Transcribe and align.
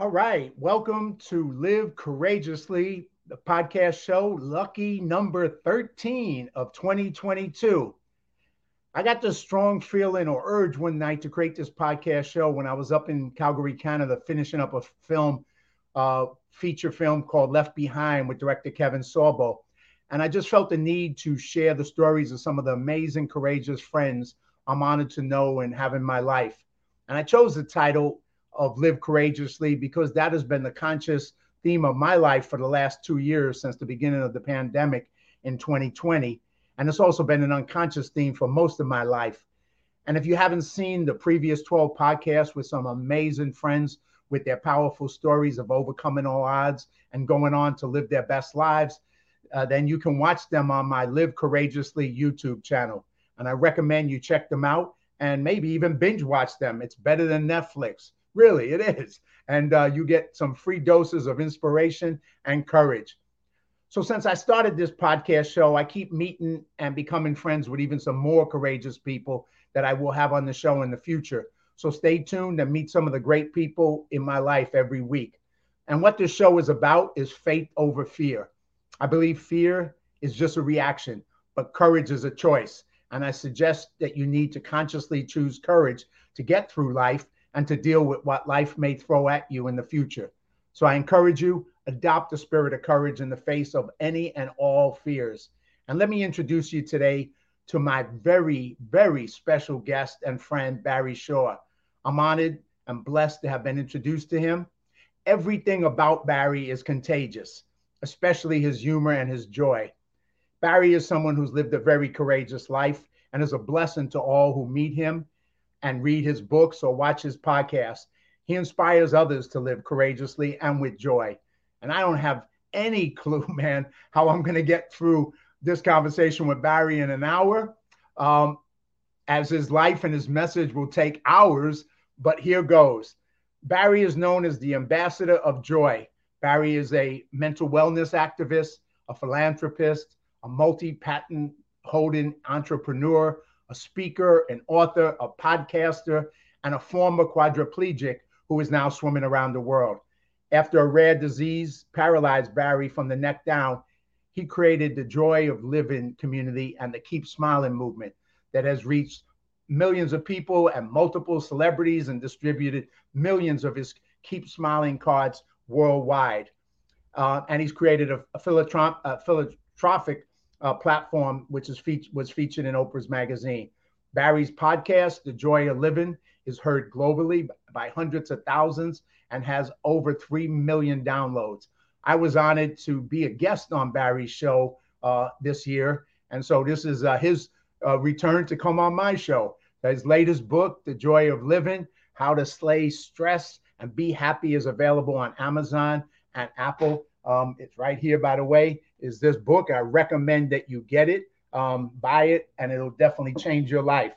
All 0.00 0.08
right. 0.08 0.50
Welcome 0.56 1.18
to 1.28 1.52
Live 1.52 1.94
Courageously, 1.94 3.10
the 3.26 3.36
podcast 3.36 4.02
show, 4.02 4.38
lucky 4.40 4.98
number 4.98 5.46
13 5.46 6.48
of 6.54 6.72
2022. 6.72 7.94
I 8.94 9.02
got 9.02 9.20
this 9.20 9.36
strong 9.36 9.78
feeling 9.78 10.26
or 10.26 10.42
urge 10.46 10.78
one 10.78 10.96
night 10.96 11.20
to 11.20 11.28
create 11.28 11.54
this 11.54 11.68
podcast 11.68 12.30
show 12.30 12.48
when 12.48 12.66
I 12.66 12.72
was 12.72 12.92
up 12.92 13.10
in 13.10 13.32
Calgary, 13.32 13.74
Canada, 13.74 14.18
finishing 14.26 14.58
up 14.58 14.72
a 14.72 14.80
film, 15.06 15.44
uh, 15.94 16.28
feature 16.50 16.92
film 16.92 17.22
called 17.22 17.52
Left 17.52 17.76
Behind 17.76 18.26
with 18.26 18.38
director 18.38 18.70
Kevin 18.70 19.02
Sorbo. 19.02 19.58
And 20.10 20.22
I 20.22 20.28
just 20.28 20.48
felt 20.48 20.70
the 20.70 20.78
need 20.78 21.18
to 21.18 21.36
share 21.36 21.74
the 21.74 21.84
stories 21.84 22.32
of 22.32 22.40
some 22.40 22.58
of 22.58 22.64
the 22.64 22.72
amazing, 22.72 23.28
courageous 23.28 23.82
friends 23.82 24.36
I'm 24.66 24.82
honored 24.82 25.10
to 25.10 25.22
know 25.22 25.60
and 25.60 25.74
have 25.74 25.92
in 25.92 26.02
my 26.02 26.20
life. 26.20 26.56
And 27.06 27.18
I 27.18 27.22
chose 27.22 27.54
the 27.54 27.64
title 27.64 28.22
of 28.52 28.78
Live 28.78 29.00
Courageously 29.00 29.74
because 29.74 30.12
that 30.12 30.32
has 30.32 30.44
been 30.44 30.62
the 30.62 30.70
conscious 30.70 31.32
theme 31.62 31.84
of 31.84 31.96
my 31.96 32.14
life 32.14 32.46
for 32.46 32.58
the 32.58 32.66
last 32.66 33.04
two 33.04 33.18
years 33.18 33.60
since 33.60 33.76
the 33.76 33.86
beginning 33.86 34.22
of 34.22 34.32
the 34.32 34.40
pandemic 34.40 35.10
in 35.44 35.58
2020. 35.58 36.40
And 36.78 36.88
it's 36.88 37.00
also 37.00 37.22
been 37.22 37.42
an 37.42 37.52
unconscious 37.52 38.08
theme 38.08 38.34
for 38.34 38.48
most 38.48 38.80
of 38.80 38.86
my 38.86 39.02
life. 39.02 39.44
And 40.06 40.16
if 40.16 40.26
you 40.26 40.34
haven't 40.34 40.62
seen 40.62 41.04
the 41.04 41.14
previous 41.14 41.62
12 41.62 41.94
podcasts 41.96 42.54
with 42.54 42.66
some 42.66 42.86
amazing 42.86 43.52
friends 43.52 43.98
with 44.30 44.44
their 44.44 44.56
powerful 44.56 45.08
stories 45.08 45.58
of 45.58 45.70
overcoming 45.70 46.26
all 46.26 46.44
odds 46.44 46.86
and 47.12 47.28
going 47.28 47.52
on 47.52 47.76
to 47.76 47.86
live 47.86 48.08
their 48.08 48.22
best 48.22 48.54
lives, 48.54 49.00
uh, 49.52 49.66
then 49.66 49.86
you 49.86 49.98
can 49.98 50.18
watch 50.18 50.48
them 50.48 50.70
on 50.70 50.86
my 50.86 51.04
Live 51.04 51.34
Courageously 51.34 52.16
YouTube 52.16 52.62
channel. 52.62 53.04
And 53.38 53.48
I 53.48 53.52
recommend 53.52 54.10
you 54.10 54.20
check 54.20 54.48
them 54.48 54.64
out 54.64 54.94
and 55.18 55.44
maybe 55.44 55.68
even 55.68 55.96
binge 55.96 56.22
watch 56.22 56.58
them. 56.58 56.80
It's 56.82 56.94
better 56.94 57.26
than 57.26 57.48
Netflix. 57.48 58.12
Really, 58.34 58.70
it 58.72 58.80
is. 58.80 59.20
And 59.48 59.72
uh, 59.74 59.90
you 59.92 60.04
get 60.06 60.36
some 60.36 60.54
free 60.54 60.78
doses 60.78 61.26
of 61.26 61.40
inspiration 61.40 62.20
and 62.44 62.66
courage. 62.66 63.18
So, 63.88 64.02
since 64.02 64.24
I 64.24 64.34
started 64.34 64.76
this 64.76 64.92
podcast 64.92 65.52
show, 65.52 65.74
I 65.74 65.82
keep 65.82 66.12
meeting 66.12 66.64
and 66.78 66.94
becoming 66.94 67.34
friends 67.34 67.68
with 67.68 67.80
even 67.80 67.98
some 67.98 68.16
more 68.16 68.46
courageous 68.46 68.98
people 68.98 69.48
that 69.72 69.84
I 69.84 69.92
will 69.92 70.12
have 70.12 70.32
on 70.32 70.46
the 70.46 70.52
show 70.52 70.82
in 70.82 70.92
the 70.92 70.96
future. 70.96 71.48
So, 71.74 71.90
stay 71.90 72.18
tuned 72.18 72.60
and 72.60 72.70
meet 72.70 72.90
some 72.90 73.08
of 73.08 73.12
the 73.12 73.18
great 73.18 73.52
people 73.52 74.06
in 74.12 74.22
my 74.22 74.38
life 74.38 74.76
every 74.76 75.00
week. 75.00 75.40
And 75.88 76.00
what 76.00 76.16
this 76.16 76.32
show 76.32 76.56
is 76.58 76.68
about 76.68 77.10
is 77.16 77.32
faith 77.32 77.68
over 77.76 78.04
fear. 78.04 78.50
I 79.00 79.06
believe 79.06 79.40
fear 79.40 79.96
is 80.20 80.36
just 80.36 80.56
a 80.56 80.62
reaction, 80.62 81.24
but 81.56 81.74
courage 81.74 82.12
is 82.12 82.22
a 82.22 82.30
choice. 82.30 82.84
And 83.10 83.24
I 83.24 83.32
suggest 83.32 83.88
that 83.98 84.16
you 84.16 84.24
need 84.24 84.52
to 84.52 84.60
consciously 84.60 85.24
choose 85.24 85.58
courage 85.58 86.04
to 86.36 86.44
get 86.44 86.70
through 86.70 86.94
life 86.94 87.26
and 87.54 87.66
to 87.68 87.76
deal 87.76 88.04
with 88.04 88.24
what 88.24 88.48
life 88.48 88.78
may 88.78 88.94
throw 88.94 89.28
at 89.28 89.50
you 89.50 89.68
in 89.68 89.76
the 89.76 89.82
future. 89.82 90.32
So 90.72 90.86
I 90.86 90.94
encourage 90.94 91.42
you, 91.42 91.66
adopt 91.86 92.30
the 92.30 92.38
spirit 92.38 92.72
of 92.72 92.82
courage 92.82 93.20
in 93.20 93.28
the 93.28 93.36
face 93.36 93.74
of 93.74 93.90
any 93.98 94.34
and 94.36 94.50
all 94.56 94.92
fears. 94.92 95.50
And 95.88 95.98
let 95.98 96.08
me 96.08 96.22
introduce 96.22 96.72
you 96.72 96.82
today 96.82 97.30
to 97.66 97.78
my 97.78 98.04
very, 98.22 98.76
very 98.88 99.26
special 99.26 99.78
guest 99.78 100.18
and 100.24 100.40
friend, 100.40 100.82
Barry 100.82 101.14
Shore. 101.14 101.58
I'm 102.04 102.20
honored 102.20 102.58
and 102.86 103.04
blessed 103.04 103.42
to 103.42 103.48
have 103.48 103.64
been 103.64 103.78
introduced 103.78 104.30
to 104.30 104.40
him. 104.40 104.66
Everything 105.26 105.84
about 105.84 106.26
Barry 106.26 106.70
is 106.70 106.82
contagious, 106.82 107.64
especially 108.02 108.60
his 108.60 108.80
humor 108.80 109.12
and 109.12 109.30
his 109.30 109.46
joy. 109.46 109.92
Barry 110.60 110.94
is 110.94 111.06
someone 111.06 111.36
who's 111.36 111.52
lived 111.52 111.74
a 111.74 111.78
very 111.78 112.08
courageous 112.08 112.70
life 112.70 113.08
and 113.32 113.42
is 113.42 113.52
a 113.52 113.58
blessing 113.58 114.08
to 114.10 114.20
all 114.20 114.52
who 114.52 114.66
meet 114.68 114.94
him 114.94 115.26
and 115.82 116.02
read 116.02 116.24
his 116.24 116.40
books 116.40 116.82
or 116.82 116.94
watch 116.94 117.22
his 117.22 117.36
podcast. 117.36 118.06
He 118.44 118.54
inspires 118.54 119.14
others 119.14 119.48
to 119.48 119.60
live 119.60 119.84
courageously 119.84 120.60
and 120.60 120.80
with 120.80 120.98
joy. 120.98 121.38
And 121.82 121.92
I 121.92 122.00
don't 122.00 122.18
have 122.18 122.46
any 122.72 123.10
clue, 123.22 123.44
man, 123.48 123.86
how 124.10 124.28
I'm 124.28 124.42
going 124.42 124.54
to 124.54 124.62
get 124.62 124.92
through 124.92 125.32
this 125.62 125.80
conversation 125.80 126.46
with 126.46 126.62
Barry 126.62 127.00
in 127.00 127.10
an 127.10 127.24
hour, 127.24 127.76
um, 128.16 128.58
as 129.28 129.48
his 129.48 129.70
life 129.70 130.04
and 130.04 130.12
his 130.12 130.28
message 130.28 130.72
will 130.72 130.86
take 130.86 131.22
hours. 131.26 131.84
But 132.18 132.40
here 132.40 132.62
goes. 132.62 133.14
Barry 133.62 134.02
is 134.02 134.16
known 134.16 134.44
as 134.44 134.58
the 134.58 134.74
ambassador 134.74 135.36
of 135.36 135.62
joy. 135.62 136.08
Barry 136.40 136.76
is 136.76 136.92
a 136.94 137.24
mental 137.32 137.68
wellness 137.68 138.14
activist, 138.14 138.78
a 139.08 139.14
philanthropist, 139.14 140.16
a 140.42 140.48
multi 140.48 140.92
patent 140.92 141.52
holding 141.84 142.34
entrepreneur, 142.48 143.38
a 143.70 143.74
speaker, 143.74 144.44
an 144.50 144.60
author, 144.66 145.16
a 145.20 145.28
podcaster, 145.28 146.26
and 146.64 146.74
a 146.74 146.78
former 146.78 147.24
quadriplegic 147.24 148.18
who 148.48 148.60
is 148.60 148.70
now 148.70 148.88
swimming 148.88 149.24
around 149.24 149.52
the 149.52 149.60
world. 149.60 149.98
After 150.52 150.80
a 150.80 150.86
rare 150.86 151.14
disease 151.14 151.86
paralyzed 151.94 152.54
Barry 152.54 152.88
from 152.88 153.06
the 153.08 153.16
neck 153.16 153.44
down, 153.44 153.82
he 154.32 154.44
created 154.44 154.96
the 154.96 155.04
Joy 155.04 155.50
of 155.50 155.64
Living 155.64 156.16
community 156.18 156.76
and 156.80 156.92
the 156.92 156.98
Keep 156.98 157.26
Smiling 157.26 157.74
movement 157.74 158.12
that 158.52 158.64
has 158.64 158.84
reached 158.84 159.22
millions 159.68 160.12
of 160.12 160.24
people 160.24 160.68
and 160.68 160.90
multiple 160.90 161.40
celebrities 161.40 162.08
and 162.08 162.20
distributed 162.20 162.88
millions 163.14 163.64
of 163.64 163.76
his 163.76 163.94
Keep 164.24 164.48
Smiling 164.48 164.98
cards 164.98 165.44
worldwide. 165.68 166.50
Uh, 167.14 167.42
and 167.48 167.62
he's 167.62 167.72
created 167.72 168.10
a, 168.10 168.20
a, 168.34 168.38
philanthrop- 168.38 168.98
a 169.04 169.18
philanthropic 169.20 170.26
uh, 170.60 170.74
platform, 170.74 171.46
which 171.48 171.68
is 171.68 171.78
fe- 171.78 172.08
was 172.12 172.30
featured 172.30 172.66
in 172.66 172.74
Oprah's 172.74 173.08
magazine. 173.08 173.70
Barry's 174.14 174.50
podcast, 174.50 175.22
The 175.22 175.32
Joy 175.32 175.70
of 175.70 175.78
Living, 175.78 176.16
is 176.46 176.58
heard 176.58 176.90
globally 176.90 177.48
by 177.72 177.90
hundreds 177.90 178.30
of 178.30 178.42
thousands 178.44 179.02
and 179.30 179.44
has 179.44 179.70
over 179.84 180.12
3 180.12 180.48
million 180.48 181.04
downloads. 181.04 181.68
I 182.04 182.16
was 182.16 182.36
honored 182.36 182.78
to 182.78 183.02
be 183.02 183.24
a 183.24 183.30
guest 183.30 183.72
on 183.72 183.92
Barry's 183.92 184.30
show 184.30 184.78
uh, 185.02 185.28
this 185.40 185.66
year. 185.66 186.06
And 186.30 186.44
so 186.44 186.64
this 186.64 186.84
is 186.84 187.04
uh, 187.04 187.18
his 187.18 187.50
uh, 187.86 187.98
return 187.98 188.46
to 188.46 188.56
come 188.56 188.78
on 188.78 188.94
my 188.94 189.14
show. 189.14 189.56
His 189.82 190.04
latest 190.04 190.48
book, 190.48 190.84
The 190.84 190.94
Joy 190.94 191.32
of 191.32 191.42
Living 191.42 191.86
How 192.14 192.34
to 192.34 192.44
Slay 192.44 192.90
Stress 192.90 193.60
and 193.78 193.94
Be 193.94 194.10
Happy, 194.10 194.54
is 194.54 194.66
available 194.66 195.16
on 195.16 195.34
Amazon 195.38 196.04
and 196.34 196.50
Apple. 196.58 197.06
Um, 197.24 197.56
it's 197.58 197.78
right 197.78 197.98
here, 197.98 198.18
by 198.18 198.36
the 198.36 198.44
way 198.44 198.80
is 199.02 199.20
this 199.20 199.36
book. 199.36 199.70
I 199.70 199.78
recommend 199.78 200.50
that 200.50 200.68
you 200.68 200.82
get 200.82 201.08
it, 201.08 201.30
um, 201.52 201.90
buy 202.00 202.24
it, 202.24 202.48
and 202.58 202.72
it'll 202.72 202.90
definitely 202.90 203.34
change 203.34 203.70
your 203.70 203.82
life. 203.82 204.12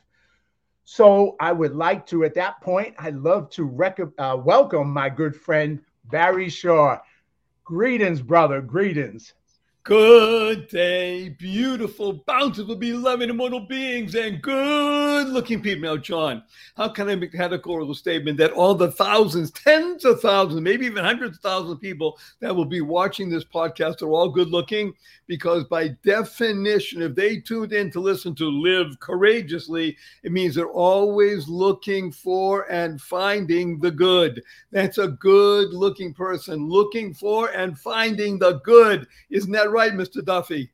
So 0.86 1.36
I 1.40 1.52
would 1.54 1.76
like 1.76 2.06
to, 2.08 2.26
at 2.26 2.34
that 2.36 2.60
point, 2.62 2.96
I'd 3.00 3.16
love 3.16 3.50
to 3.52 3.64
rec- 3.64 4.00
uh, 4.18 4.38
welcome 4.44 4.90
my 4.90 5.10
good 5.10 5.36
friend 5.36 5.80
Barry 6.06 6.50
Shore. 6.50 7.02
Greetings, 7.64 8.22
brother. 8.22 8.62
Greetings. 8.62 9.34
Good 9.86 10.70
day, 10.70 11.28
beautiful, 11.28 12.14
bountiful, 12.26 12.78
beloved, 12.78 13.30
immortal 13.30 13.60
beings, 13.60 14.16
and 14.16 14.42
good 14.42 15.28
looking 15.28 15.62
people. 15.62 15.90
Now, 15.90 15.98
John, 15.98 16.42
how 16.78 16.88
can 16.88 17.10
I 17.10 17.16
make 17.16 17.34
a 17.34 17.38
categorical 17.38 17.94
statement 17.94 18.38
that 18.38 18.54
all 18.54 18.76
the 18.76 18.94
thousands, 18.94 19.52
tens 19.52 20.06
of 20.06 20.22
thousands, 20.22 20.62
maybe 20.62 20.86
even 20.86 21.04
hundreds 21.04 21.36
of 21.36 21.44
thousands 21.44 21.74
of 21.74 21.82
people 21.82 22.18
that 22.40 22.56
will 22.56 22.64
be 22.64 22.80
watching 22.80 23.30
this 23.30 23.44
podcast 23.44 24.02
are 24.02 24.10
all 24.10 24.30
good 24.30 24.48
looking? 24.52 24.94
Because 25.28 25.66
by 25.66 25.90
definition, 26.06 27.02
if 27.02 27.14
they 27.14 27.42
tuned 27.42 27.74
in 27.74 27.92
to 27.92 28.00
listen 28.00 28.34
to 28.36 28.50
Live 28.50 28.98
Courageously, 29.02 29.98
it 30.24 30.32
means 30.32 30.56
they're 30.56 30.68
always 30.68 31.50
looking 31.50 32.10
for 32.10 32.72
and 32.72 33.02
finding 33.02 33.80
the 33.80 33.92
good. 33.92 34.42
That's 34.72 34.98
a 34.98 35.10
good 35.10 35.74
looking 35.74 36.14
person, 36.14 36.70
looking 36.70 37.14
for 37.14 37.50
and 37.50 37.78
finding 37.78 38.40
the 38.40 38.60
good. 38.60 39.08
Isn't 39.30 39.52
that 39.52 39.73
right, 39.74 39.92
Mr. 39.94 40.24
Duffy? 40.24 40.72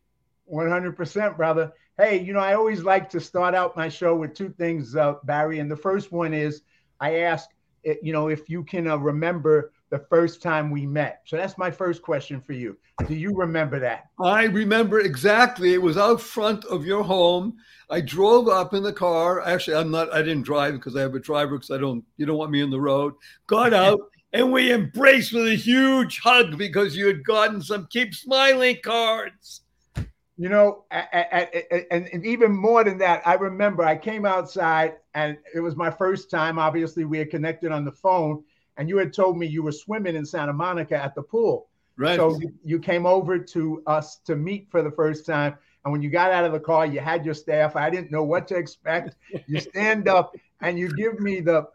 100%, 0.52 1.38
brother. 1.38 1.72
Hey, 1.98 2.22
you 2.22 2.34
know, 2.34 2.40
I 2.40 2.54
always 2.54 2.84
like 2.84 3.10
to 3.12 3.20
start 3.20 3.56
out 3.56 3.76
my 3.76 3.90
show 3.90 4.16
with 4.16 4.34
two 4.34 4.50
things, 4.58 4.96
uh, 4.96 5.16
Barry. 5.24 5.60
And 5.60 5.70
the 5.70 5.76
first 5.76 6.12
one 6.12 6.34
is 6.34 6.62
I 7.00 7.20
ask, 7.22 7.50
eh, 7.86 7.96
you 8.02 8.14
know, 8.14 8.30
if 8.30 8.50
you 8.50 8.64
can 8.64 8.88
uh, 8.88 8.98
remember 8.98 9.72
the 9.90 10.00
first 10.10 10.42
time 10.42 10.70
we 10.70 10.86
met. 10.86 11.22
So 11.26 11.36
that's 11.36 11.58
my 11.58 11.72
first 11.72 12.02
question 12.02 12.42
for 12.42 12.54
you. 12.54 12.78
Do 13.08 13.16
you 13.16 13.34
remember 13.36 13.80
that? 13.80 14.10
I 14.22 14.44
remember 14.46 15.00
exactly. 15.00 15.74
It 15.74 15.82
was 15.82 15.98
out 15.98 16.22
front 16.22 16.64
of 16.66 16.86
your 16.86 17.04
home. 17.04 17.58
I 17.90 18.02
drove 18.02 18.48
up 18.48 18.74
in 18.74 18.84
the 18.84 18.94
car. 18.94 19.42
Actually, 19.42 19.78
I'm 19.78 19.90
not, 19.90 20.14
I 20.14 20.20
didn't 20.20 20.44
drive 20.44 20.76
because 20.76 20.96
I 20.96 21.02
have 21.02 21.16
a 21.16 21.20
driver 21.20 21.58
because 21.58 21.72
I 21.72 21.80
don't, 21.80 22.04
you 22.18 22.26
don't 22.26 22.38
want 22.38 22.52
me 22.52 22.62
in 22.62 22.70
the 22.70 22.80
road. 22.80 23.14
Got 23.48 23.74
out 23.74 24.00
and 24.34 24.52
we 24.52 24.72
embraced 24.72 25.34
with 25.34 25.48
a 25.48 25.56
huge 25.56 26.20
hug 26.20 26.58
because 26.58 26.96
you 26.96 27.08
had 27.08 27.24
gotten 27.24 27.62
some 27.62 27.88
keep 27.90 28.14
smiling 28.14 28.78
cards. 28.84 29.62
You 30.38 30.48
know, 30.48 30.86
and 31.92 32.26
even 32.26 32.56
more 32.56 32.86
than 32.86 32.98
that, 33.00 33.22
I 33.26 33.34
remember 33.34 33.84
I 33.84 33.98
came 33.98 34.26
outside 34.26 34.94
and 35.14 35.38
it 35.54 35.60
was 35.60 35.76
my 35.76 35.92
first 35.92 36.32
time. 36.32 36.58
Obviously, 36.58 37.04
we 37.04 37.18
had 37.18 37.30
connected 37.30 37.74
on 37.74 37.84
the 37.84 37.92
phone, 37.92 38.44
and 38.78 38.88
you 38.88 38.96
had 38.98 39.12
told 39.14 39.38
me 39.38 39.48
you 39.48 39.64
were 39.64 39.74
swimming 39.74 40.16
in 40.16 40.26
Santa 40.26 40.54
Monica 40.54 40.96
at 40.96 41.14
the 41.14 41.22
pool. 41.22 41.68
Right. 41.98 42.16
So 42.16 42.40
you 42.64 42.80
came 42.80 43.06
over 43.06 43.38
to 43.38 43.84
us 43.86 44.20
to 44.28 44.38
meet 44.38 44.72
for 44.72 44.82
the 44.82 44.92
first 44.92 45.26
time. 45.26 45.58
And 45.84 45.92
when 45.92 46.02
you 46.02 46.10
got 46.10 46.32
out 46.32 46.46
of 46.46 46.54
the 46.54 46.60
car, 46.62 46.86
you 46.86 47.02
had 47.02 47.26
your 47.26 47.34
staff. 47.34 47.76
I 47.76 47.90
didn't 47.90 48.10
know 48.10 48.24
what 48.24 48.48
to 48.48 48.56
expect. 48.56 49.18
You 49.48 49.60
stand 49.60 50.08
up 50.08 50.34
and 50.62 50.80
you 50.80 50.88
give 50.96 51.20
me 51.20 51.42
the 51.42 51.68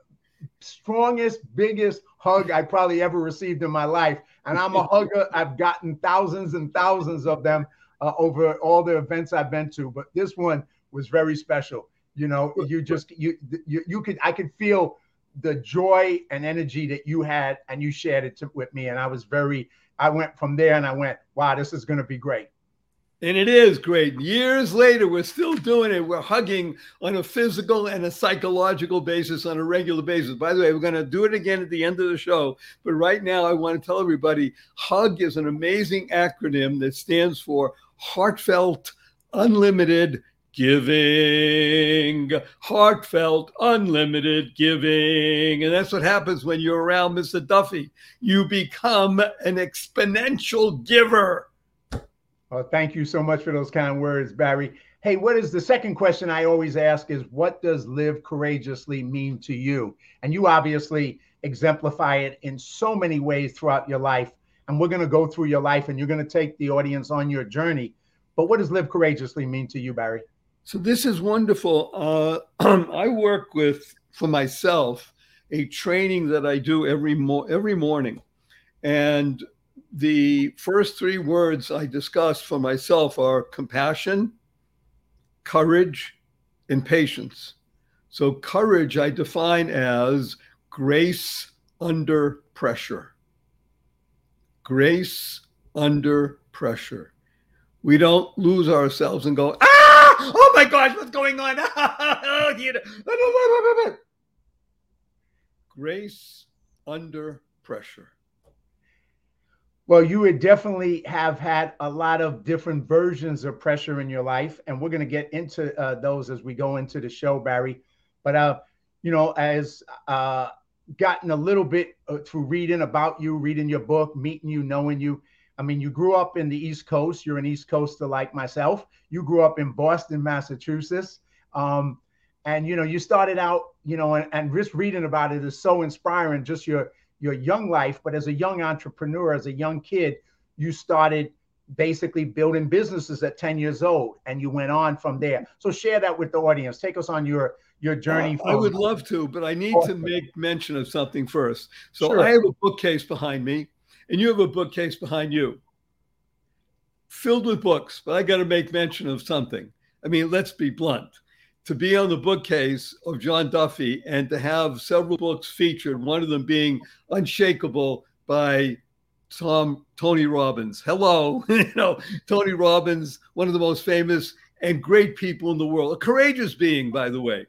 strongest, 0.60 1.40
biggest 1.54 2.02
hug 2.18 2.50
I 2.50 2.62
probably 2.62 3.02
ever 3.02 3.20
received 3.20 3.62
in 3.62 3.70
my 3.70 3.84
life. 3.84 4.18
And 4.46 4.58
I'm 4.58 4.76
a 4.76 4.82
hugger. 4.90 5.28
I've 5.32 5.56
gotten 5.56 5.96
thousands 5.96 6.54
and 6.54 6.72
thousands 6.72 7.26
of 7.26 7.42
them 7.42 7.66
uh, 8.00 8.12
over 8.18 8.54
all 8.56 8.82
the 8.82 8.98
events 8.98 9.32
I've 9.32 9.50
been 9.50 9.70
to, 9.70 9.90
but 9.90 10.06
this 10.14 10.36
one 10.36 10.64
was 10.92 11.08
very 11.08 11.36
special. 11.36 11.88
You 12.14 12.28
know, 12.28 12.54
you 12.68 12.80
just 12.80 13.10
you 13.10 13.36
you 13.66 13.82
you 13.86 14.00
could 14.00 14.18
I 14.22 14.30
could 14.30 14.52
feel 14.58 14.98
the 15.40 15.56
joy 15.56 16.20
and 16.30 16.44
energy 16.44 16.86
that 16.86 17.06
you 17.06 17.22
had, 17.22 17.58
and 17.68 17.82
you 17.82 17.90
shared 17.90 18.24
it 18.24 18.36
to, 18.36 18.50
with 18.54 18.72
me, 18.72 18.88
and 18.88 18.98
I 18.98 19.06
was 19.06 19.24
very. 19.24 19.68
I 19.98 20.10
went 20.10 20.36
from 20.38 20.56
there, 20.56 20.74
and 20.74 20.86
I 20.86 20.92
went, 20.92 21.18
"Wow, 21.34 21.54
this 21.56 21.72
is 21.72 21.84
going 21.84 21.98
to 21.98 22.04
be 22.04 22.18
great." 22.18 22.50
And 23.24 23.38
it 23.38 23.48
is 23.48 23.78
great. 23.78 24.20
Years 24.20 24.74
later, 24.74 25.08
we're 25.08 25.22
still 25.22 25.54
doing 25.54 25.92
it. 25.92 26.06
We're 26.06 26.20
hugging 26.20 26.76
on 27.00 27.16
a 27.16 27.22
physical 27.22 27.86
and 27.86 28.04
a 28.04 28.10
psychological 28.10 29.00
basis 29.00 29.46
on 29.46 29.56
a 29.56 29.64
regular 29.64 30.02
basis. 30.02 30.34
By 30.34 30.52
the 30.52 30.60
way, 30.60 30.74
we're 30.74 30.78
going 30.78 30.92
to 30.92 31.06
do 31.06 31.24
it 31.24 31.32
again 31.32 31.62
at 31.62 31.70
the 31.70 31.82
end 31.82 31.98
of 32.00 32.10
the 32.10 32.18
show. 32.18 32.58
But 32.84 32.92
right 32.92 33.24
now, 33.24 33.46
I 33.46 33.54
want 33.54 33.80
to 33.80 33.86
tell 33.86 33.98
everybody 33.98 34.52
HUG 34.74 35.22
is 35.22 35.38
an 35.38 35.48
amazing 35.48 36.08
acronym 36.08 36.78
that 36.80 36.94
stands 36.94 37.40
for 37.40 37.72
Heartfelt 37.96 38.92
Unlimited 39.32 40.22
Giving. 40.52 42.30
Heartfelt 42.58 43.52
Unlimited 43.58 44.54
Giving. 44.54 45.64
And 45.64 45.72
that's 45.72 45.92
what 45.92 46.02
happens 46.02 46.44
when 46.44 46.60
you're 46.60 46.82
around 46.82 47.14
Mr. 47.14 47.44
Duffy. 47.44 47.90
You 48.20 48.44
become 48.44 49.18
an 49.18 49.56
exponential 49.56 50.86
giver. 50.86 51.48
Well, 52.50 52.68
thank 52.70 52.94
you 52.94 53.04
so 53.04 53.22
much 53.22 53.42
for 53.42 53.52
those 53.52 53.70
kind 53.70 54.00
words, 54.00 54.32
Barry. 54.32 54.74
Hey, 55.00 55.16
what 55.16 55.36
is 55.36 55.50
the 55.50 55.60
second 55.60 55.94
question 55.94 56.30
I 56.30 56.44
always 56.44 56.76
ask 56.76 57.10
is 57.10 57.24
what 57.30 57.60
does 57.62 57.86
live 57.86 58.22
courageously 58.22 59.02
mean 59.02 59.38
to 59.40 59.54
you? 59.54 59.96
And 60.22 60.32
you 60.32 60.46
obviously 60.46 61.20
exemplify 61.42 62.16
it 62.16 62.38
in 62.42 62.58
so 62.58 62.94
many 62.94 63.20
ways 63.20 63.58
throughout 63.58 63.88
your 63.88 63.98
life. 63.98 64.32
And 64.68 64.80
we're 64.80 64.88
going 64.88 65.00
to 65.00 65.06
go 65.06 65.26
through 65.26 65.46
your 65.46 65.60
life 65.60 65.88
and 65.88 65.98
you're 65.98 66.08
going 66.08 66.24
to 66.24 66.30
take 66.30 66.56
the 66.58 66.70
audience 66.70 67.10
on 67.10 67.28
your 67.28 67.44
journey. 67.44 67.92
But 68.36 68.46
what 68.46 68.58
does 68.58 68.70
live 68.70 68.88
courageously 68.88 69.46
mean 69.46 69.66
to 69.68 69.80
you, 69.80 69.92
Barry? 69.92 70.22
So 70.64 70.78
this 70.78 71.04
is 71.04 71.20
wonderful. 71.20 71.90
Uh, 72.60 72.86
I 72.92 73.08
work 73.08 73.54
with 73.54 73.94
for 74.12 74.28
myself 74.28 75.12
a 75.50 75.66
training 75.66 76.28
that 76.28 76.46
I 76.46 76.58
do 76.58 76.86
every 76.86 77.14
mo- 77.14 77.42
every 77.42 77.74
morning, 77.74 78.22
and 78.82 79.42
the 79.92 80.50
first 80.58 80.98
three 80.98 81.18
words 81.18 81.70
I 81.70 81.86
discuss 81.86 82.40
for 82.40 82.58
myself 82.58 83.18
are 83.18 83.42
compassion, 83.42 84.32
courage, 85.44 86.14
and 86.68 86.84
patience. 86.84 87.54
So, 88.10 88.34
courage 88.34 88.96
I 88.96 89.10
define 89.10 89.70
as 89.70 90.36
grace 90.70 91.50
under 91.80 92.42
pressure. 92.54 93.14
Grace 94.62 95.40
under 95.74 96.38
pressure. 96.52 97.12
We 97.82 97.98
don't 97.98 98.36
lose 98.38 98.68
ourselves 98.68 99.26
and 99.26 99.36
go, 99.36 99.56
ah, 99.60 100.16
oh 100.18 100.52
my 100.54 100.64
gosh, 100.64 100.96
what's 100.96 101.10
going 101.10 101.38
on? 101.38 101.56
grace 105.76 106.46
under 106.86 107.42
pressure. 107.62 108.13
Well, 109.86 110.02
you 110.02 110.20
would 110.20 110.38
definitely 110.38 111.02
have 111.04 111.38
had 111.38 111.74
a 111.80 111.90
lot 111.90 112.22
of 112.22 112.42
different 112.42 112.88
versions 112.88 113.44
of 113.44 113.60
pressure 113.60 114.00
in 114.00 114.08
your 114.08 114.22
life, 114.22 114.58
and 114.66 114.80
we're 114.80 114.88
going 114.88 115.00
to 115.00 115.06
get 115.06 115.30
into 115.34 115.78
uh, 115.78 115.96
those 115.96 116.30
as 116.30 116.42
we 116.42 116.54
go 116.54 116.76
into 116.78 117.00
the 117.00 117.08
show, 117.10 117.38
Barry. 117.38 117.82
But 118.22 118.34
uh, 118.34 118.60
you 119.02 119.10
know, 119.10 119.32
as 119.32 119.82
uh, 120.08 120.48
gotten 120.96 121.30
a 121.30 121.36
little 121.36 121.64
bit 121.64 121.96
uh, 122.08 122.18
through 122.18 122.44
reading 122.44 122.80
about 122.80 123.20
you, 123.20 123.36
reading 123.36 123.68
your 123.68 123.80
book, 123.80 124.16
meeting 124.16 124.48
you, 124.48 124.62
knowing 124.62 125.00
you. 125.00 125.22
I 125.58 125.62
mean, 125.62 125.80
you 125.80 125.90
grew 125.90 126.14
up 126.14 126.38
in 126.38 126.48
the 126.48 126.56
East 126.56 126.86
Coast. 126.86 127.26
You're 127.26 127.38
an 127.38 127.46
East 127.46 127.68
Coaster 127.68 128.06
like 128.06 128.34
myself. 128.34 128.86
You 129.10 129.22
grew 129.22 129.42
up 129.42 129.58
in 129.58 129.72
Boston, 129.72 130.22
Massachusetts. 130.22 131.20
Um, 131.52 131.98
and 132.46 132.66
you 132.66 132.74
know, 132.74 132.82
you 132.82 132.98
started 132.98 133.38
out, 133.38 133.62
you 133.84 133.96
know, 133.96 134.14
and, 134.14 134.28
and 134.32 134.52
just 134.52 134.74
reading 134.74 135.04
about 135.04 135.32
it 135.32 135.44
is 135.44 135.58
so 135.58 135.82
inspiring. 135.82 136.42
Just 136.42 136.66
your 136.66 136.90
your 137.24 137.32
young 137.32 137.70
life, 137.70 138.00
but 138.04 138.14
as 138.14 138.26
a 138.26 138.32
young 138.32 138.60
entrepreneur, 138.60 139.32
as 139.32 139.46
a 139.46 139.52
young 139.52 139.80
kid, 139.80 140.16
you 140.58 140.70
started 140.70 141.32
basically 141.74 142.22
building 142.22 142.68
businesses 142.68 143.22
at 143.22 143.38
10 143.38 143.56
years 143.56 143.82
old 143.82 144.16
and 144.26 144.42
you 144.42 144.50
went 144.50 144.70
on 144.70 144.94
from 144.94 145.18
there. 145.18 145.46
So 145.58 145.70
share 145.70 145.98
that 146.00 146.16
with 146.18 146.32
the 146.32 146.38
audience. 146.38 146.78
Take 146.78 146.98
us 146.98 147.08
on 147.08 147.24
your 147.24 147.54
your 147.80 147.96
journey. 147.96 148.38
Uh, 148.44 148.50
I 148.50 148.54
would 148.54 148.74
love 148.74 149.04
to, 149.08 149.26
but 149.26 149.42
I 149.42 149.54
need 149.54 149.74
to 149.86 149.94
make 149.94 150.36
mention 150.36 150.76
of 150.76 150.86
something 150.86 151.26
first. 151.26 151.70
So 151.92 152.08
sure. 152.08 152.20
I 152.20 152.28
have 152.28 152.44
a 152.46 152.52
bookcase 152.60 153.04
behind 153.04 153.42
me 153.42 153.68
and 154.10 154.20
you 154.20 154.28
have 154.28 154.40
a 154.40 154.46
bookcase 154.46 154.96
behind 154.96 155.32
you 155.32 155.62
filled 157.08 157.46
with 157.46 157.62
books, 157.62 158.02
but 158.04 158.16
I 158.16 158.22
got 158.22 158.36
to 158.36 158.44
make 158.44 158.70
mention 158.70 159.08
of 159.08 159.22
something. 159.22 159.72
I 160.04 160.08
mean, 160.08 160.30
let's 160.30 160.52
be 160.52 160.68
blunt 160.68 161.08
to 161.64 161.74
be 161.74 161.96
on 161.96 162.10
the 162.10 162.16
bookcase 162.16 162.94
of 163.06 163.18
John 163.18 163.50
Duffy 163.50 164.02
and 164.06 164.28
to 164.28 164.38
have 164.38 164.82
several 164.82 165.16
books 165.16 165.50
featured, 165.50 166.02
one 166.02 166.22
of 166.22 166.28
them 166.28 166.44
being 166.44 166.80
Unshakable 167.10 168.04
by 168.26 168.76
Tom 169.30 169.84
Tony 169.96 170.26
Robbins. 170.26 170.82
Hello, 170.84 171.42
you 171.48 171.72
know, 171.74 171.98
Tony 172.26 172.52
Robbins, 172.52 173.18
one 173.34 173.46
of 173.46 173.54
the 173.54 173.60
most 173.60 173.84
famous 173.84 174.34
and 174.60 174.82
great 174.82 175.16
people 175.16 175.50
in 175.52 175.58
the 175.58 175.66
world, 175.66 175.92
a 175.92 175.96
courageous 175.96 176.54
being, 176.54 176.90
by 176.90 177.08
the 177.08 177.20
way. 177.20 177.46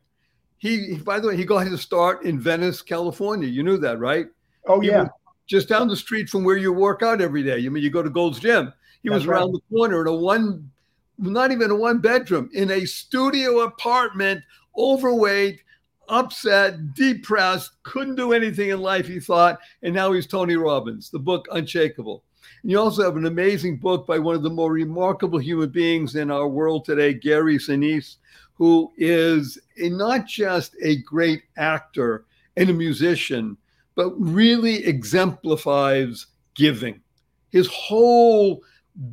He, 0.57 0.97
by 0.97 1.19
the 1.19 1.27
way, 1.27 1.38
he 1.38 1.45
got 1.45 1.67
his 1.67 1.81
start 1.81 2.23
in 2.23 2.39
Venice, 2.39 2.81
California. 2.81 3.47
You 3.47 3.63
knew 3.63 3.77
that, 3.77 4.00
right? 4.00 4.27
Oh, 4.67 4.81
yeah. 4.81 5.07
Just 5.47 5.69
down 5.69 5.88
the 5.88 5.95
street 5.95 6.27
from 6.27 6.44
where 6.44 6.57
you 6.57 6.73
work 6.73 7.03
out 7.03 7.21
every 7.21 7.44
day. 7.44 7.59
You 7.59 7.69
I 7.69 7.73
mean 7.73 7.83
you 7.83 7.91
go 7.91 8.01
to 8.01 8.09
Gold's 8.09 8.39
Gym. 8.39 8.73
He 9.03 9.09
That's 9.09 9.19
was 9.19 9.27
around 9.27 9.51
right. 9.51 9.62
the 9.69 9.75
corner 9.75 10.01
in 10.01 10.07
a 10.07 10.15
one 10.15 10.71
not 11.17 11.51
even 11.51 11.71
a 11.71 11.75
one 11.75 12.00
bedroom, 12.00 12.50
in 12.53 12.71
a 12.71 12.85
studio 12.85 13.62
apartment, 13.62 14.41
overweight, 14.77 15.62
upset, 16.09 16.94
depressed, 16.94 17.71
couldn't 17.84 18.15
do 18.15 18.34
anything 18.34 18.69
in 18.69 18.81
life, 18.81 19.07
he 19.07 19.19
thought. 19.19 19.60
And 19.81 19.93
now 19.93 20.12
he's 20.12 20.27
Tony 20.27 20.55
Robbins, 20.55 21.10
the 21.10 21.19
book 21.19 21.48
Unshakable. 21.51 22.24
And 22.62 22.72
you 22.72 22.79
also 22.79 23.03
have 23.03 23.17
an 23.17 23.25
amazing 23.25 23.77
book 23.77 24.05
by 24.05 24.19
one 24.19 24.36
of 24.36 24.43
the 24.43 24.50
more 24.50 24.72
remarkable 24.72 25.39
human 25.39 25.69
beings 25.69 26.15
in 26.15 26.31
our 26.31 26.48
world 26.48 26.86
today, 26.86 27.13
Gary 27.13 27.57
Sinise, 27.57 28.17
who 28.53 28.91
is 28.98 29.60
a, 29.77 29.89
not 29.89 30.27
just 30.27 30.75
a 30.81 30.98
great 30.98 31.43
actor 31.57 32.25
and 32.57 32.69
a 32.69 32.74
musician, 32.74 33.57
but 33.95 34.12
really 34.19 34.86
exemplifies 34.86 36.27
giving. 36.53 37.01
His 37.51 37.67
whole 37.67 38.62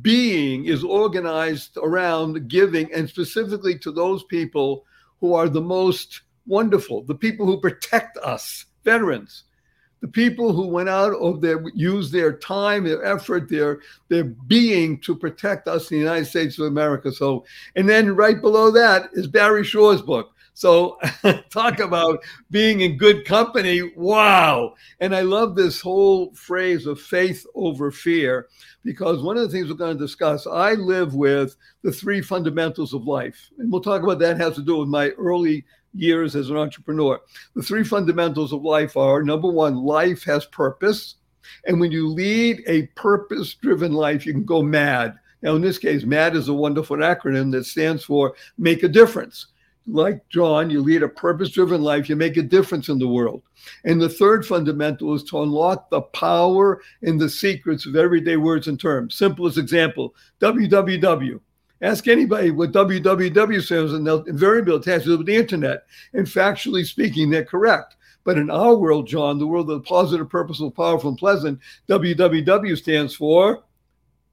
being 0.01 0.65
is 0.65 0.83
organized 0.83 1.77
around 1.77 2.47
giving 2.47 2.91
and 2.93 3.09
specifically 3.09 3.77
to 3.79 3.91
those 3.91 4.23
people 4.23 4.85
who 5.19 5.33
are 5.33 5.49
the 5.49 5.61
most 5.61 6.21
wonderful, 6.45 7.03
the 7.03 7.15
people 7.15 7.45
who 7.45 7.59
protect 7.59 8.17
us, 8.17 8.65
veterans, 8.83 9.43
the 10.01 10.07
people 10.09 10.51
who 10.51 10.67
went 10.67 10.89
out 10.89 11.13
of 11.13 11.39
their 11.39 11.63
use 11.73 12.11
their 12.11 12.33
time, 12.33 12.83
their 12.83 13.05
effort, 13.05 13.49
their 13.49 13.79
their 14.09 14.25
being 14.25 14.99
to 14.99 15.15
protect 15.15 15.65
us 15.67 15.89
in 15.91 15.97
the 15.97 16.03
United 16.03 16.25
States 16.25 16.59
of 16.59 16.65
America. 16.65 17.09
So, 17.09 17.45
and 17.77 17.87
then 17.87 18.13
right 18.13 18.41
below 18.41 18.69
that 18.71 19.09
is 19.13 19.27
Barry 19.27 19.63
Shore's 19.63 20.01
book, 20.01 20.32
so 20.53 20.99
talk 21.49 21.79
about 21.79 22.23
being 22.51 22.81
in 22.81 22.97
good 22.97 23.25
company. 23.25 23.91
Wow. 23.95 24.75
And 24.99 25.15
I 25.15 25.21
love 25.21 25.55
this 25.55 25.81
whole 25.81 26.33
phrase 26.33 26.85
of 26.85 27.01
faith 27.01 27.45
over 27.55 27.91
fear 27.91 28.47
because 28.83 29.21
one 29.21 29.37
of 29.37 29.43
the 29.43 29.49
things 29.49 29.69
we're 29.69 29.75
going 29.75 29.97
to 29.97 30.03
discuss, 30.03 30.45
I 30.45 30.73
live 30.73 31.15
with 31.15 31.55
the 31.81 31.91
three 31.91 32.21
fundamentals 32.21 32.93
of 32.93 33.07
life. 33.07 33.49
And 33.57 33.71
we'll 33.71 33.81
talk 33.81 34.03
about 34.03 34.19
that 34.19 34.37
has 34.37 34.55
to 34.55 34.61
do 34.61 34.77
with 34.77 34.89
my 34.89 35.09
early 35.11 35.65
years 35.93 36.35
as 36.35 36.49
an 36.49 36.57
entrepreneur. 36.57 37.19
The 37.55 37.63
three 37.63 37.83
fundamentals 37.83 38.53
of 38.53 38.63
life 38.63 38.95
are 38.95 39.23
number 39.23 39.49
one, 39.49 39.75
life 39.75 40.23
has 40.25 40.45
purpose. 40.45 41.15
And 41.65 41.79
when 41.79 41.91
you 41.91 42.07
lead 42.07 42.63
a 42.67 42.87
purpose 42.95 43.53
driven 43.55 43.93
life, 43.93 44.25
you 44.25 44.33
can 44.33 44.45
go 44.45 44.61
mad. 44.61 45.15
Now, 45.41 45.55
in 45.55 45.61
this 45.61 45.77
case, 45.77 46.05
MAD 46.05 46.37
is 46.37 46.47
a 46.47 46.53
wonderful 46.53 46.97
acronym 46.97 47.51
that 47.51 47.65
stands 47.65 48.03
for 48.05 48.33
make 48.57 48.81
a 48.81 48.87
difference 48.87 49.47
like 49.87 50.27
John, 50.29 50.69
you 50.69 50.81
lead 50.81 51.03
a 51.03 51.09
purpose 51.09 51.49
driven 51.49 51.81
life, 51.81 52.09
you 52.09 52.15
make 52.15 52.37
a 52.37 52.41
difference 52.41 52.89
in 52.89 52.99
the 52.99 53.07
world. 53.07 53.41
And 53.83 54.01
the 54.01 54.09
third 54.09 54.45
fundamental 54.45 55.13
is 55.13 55.23
to 55.25 55.41
unlock 55.41 55.89
the 55.89 56.01
power 56.01 56.81
and 57.01 57.19
the 57.19 57.29
secrets 57.29 57.85
of 57.85 57.95
everyday 57.95 58.37
words 58.37 58.67
and 58.67 58.79
terms. 58.79 59.15
Simplest 59.15 59.57
example 59.57 60.15
www. 60.41 61.39
Ask 61.81 62.07
anybody 62.07 62.51
what 62.51 62.71
www 62.71 63.61
stands 63.61 63.93
and 63.93 64.07
they'll 64.07 64.23
invariably 64.23 64.75
attach 64.75 65.05
it 65.05 65.17
with 65.17 65.25
the 65.25 65.35
internet. 65.35 65.85
And 66.13 66.25
factually 66.25 66.85
speaking, 66.85 67.29
they're 67.29 67.43
correct. 67.43 67.97
But 68.23 68.37
in 68.37 68.49
our 68.49 68.75
world, 68.75 69.07
John, 69.07 69.37
the 69.37 69.47
world 69.47 69.69
of 69.69 69.83
positive, 69.83 70.29
purposeful, 70.29 70.71
powerful, 70.71 71.09
and 71.09 71.17
pleasant, 71.17 71.59
www 71.89 72.77
stands 72.77 73.13
for 73.15 73.63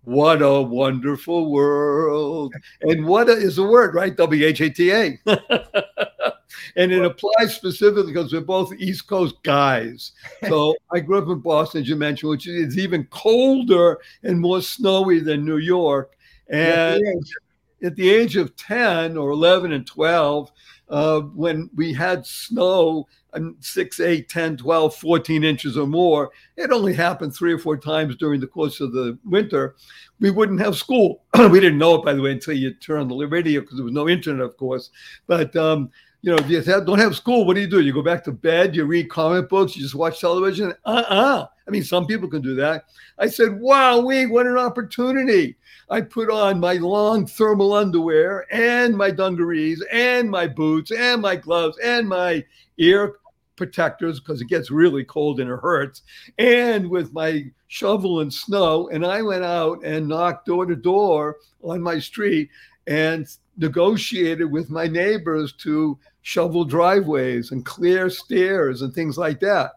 what 0.04 0.42
a 0.42 0.62
wonderful 0.62 1.50
world. 1.50 2.54
And 2.83 3.07
what 3.07 3.28
a, 3.28 3.33
is 3.33 3.59
a 3.59 3.62
word, 3.62 3.95
right? 3.95 4.16
W 4.16 4.47
H 4.47 4.61
A 4.61 4.71
T 4.71 4.92
A. 4.92 5.19
And 6.76 6.92
it 6.92 7.04
applies 7.04 7.54
specifically 7.54 8.12
because 8.12 8.33
we're 8.33 8.40
both 8.40 8.73
East 8.75 9.07
Coast 9.07 9.37
guys. 9.42 10.12
So 10.49 10.75
I 10.92 11.00
grew 11.00 11.19
up 11.19 11.28
in 11.28 11.40
Boston, 11.40 11.83
as 11.83 11.88
you 11.88 11.97
mentioned, 11.97 12.30
which 12.30 12.47
is 12.47 12.78
even 12.78 13.04
colder 13.07 13.99
and 14.23 14.40
more 14.40 14.62
snowy 14.62 15.21
than 15.21 15.45
New 15.45 15.59
York. 15.59 16.16
And 16.49 17.25
at 17.83 17.97
the 17.97 18.11
age 18.11 18.37
of 18.37 18.57
10 18.57 19.16
or 19.16 19.30
11 19.30 19.73
and 19.73 19.87
12, 19.87 20.50
uh, 20.90 21.20
when 21.20 21.70
we 21.75 21.92
had 21.92 22.26
snow, 22.26 23.06
um, 23.32 23.56
6, 23.61 24.00
8, 24.00 24.28
10, 24.28 24.56
12, 24.56 24.94
14 24.97 25.44
inches 25.44 25.78
or 25.78 25.87
more, 25.87 26.30
it 26.56 26.73
only 26.73 26.92
happened 26.92 27.35
three 27.35 27.52
or 27.52 27.59
four 27.59 27.76
times 27.76 28.16
during 28.16 28.40
the 28.40 28.47
course 28.47 28.80
of 28.80 28.92
the 28.92 29.16
winter. 29.25 29.76
We 30.18 30.30
wouldn't 30.30 30.61
have 30.61 30.76
school. 30.76 31.23
we 31.50 31.61
didn't 31.61 31.78
know 31.78 31.94
it, 31.94 32.04
by 32.04 32.12
the 32.12 32.23
way, 32.23 32.32
until 32.32 32.54
you 32.54 32.75
turned 32.75 33.12
on 33.12 33.18
the 33.18 33.26
radio 33.26 33.61
because 33.61 33.76
there 33.76 33.85
was 33.85 33.94
no 33.94 34.09
internet, 34.09 34.44
of 34.44 34.56
course. 34.56 34.90
But 35.26 35.54
um, 35.54 35.90
you 36.22 36.30
know, 36.30 36.36
if 36.36 36.50
you 36.50 36.62
don't 36.62 36.98
have 36.98 37.16
school, 37.16 37.46
what 37.46 37.54
do 37.54 37.60
you 37.60 37.66
do? 37.66 37.80
You 37.80 37.92
go 37.92 38.02
back 38.02 38.24
to 38.24 38.32
bed, 38.32 38.76
you 38.76 38.84
read 38.84 39.08
comic 39.08 39.48
books, 39.48 39.74
you 39.74 39.82
just 39.82 39.94
watch 39.94 40.20
television. 40.20 40.74
Uh 40.84 41.04
uh 41.08 41.46
I 41.66 41.70
mean, 41.70 41.84
some 41.84 42.06
people 42.06 42.28
can 42.28 42.42
do 42.42 42.54
that. 42.56 42.84
I 43.18 43.28
said, 43.28 43.60
wow, 43.60 44.00
we 44.00 44.26
what 44.26 44.46
an 44.46 44.58
opportunity. 44.58 45.56
I 45.88 46.02
put 46.02 46.30
on 46.30 46.60
my 46.60 46.74
long 46.74 47.26
thermal 47.26 47.72
underwear 47.72 48.46
and 48.52 48.96
my 48.96 49.10
dungarees 49.10 49.84
and 49.90 50.30
my 50.30 50.46
boots 50.46 50.90
and 50.90 51.22
my 51.22 51.36
gloves 51.36 51.78
and 51.82 52.08
my 52.08 52.44
ear 52.78 53.16
protectors 53.56 54.20
because 54.20 54.40
it 54.40 54.48
gets 54.48 54.70
really 54.70 55.04
cold 55.04 55.38
and 55.38 55.50
it 55.50 55.60
hurts, 55.60 56.02
and 56.38 56.88
with 56.88 57.12
my 57.12 57.44
shovel 57.68 58.20
and 58.20 58.32
snow. 58.32 58.88
And 58.88 59.04
I 59.04 59.22
went 59.22 59.44
out 59.44 59.84
and 59.84 60.08
knocked 60.08 60.46
door 60.46 60.66
to 60.66 60.76
door 60.76 61.36
on 61.62 61.82
my 61.82 61.98
street 61.98 62.50
and 62.86 63.28
negotiated 63.60 64.50
with 64.50 64.70
my 64.70 64.86
neighbors 64.88 65.52
to 65.52 65.98
shovel 66.22 66.64
driveways 66.64 67.52
and 67.52 67.64
clear 67.64 68.10
stairs 68.10 68.82
and 68.82 68.92
things 68.92 69.16
like 69.16 69.38
that. 69.40 69.72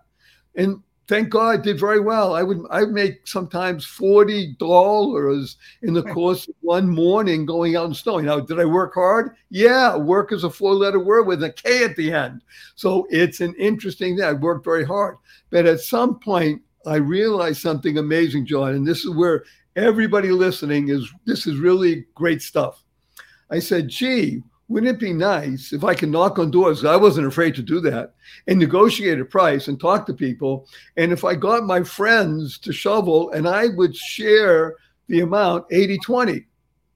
And 0.56 0.82
thank 1.08 1.30
God 1.30 1.60
I 1.60 1.62
did 1.62 1.80
very 1.80 2.00
well. 2.00 2.34
I 2.34 2.44
would 2.44 2.66
I 2.72 2.86
make 2.86 3.28
sometimes 3.28 3.86
forty 3.86 4.56
dollars 4.58 5.58
in 5.82 5.94
the 5.94 6.04
course 6.04 6.48
of 6.48 6.56
one 6.62 6.90
morning 6.90 7.46
going 7.46 7.76
out 7.76 7.86
and 7.86 7.96
snowing. 7.96 8.26
Now, 8.26 8.40
did 8.40 8.60
I 8.60 8.66
work 8.66 8.94
hard? 8.94 9.36
Yeah, 9.50 9.98
work 9.98 10.32
is 10.32 10.44
a 10.44 10.50
four-letter 10.50 11.00
word 11.00 11.24
with 11.24 11.44
a 11.44 11.52
K 11.52 11.84
at 11.84 11.96
the 11.96 12.14
end. 12.14 12.42
So 12.76 13.06
it's 13.10 13.42
an 13.42 13.54
interesting 13.56 14.16
thing. 14.16 14.26
I 14.26 14.34
worked 14.34 14.64
very 14.64 14.86
hard. 14.86 15.18
But 15.50 15.66
at 15.66 15.82
some 15.82 16.20
point 16.20 16.62
I 16.86 16.96
realized 16.96 17.62
something 17.62 17.98
amazing, 17.98 18.46
John, 18.46 18.76
and 18.76 18.88
this 18.88 19.04
is 19.06 19.14
where 19.16 19.44
everybody 19.76 20.30
listening 20.30 20.90
is 20.90 21.12
this 21.26 21.48
is 21.48 21.58
really 21.58 22.06
great 22.16 22.42
stuff. 22.42 22.84
I 23.54 23.60
said, 23.60 23.88
gee, 23.88 24.42
wouldn't 24.68 24.96
it 24.96 25.00
be 25.00 25.14
nice 25.14 25.74
if 25.74 25.84
I 25.84 25.94
could 25.94 26.10
knock 26.10 26.40
on 26.40 26.50
doors? 26.50 26.84
I 26.84 26.96
wasn't 26.96 27.28
afraid 27.28 27.54
to 27.54 27.62
do 27.62 27.80
that 27.82 28.16
and 28.48 28.58
negotiate 28.58 29.20
a 29.20 29.26
price 29.26 29.68
and 29.68 29.80
talk 29.80 30.08
to 30.08 30.14
people. 30.14 30.68
And 30.98 31.12
if 31.12 31.24
I 31.24 31.36
got 31.36 31.64
my 31.64 31.84
friends 31.84 32.58
to 32.60 32.74
shovel 32.74 33.30
and 33.30 33.48
I 33.48 33.68
would 33.68 33.96
share 33.96 34.76
the 35.08 35.20
amount 35.20 35.68
80 35.70 36.00
20 36.00 36.46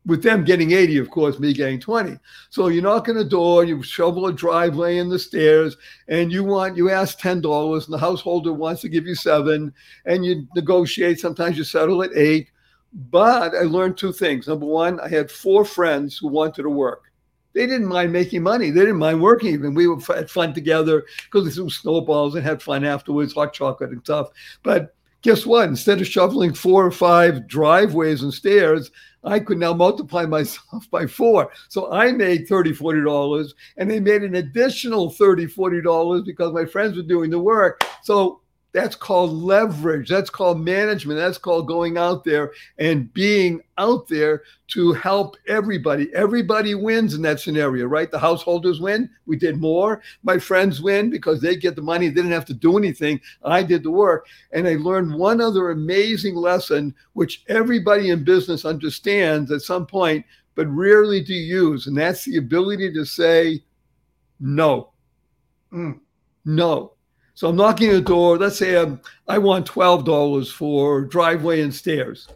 with 0.08 0.24
them 0.24 0.44
getting 0.44 0.72
80, 0.72 0.98
of 0.98 1.12
course, 1.12 1.38
me 1.38 1.54
getting 1.54 1.80
20. 1.80 2.18
So 2.50 2.70
you 2.70 2.82
knock 2.82 3.08
on 3.08 3.18
a 3.18 3.24
door, 3.24 3.64
you 3.64 3.84
shovel 3.84 4.26
a 4.26 4.34
driveway 4.34 4.98
and 4.98 5.12
the 5.12 5.20
stairs, 5.20 5.78
and 6.08 6.32
you 6.32 6.44
want 6.44 6.76
you 6.76 6.90
ask 6.90 7.20
$10, 7.20 7.86
and 7.86 7.94
the 7.94 8.00
householder 8.00 8.52
wants 8.52 8.82
to 8.82 8.90
give 8.90 9.06
you 9.06 9.14
seven, 9.14 9.72
and 10.06 10.26
you 10.26 10.48
negotiate. 10.56 11.20
Sometimes 11.20 11.56
you 11.56 11.64
settle 11.64 12.02
at 12.02 12.16
eight. 12.16 12.50
But 12.94 13.54
I 13.54 13.62
learned 13.62 13.98
two 13.98 14.14
things. 14.14 14.48
Number 14.48 14.66
one, 14.66 15.00
I 15.00 15.10
had 15.10 15.30
four 15.30 15.66
friends 15.66 16.18
who 16.18 16.28
wanted 16.28 16.64
to 16.64 16.70
work 16.70 17.08
they 17.58 17.66
didn't 17.66 17.88
mind 17.88 18.14
making 18.14 18.44
money. 18.44 18.70
They 18.70 18.82
didn't 18.82 19.00
mind 19.00 19.20
working 19.20 19.52
even. 19.52 19.74
We 19.74 19.88
were, 19.88 20.00
had 20.00 20.30
fun 20.30 20.54
together 20.54 21.06
because 21.26 21.46
we 21.46 21.52
threw 21.52 21.72
snowballs 21.72 22.36
and 22.36 22.44
had 22.44 22.62
fun 22.62 22.86
afterwards, 22.86 23.34
hot 23.34 23.52
chocolate 23.52 23.90
and 23.90 24.02
stuff. 24.02 24.30
But 24.62 24.94
guess 25.24 25.44
what? 25.44 25.68
Instead 25.68 26.00
of 26.00 26.06
shoveling 26.06 26.54
four 26.54 26.86
or 26.86 26.92
five 26.92 27.48
driveways 27.48 28.22
and 28.22 28.32
stairs, 28.32 28.92
I 29.24 29.40
could 29.40 29.58
now 29.58 29.74
multiply 29.74 30.26
myself 30.28 30.90
by 30.92 31.08
four. 31.08 31.52
So 31.68 31.92
I 31.92 32.12
made 32.12 32.48
$30, 32.48 32.78
$40 32.78 33.54
and 33.78 33.90
they 33.90 34.00
made 34.00 34.22
an 34.22 34.36
additional 34.36 35.10
$30, 35.10 35.52
$40 35.52 36.26
because 36.26 36.54
my 36.54 36.66
friends 36.66 36.96
were 36.96 37.02
doing 37.02 37.32
the 37.32 37.40
work. 37.40 37.84
So 38.04 38.42
that's 38.78 38.96
called 38.96 39.34
leverage. 39.34 40.08
That's 40.08 40.30
called 40.30 40.60
management. 40.60 41.18
That's 41.18 41.40
called 41.40 41.68
going 41.68 41.98
out 41.98 42.24
there 42.24 42.52
and 42.78 43.12
being 43.12 43.64
out 43.80 44.08
there 44.08 44.44
to 44.68 44.94
help 44.94 45.36
everybody. 45.48 46.14
Everybody 46.14 46.76
wins 46.76 47.16
in 47.16 47.24
that 47.24 47.40
scenario, 47.40 47.88
right? 47.88 48.12
The 48.12 48.20
householders 48.20 48.80
win. 48.80 49.10
We 49.26 49.36
did 49.36 49.60
more. 49.60 50.04
My 50.22 50.38
friends 50.38 50.80
win 50.80 51.10
because 51.10 51.42
they 51.42 51.56
get 51.56 51.76
the 51.76 51.82
money. 51.82 52.08
They 52.08 52.14
didn't 52.14 52.34
have 52.34 52.46
to 52.46 52.54
do 52.54 52.78
anything. 52.78 53.20
I 53.44 53.64
did 53.64 53.82
the 53.82 53.90
work. 53.90 54.28
And 54.52 54.68
I 54.68 54.76
learned 54.76 55.12
one 55.12 55.42
other 55.42 55.72
amazing 55.72 56.36
lesson, 56.36 56.94
which 57.14 57.46
everybody 57.48 58.12
in 58.12 58.24
business 58.24 58.64
understands 58.64 59.52
at 59.52 59.64
some 59.64 59.88
point, 59.88 60.24
but 60.54 60.68
rarely 60.68 61.24
do 61.24 61.34
use. 61.34 61.88
And 61.88 61.98
that's 61.98 62.26
the 62.26 62.38
ability 62.38 62.94
to 62.94 63.06
say 63.06 63.64
no. 64.40 64.92
Mm. 65.74 66.00
No 66.46 66.97
so 67.38 67.50
I'm 67.50 67.56
knocking 67.56 67.92
the 67.92 68.02
door. 68.02 68.40
Let's 68.40 68.58
say 68.58 68.76
I'm, 68.76 69.00
I 69.28 69.38
want 69.38 69.70
$12 69.70 70.52
for 70.52 71.02
driveway 71.02 71.62
and 71.62 71.72
stairs. 71.72 72.28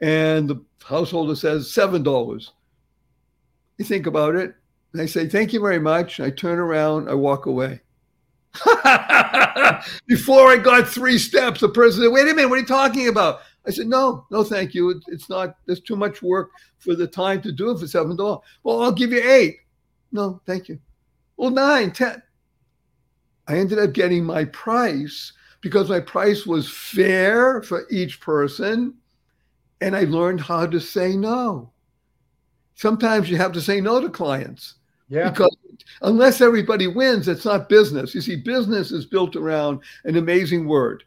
And 0.00 0.48
the 0.48 0.64
householder 0.82 1.36
says 1.36 1.66
$7. 1.66 2.48
You 3.76 3.84
think 3.84 4.06
about 4.06 4.36
it. 4.36 4.54
And 4.94 5.02
I 5.02 5.04
say, 5.04 5.28
thank 5.28 5.52
you 5.52 5.60
very 5.60 5.78
much. 5.78 6.18
I 6.18 6.30
turn 6.30 6.58
around, 6.58 7.10
I 7.10 7.14
walk 7.14 7.44
away. 7.44 7.82
Before 10.06 10.48
I 10.48 10.56
got 10.56 10.88
three 10.88 11.18
steps, 11.18 11.60
the 11.60 11.68
person 11.68 12.04
said, 12.04 12.10
wait 12.10 12.22
a 12.22 12.34
minute, 12.34 12.48
what 12.48 12.56
are 12.56 12.62
you 12.62 12.66
talking 12.66 13.08
about? 13.08 13.40
I 13.66 13.70
said, 13.70 13.86
no, 13.86 14.24
no, 14.30 14.44
thank 14.44 14.72
you. 14.72 14.98
It's 15.08 15.28
not, 15.28 15.56
there's 15.66 15.82
too 15.82 15.94
much 15.94 16.22
work 16.22 16.48
for 16.78 16.94
the 16.94 17.06
time 17.06 17.42
to 17.42 17.52
do 17.52 17.72
it 17.72 17.80
for 17.80 17.84
$7. 17.84 18.40
Well, 18.62 18.80
I'll 18.80 18.92
give 18.92 19.12
you 19.12 19.22
eight. 19.30 19.58
No, 20.10 20.40
thank 20.46 20.70
you. 20.70 20.78
Well, 21.36 21.50
nine, 21.50 21.92
ten. 21.92 22.22
I 23.48 23.56
ended 23.58 23.78
up 23.78 23.94
getting 23.94 24.24
my 24.24 24.44
price 24.44 25.32
because 25.60 25.88
my 25.88 26.00
price 26.00 26.46
was 26.46 26.70
fair 26.70 27.62
for 27.62 27.86
each 27.90 28.20
person. 28.20 28.94
And 29.80 29.96
I 29.96 30.04
learned 30.04 30.40
how 30.40 30.66
to 30.66 30.80
say 30.80 31.16
no. 31.16 31.72
Sometimes 32.74 33.30
you 33.30 33.36
have 33.38 33.52
to 33.52 33.60
say 33.60 33.80
no 33.80 34.00
to 34.00 34.08
clients. 34.08 34.74
Yeah. 35.08 35.30
Because 35.30 35.56
unless 36.02 36.40
everybody 36.40 36.86
wins, 36.86 37.26
it's 37.26 37.44
not 37.44 37.68
business. 37.68 38.14
You 38.14 38.20
see, 38.20 38.36
business 38.36 38.92
is 38.92 39.06
built 39.06 39.34
around 39.34 39.80
an 40.04 40.16
amazing 40.16 40.68
word. 40.68 41.04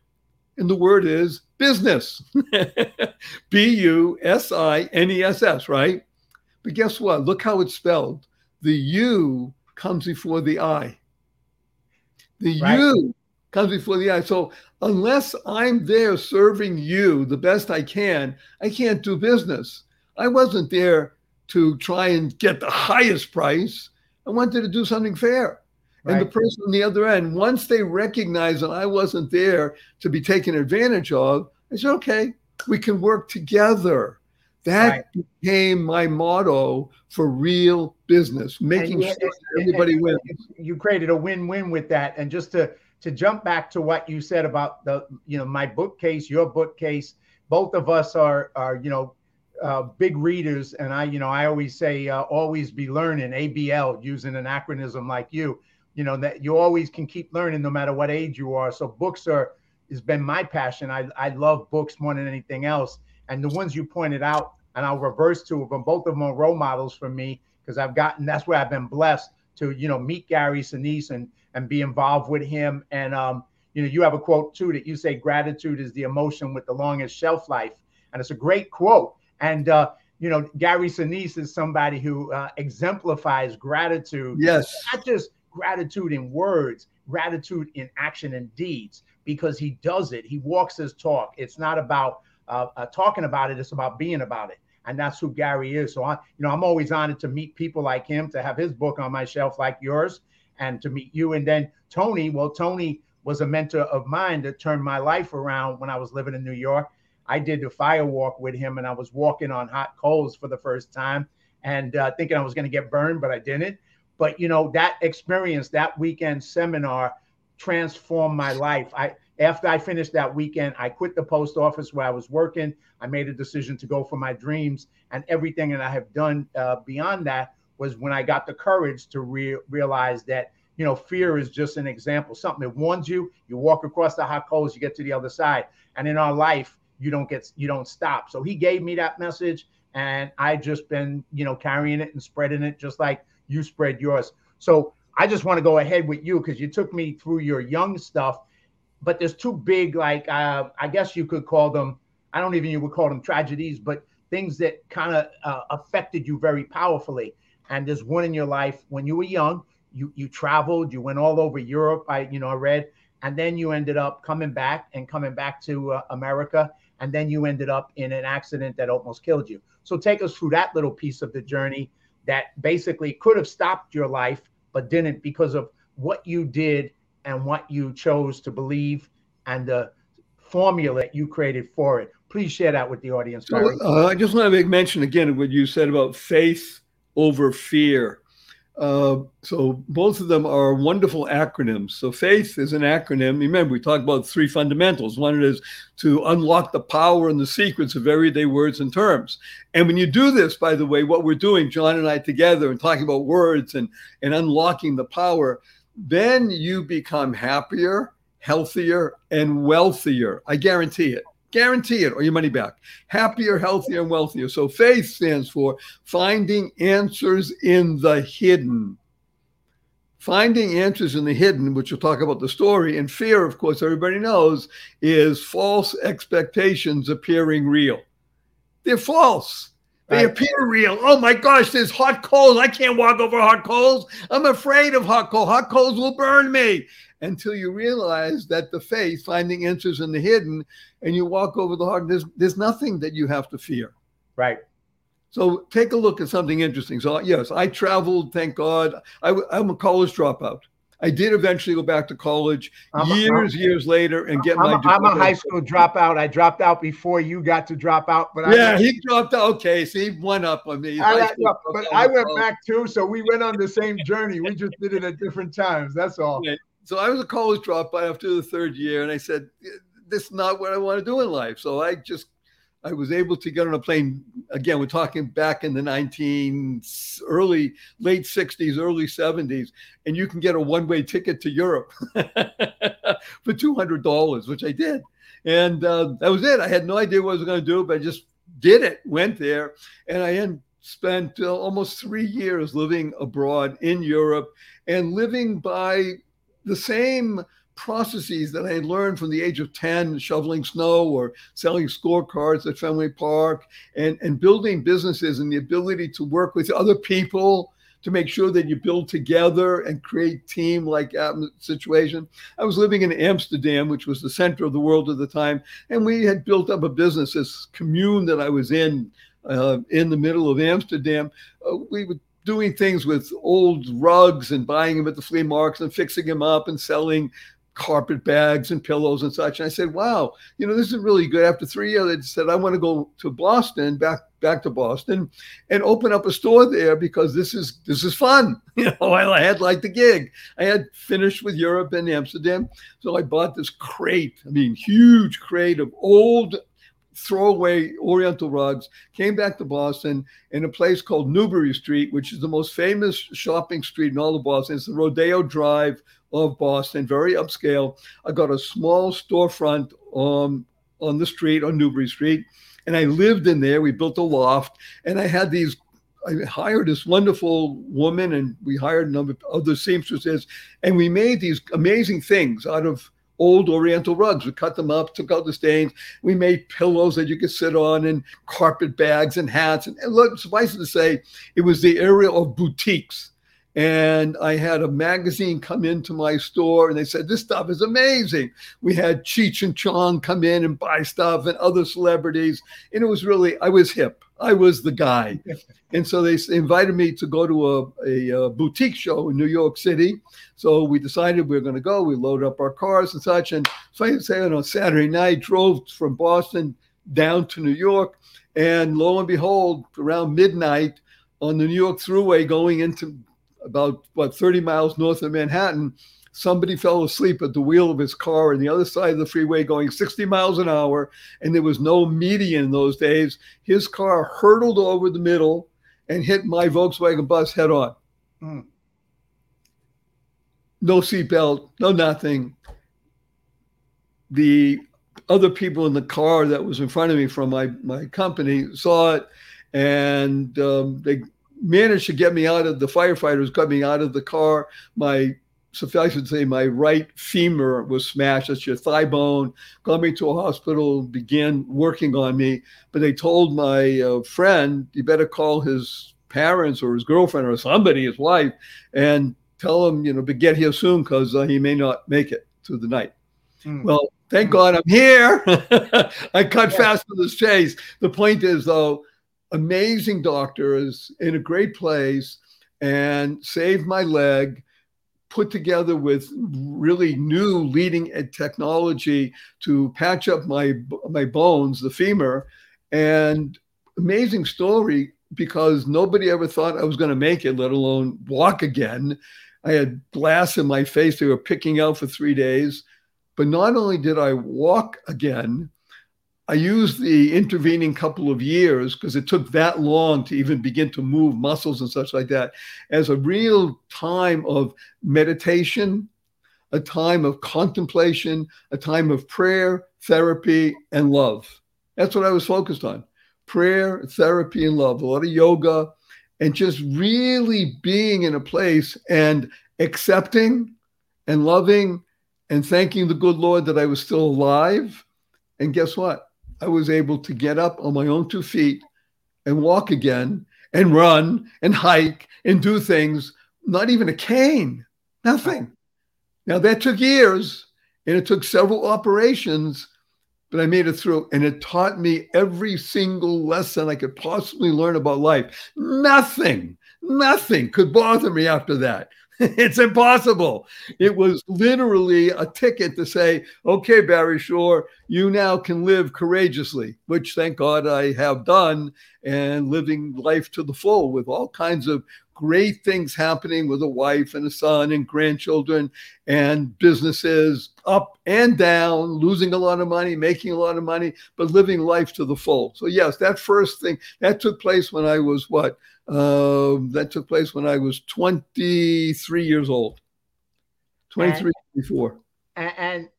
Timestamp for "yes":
84.39-84.73, 247.19-247.49, 572.87-573.17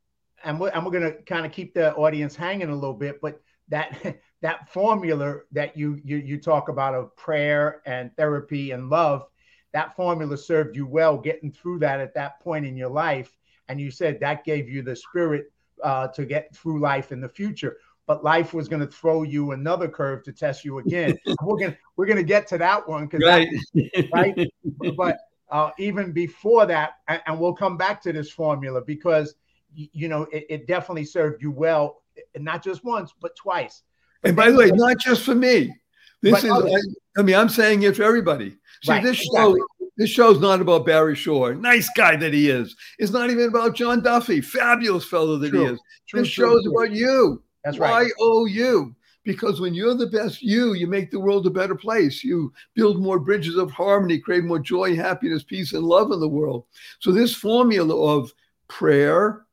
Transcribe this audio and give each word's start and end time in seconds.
and 0.42 0.58
we're, 0.58 0.70
and 0.70 0.84
we're 0.84 0.98
going 0.98 1.12
to 1.12 1.22
kind 1.22 1.46
of 1.46 1.52
keep 1.52 1.74
the 1.74 1.94
audience 1.94 2.34
hanging 2.34 2.70
a 2.70 2.74
little 2.74 2.92
bit, 2.92 3.20
but 3.20 3.40
that 3.68 4.18
that 4.42 4.68
formula 4.68 5.38
that 5.52 5.76
you 5.76 6.00
you 6.04 6.18
you 6.18 6.38
talk 6.38 6.68
about 6.68 6.94
of 6.94 7.16
prayer 7.16 7.80
and 7.86 8.14
therapy 8.16 8.72
and 8.72 8.90
love, 8.90 9.26
that 9.72 9.96
formula 9.96 10.36
served 10.36 10.76
you 10.76 10.86
well 10.86 11.16
getting 11.16 11.50
through 11.50 11.78
that 11.78 12.00
at 12.00 12.14
that 12.14 12.40
point 12.40 12.66
in 12.66 12.76
your 12.76 12.90
life. 12.90 13.36
And 13.68 13.80
you 13.80 13.90
said 13.90 14.20
that 14.20 14.44
gave 14.44 14.68
you 14.68 14.82
the 14.82 14.94
spirit 14.94 15.50
uh, 15.82 16.08
to 16.08 16.26
get 16.26 16.54
through 16.54 16.80
life 16.80 17.12
in 17.12 17.20
the 17.20 17.28
future 17.28 17.78
but 18.06 18.24
life 18.24 18.52
was 18.52 18.68
going 18.68 18.80
to 18.80 18.86
throw 18.86 19.22
you 19.22 19.52
another 19.52 19.88
curve 19.88 20.22
to 20.24 20.32
test 20.32 20.64
you 20.64 20.78
again. 20.78 21.16
we're 21.42 21.56
going 21.56 21.76
we're 21.96 22.06
going 22.06 22.18
to 22.18 22.24
get 22.24 22.46
to 22.48 22.58
that 22.58 22.86
one 22.88 23.06
because 23.06 23.24
right, 23.24 23.48
that, 23.74 24.08
right. 24.12 24.96
But 24.96 25.18
uh, 25.50 25.70
even 25.78 26.12
before 26.12 26.66
that, 26.66 26.94
and, 27.08 27.22
and, 27.26 27.38
we'll 27.38 27.54
come 27.54 27.76
back 27.76 28.02
to 28.02 28.12
this 28.12 28.30
formula 28.30 28.80
because 28.80 29.34
you 29.74 30.08
know 30.08 30.22
it, 30.32 30.46
it 30.48 30.66
definitely 30.66 31.04
served 31.04 31.42
you 31.42 31.50
well, 31.50 32.02
not 32.36 32.62
just 32.62 32.84
once 32.84 33.14
but 33.20 33.36
twice. 33.36 33.82
And 34.24 34.36
by 34.36 34.50
the 34.50 34.56
way, 34.56 34.70
not 34.72 34.98
just 34.98 35.22
for 35.22 35.34
me. 35.34 35.74
This 36.22 36.44
is 36.44 36.50
I, 36.50 37.20
I, 37.20 37.22
mean 37.22 37.34
I'm 37.34 37.48
saying 37.48 37.82
it 37.82 37.96
for 37.96 38.04
everybody. 38.04 38.56
See, 38.84 38.92
right, 38.92 39.02
this 39.02 39.16
show 39.16 39.50
exactly. 39.50 39.86
this 39.96 40.10
show's 40.10 40.40
not 40.40 40.60
about 40.60 40.86
Barry 40.86 41.16
Shore, 41.16 41.54
nice 41.54 41.90
guy 41.96 42.14
that 42.16 42.32
he 42.32 42.48
is. 42.48 42.76
It's 42.98 43.10
not 43.10 43.30
even 43.30 43.48
about 43.48 43.74
John 43.74 44.02
Duffy, 44.02 44.40
fabulous 44.40 45.04
fellow 45.04 45.36
that 45.38 45.50
true, 45.50 45.66
he 45.66 45.72
is. 45.72 45.80
True, 46.08 46.20
this 46.20 46.30
true, 46.30 46.46
show's 46.46 46.66
about 46.66 46.92
you. 46.92 47.42
That's 47.64 47.78
right. 47.78 48.10
Y-O-U. 48.18 48.94
Because 49.24 49.60
when 49.60 49.72
you're 49.72 49.94
the 49.94 50.08
best 50.08 50.42
you, 50.42 50.74
you 50.74 50.88
make 50.88 51.12
the 51.12 51.20
world 51.20 51.46
a 51.46 51.50
better 51.50 51.76
place. 51.76 52.24
You 52.24 52.52
build 52.74 53.00
more 53.00 53.20
bridges 53.20 53.56
of 53.56 53.70
harmony, 53.70 54.18
create 54.18 54.42
more 54.42 54.58
joy, 54.58 54.96
happiness, 54.96 55.44
peace, 55.44 55.72
and 55.74 55.84
love 55.84 56.10
in 56.10 56.18
the 56.18 56.28
world. 56.28 56.64
So, 56.98 57.12
this 57.12 57.32
formula 57.32 58.18
of 58.18 58.32
prayer, 58.66 59.46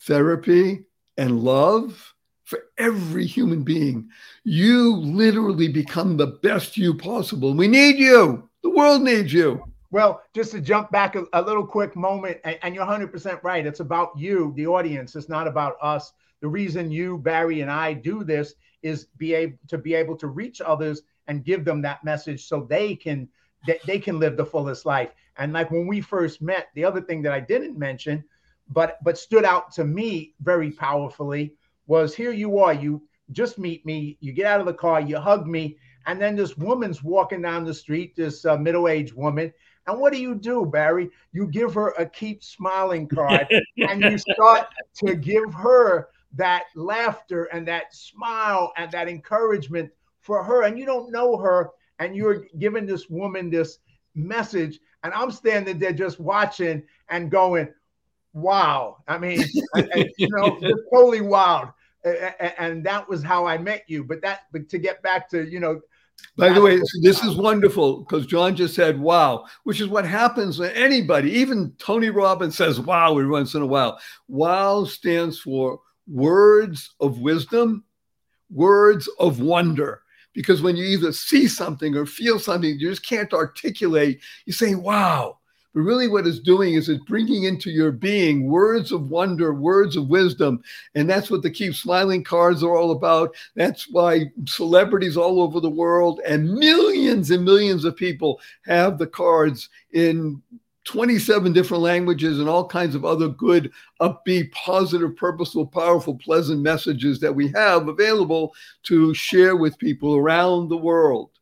therapy, 0.00 0.84
and 1.18 1.40
love 1.40 2.14
for 2.46 2.60
every 2.78 3.26
human 3.26 3.62
being, 3.62 4.08
you 4.44 4.96
literally 4.96 5.68
become 5.68 6.16
the 6.16 6.38
best 6.42 6.76
you 6.76 6.94
possible. 6.94 7.52
We 7.52 7.68
need 7.68 7.98
you. 7.98 8.48
The 8.62 8.70
world 8.70 9.02
needs 9.02 9.32
you. 9.32 9.62
Well, 9.90 10.22
just 10.34 10.52
to 10.52 10.60
jump 10.60 10.90
back 10.90 11.14
a, 11.14 11.24
a 11.32 11.42
little 11.42 11.66
quick 11.66 11.94
moment, 11.94 12.38
and, 12.44 12.58
and, 12.62 12.74
you're 12.74 12.86
100% 12.86 13.42
right. 13.42 13.66
It's 13.66 13.80
about 13.80 14.16
you, 14.16 14.52
the 14.56 14.66
audience. 14.66 15.14
It's 15.14 15.28
not 15.28 15.46
about 15.46 15.76
us 15.80 16.12
the 16.40 16.48
reason 16.48 16.90
you, 16.90 17.18
Barry, 17.18 17.62
and 17.62 17.70
I 17.70 17.92
do 17.92 18.22
this 18.22 18.54
is 18.82 19.06
be 19.16 19.34
able 19.34 19.58
to 19.68 19.78
be 19.78 19.94
able 19.94 20.16
to 20.16 20.28
reach 20.28 20.60
others 20.60 21.02
and 21.26 21.44
give 21.44 21.64
them 21.64 21.82
that 21.82 22.04
message 22.04 22.46
so 22.46 22.60
they 22.60 22.94
can 22.94 23.28
they, 23.66 23.80
they 23.86 23.98
can 23.98 24.20
live 24.20 24.36
the 24.36 24.46
fullest 24.46 24.86
life. 24.86 25.10
And 25.38 25.52
like 25.52 25.70
when 25.70 25.86
we 25.86 26.00
first 26.00 26.40
met, 26.40 26.68
the 26.74 26.84
other 26.84 27.00
thing 27.00 27.22
that 27.22 27.32
I 27.32 27.40
didn't 27.40 27.78
mention, 27.78 28.22
but 28.68 29.02
but 29.02 29.18
stood 29.18 29.44
out 29.44 29.72
to 29.72 29.84
me 29.84 30.34
very 30.40 30.70
powerfully 30.70 31.54
was 31.86 32.14
here 32.14 32.32
you 32.32 32.58
are, 32.58 32.74
you 32.74 33.02
just 33.32 33.58
meet 33.58 33.84
me, 33.84 34.16
you 34.20 34.32
get 34.32 34.46
out 34.46 34.60
of 34.60 34.66
the 34.66 34.74
car, 34.74 35.00
you 35.00 35.18
hug 35.18 35.46
me, 35.46 35.76
and 36.06 36.20
then 36.20 36.36
this 36.36 36.56
woman's 36.56 37.02
walking 37.02 37.42
down 37.42 37.64
the 37.64 37.74
street, 37.74 38.14
this 38.16 38.44
uh, 38.44 38.56
middle-aged 38.56 39.14
woman, 39.14 39.52
And 39.86 40.00
what 40.00 40.12
do 40.12 40.20
you 40.20 40.34
do, 40.34 40.64
Barry? 40.66 41.10
You 41.32 41.46
give 41.46 41.74
her 41.74 41.90
a 41.98 42.06
keep 42.06 42.42
smiling 42.42 43.08
card 43.08 43.46
and 43.76 44.02
you 44.02 44.18
start 44.18 44.68
to 45.04 45.14
give 45.14 45.52
her 45.54 46.08
that 46.34 46.64
laughter 46.74 47.44
and 47.44 47.66
that 47.68 47.94
smile 47.94 48.72
and 48.76 48.90
that 48.92 49.08
encouragement 49.08 49.90
for 50.20 50.42
her. 50.42 50.62
And 50.62 50.78
you 50.78 50.86
don't 50.86 51.12
know 51.12 51.36
her, 51.36 51.70
and 51.98 52.14
you're 52.14 52.46
giving 52.58 52.86
this 52.86 53.08
woman 53.08 53.50
this 53.50 53.78
message. 54.14 54.80
And 55.02 55.12
I'm 55.14 55.30
standing 55.30 55.78
there 55.78 55.92
just 55.92 56.18
watching 56.18 56.82
and 57.08 57.30
going, 57.30 57.68
wow. 58.32 58.98
I 59.08 59.18
mean, 59.18 59.44
you 60.18 60.28
know, 60.30 60.60
totally 60.92 61.20
wild. 61.20 61.68
And 62.58 62.84
that 62.84 63.08
was 63.08 63.22
how 63.22 63.46
I 63.46 63.58
met 63.58 63.84
you. 63.88 64.04
But 64.04 64.22
that, 64.22 64.42
but 64.52 64.68
to 64.68 64.78
get 64.78 65.02
back 65.02 65.28
to, 65.30 65.48
you 65.48 65.60
know, 65.60 65.80
by 66.36 66.50
the 66.50 66.60
way, 66.60 66.80
this 67.02 67.22
is 67.22 67.36
wonderful 67.36 67.98
because 68.00 68.26
John 68.26 68.56
just 68.56 68.74
said 68.74 68.98
wow, 68.98 69.46
which 69.64 69.80
is 69.80 69.88
what 69.88 70.06
happens 70.06 70.58
when 70.58 70.70
anybody, 70.70 71.30
even 71.32 71.74
Tony 71.78 72.10
Robbins 72.10 72.56
says 72.56 72.80
wow 72.80 73.12
every 73.12 73.28
once 73.28 73.54
in 73.54 73.62
a 73.62 73.66
while. 73.66 73.98
Wow 74.28 74.84
stands 74.84 75.38
for 75.38 75.80
words 76.06 76.94
of 77.00 77.18
wisdom, 77.18 77.84
words 78.50 79.08
of 79.18 79.40
wonder. 79.40 80.02
Because 80.32 80.60
when 80.60 80.76
you 80.76 80.84
either 80.84 81.12
see 81.12 81.48
something 81.48 81.96
or 81.96 82.04
feel 82.04 82.38
something, 82.38 82.78
you 82.78 82.90
just 82.90 83.06
can't 83.06 83.32
articulate, 83.32 84.20
you 84.44 84.52
say, 84.52 84.74
wow. 84.74 85.38
But 85.76 85.82
really, 85.82 86.08
what 86.08 86.26
it's 86.26 86.38
doing 86.38 86.72
is 86.72 86.88
it's 86.88 87.04
bringing 87.04 87.44
into 87.44 87.70
your 87.70 87.92
being 87.92 88.46
words 88.46 88.92
of 88.92 89.10
wonder, 89.10 89.52
words 89.52 89.94
of 89.94 90.08
wisdom. 90.08 90.62
And 90.94 91.08
that's 91.08 91.30
what 91.30 91.42
the 91.42 91.50
Keep 91.50 91.74
Smiling 91.74 92.24
cards 92.24 92.62
are 92.62 92.74
all 92.74 92.92
about. 92.92 93.36
That's 93.56 93.86
why 93.90 94.32
celebrities 94.46 95.18
all 95.18 95.38
over 95.38 95.60
the 95.60 95.68
world 95.68 96.22
and 96.26 96.50
millions 96.50 97.30
and 97.30 97.44
millions 97.44 97.84
of 97.84 97.94
people 97.94 98.40
have 98.64 98.96
the 98.96 99.06
cards 99.06 99.68
in 99.92 100.40
27 100.84 101.52
different 101.52 101.82
languages 101.82 102.40
and 102.40 102.48
all 102.48 102.66
kinds 102.66 102.94
of 102.94 103.04
other 103.04 103.28
good, 103.28 103.70
upbeat, 104.00 104.50
positive, 104.52 105.14
purposeful, 105.14 105.66
powerful, 105.66 106.14
pleasant 106.14 106.62
messages 106.62 107.20
that 107.20 107.34
we 107.34 107.48
have 107.48 107.86
available 107.88 108.54
to 108.84 109.12
share 109.12 109.56
with 109.56 109.78
people 109.78 110.16
around 110.16 110.70
the 110.70 110.76
world. 110.78 111.35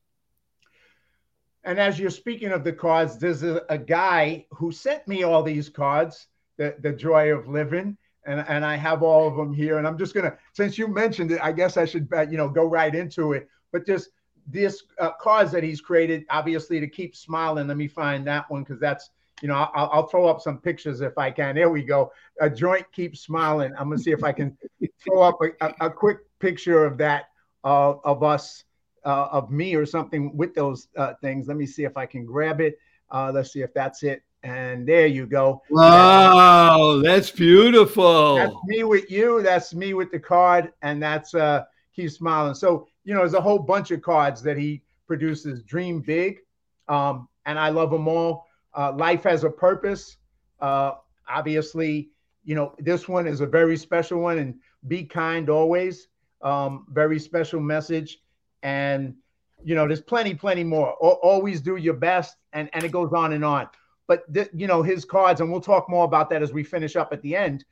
And 1.65 1.81
as 1.81 1.99
you're 1.99 2.11
speaking 2.11 2.53
of 2.53 2.63
the 2.63 2.73
cards, 2.73 3.19
there's 3.19 3.43
a, 3.43 3.63
a 3.71 3.79
guy 3.79 4.47
who 4.51 4.71
sent 4.71 5.07
me 5.09 5.23
all 5.23 5.43
these 5.43 5.69
cards, 5.69 6.29
the, 6.59 6.77
the 6.81 6.93
joy 6.93 7.33
of 7.33 7.49
living. 7.49 7.97
And, 8.27 8.45
and 8.49 8.65
I 8.65 8.77
have 8.77 9.03
all 9.03 9.29
of 9.29 9.37
them 9.37 9.53
here. 9.53 9.79
And 9.79 9.87
I'm 9.87 9.99
just 9.99 10.15
gonna, 10.15 10.37
since 10.53 10.79
you 10.79 10.89
mentioned 10.89 11.31
it, 11.31 11.41
I 11.43 11.53
guess 11.53 11.77
I 11.77 11.85
should, 11.85 12.09
you 12.31 12.37
know, 12.37 12.49
go 12.49 12.65
right 12.65 12.95
into 12.95 13.33
it. 13.33 13.49
But 13.73 13.87
just 13.87 14.11
this 14.47 14.83
uh, 14.99 15.13
cards 15.21 15.53
that 15.53 15.63
he's 15.63 15.81
created, 15.81 16.25
obviously 16.31 16.81
to 16.81 16.87
keep 16.87 17.17
smiling. 17.17 17.69
Let 17.69 17.77
me 17.77 17.89
find 17.89 18.27
that 18.27 18.51
one 18.51 18.63
because 18.63 18.81
that's, 18.81 19.11
you 19.43 19.49
know, 19.49 19.55
I'll, 19.55 19.91
I'll, 19.93 20.07
throw 20.07 20.27
up 20.27 20.41
some 20.41 20.59
pictures 20.59 21.01
if 21.01 21.19
I 21.19 21.31
can. 21.31 21.55
There 21.55 21.71
we 21.71 21.83
go. 21.83 22.13
A 22.41 22.49
joint 22.49 22.91
keeps 22.93 23.21
smiling. 23.21 23.73
I'm 23.79 23.89
gonna 23.89 23.99
see 23.99 24.13
if 24.13 24.23
I 24.23 24.33
can 24.33 24.57
throw 25.05 25.23
up 25.23 25.39
a, 25.43 25.67
a, 25.67 25.87
a 25.87 25.91
quick 25.91 26.19
picture 26.39 26.85
of 26.85 26.99
that 26.99 27.25
uh, 27.65 27.95
of 28.05 28.23
us 28.23 28.65
uh, 29.05 29.29
of 29.31 29.51
me 29.51 29.75
or 29.75 29.87
something 29.87 30.37
with 30.37 30.55
those 30.55 30.89
uh, 30.97 31.15
things. 31.21 31.49
Let 31.49 31.57
me 31.57 31.67
see 31.67 31.85
if 31.85 31.97
I 31.97 32.07
can 32.07 32.25
grab 32.25 32.61
it. 32.61 32.79
Uh, 33.11 33.31
let's 33.33 33.53
see 33.53 33.63
if 33.63 33.73
that's 33.75 34.03
it. 34.03 34.23
And 34.43 34.87
there 34.87 35.07
you 35.07 35.27
go. 35.27 35.63
Wow, 35.71 37.01
that's 37.03 37.31
beautiful. 37.31 38.37
That's 38.37 38.55
me 38.67 38.85
with 38.85 39.11
you. 39.11 39.43
That's 39.43 39.75
me 39.75 39.95
with 39.95 40.11
the 40.11 40.19
card, 40.19 40.73
and 40.83 41.03
that's 41.03 41.35
uh, 41.35 41.65
keep 41.95 42.11
smiling. 42.11 42.55
So 42.55 42.87
you 43.05 43.15
know, 43.15 43.21
there's 43.21 43.35
a 43.35 43.41
whole 43.41 43.59
bunch 43.59 43.91
of 43.91 44.03
cards 44.03 44.43
that 44.43 44.59
he 44.59 44.83
produces. 45.07 45.63
Dream 45.63 46.01
big, 46.01 46.41
um, 46.89 47.27
and 47.47 47.59
I 47.59 47.71
love 47.71 47.91
them 47.91 48.07
all. 48.07 48.47
Uh, 48.77 48.93
life 48.93 49.23
has 49.23 49.45
a 49.45 49.51
purpose. 49.51 50.19
Uh, 50.61 50.93
obviously, 51.27 52.11
you 52.45 52.55
know 52.55 52.75
this 52.79 53.09
one 53.09 53.27
is 53.27 53.41
a 53.41 53.47
very 53.47 53.79
special 53.79 54.21
one, 54.21 54.39
and 54.39 54.55
be 54.89 55.05
kind 55.05 55.49
always. 55.49 56.09
Um, 56.43 56.85
very 56.91 57.19
special 57.19 57.61
message 57.61 58.19
and 58.65 59.15
you 59.63 59.77
know 59.77 59.87
there's 59.87 60.01
plenty 60.01 60.35
plenty 60.35 60.65
more. 60.65 60.93
Always 60.95 61.61
do 61.61 61.77
your 61.77 61.95
best 61.95 62.37
and 62.53 62.69
and 62.73 62.83
it 62.83 62.91
goes 62.91 63.13
on 63.13 63.33
and 63.33 63.45
on. 63.45 63.69
But 64.09 64.33
th- 64.35 64.51
you 64.53 64.67
know 64.67 64.83
his 64.83 65.05
cards 65.05 65.41
and 65.41 65.53
we'll 65.53 65.61
talk 65.61 65.89
more 65.89 66.05
about 66.05 66.29
that 66.31 66.43
as 66.43 66.53
we 66.53 66.65
finish 66.65 66.97
up 66.97 67.13
at 67.13 67.23
the 67.23 67.37
end 67.37 67.65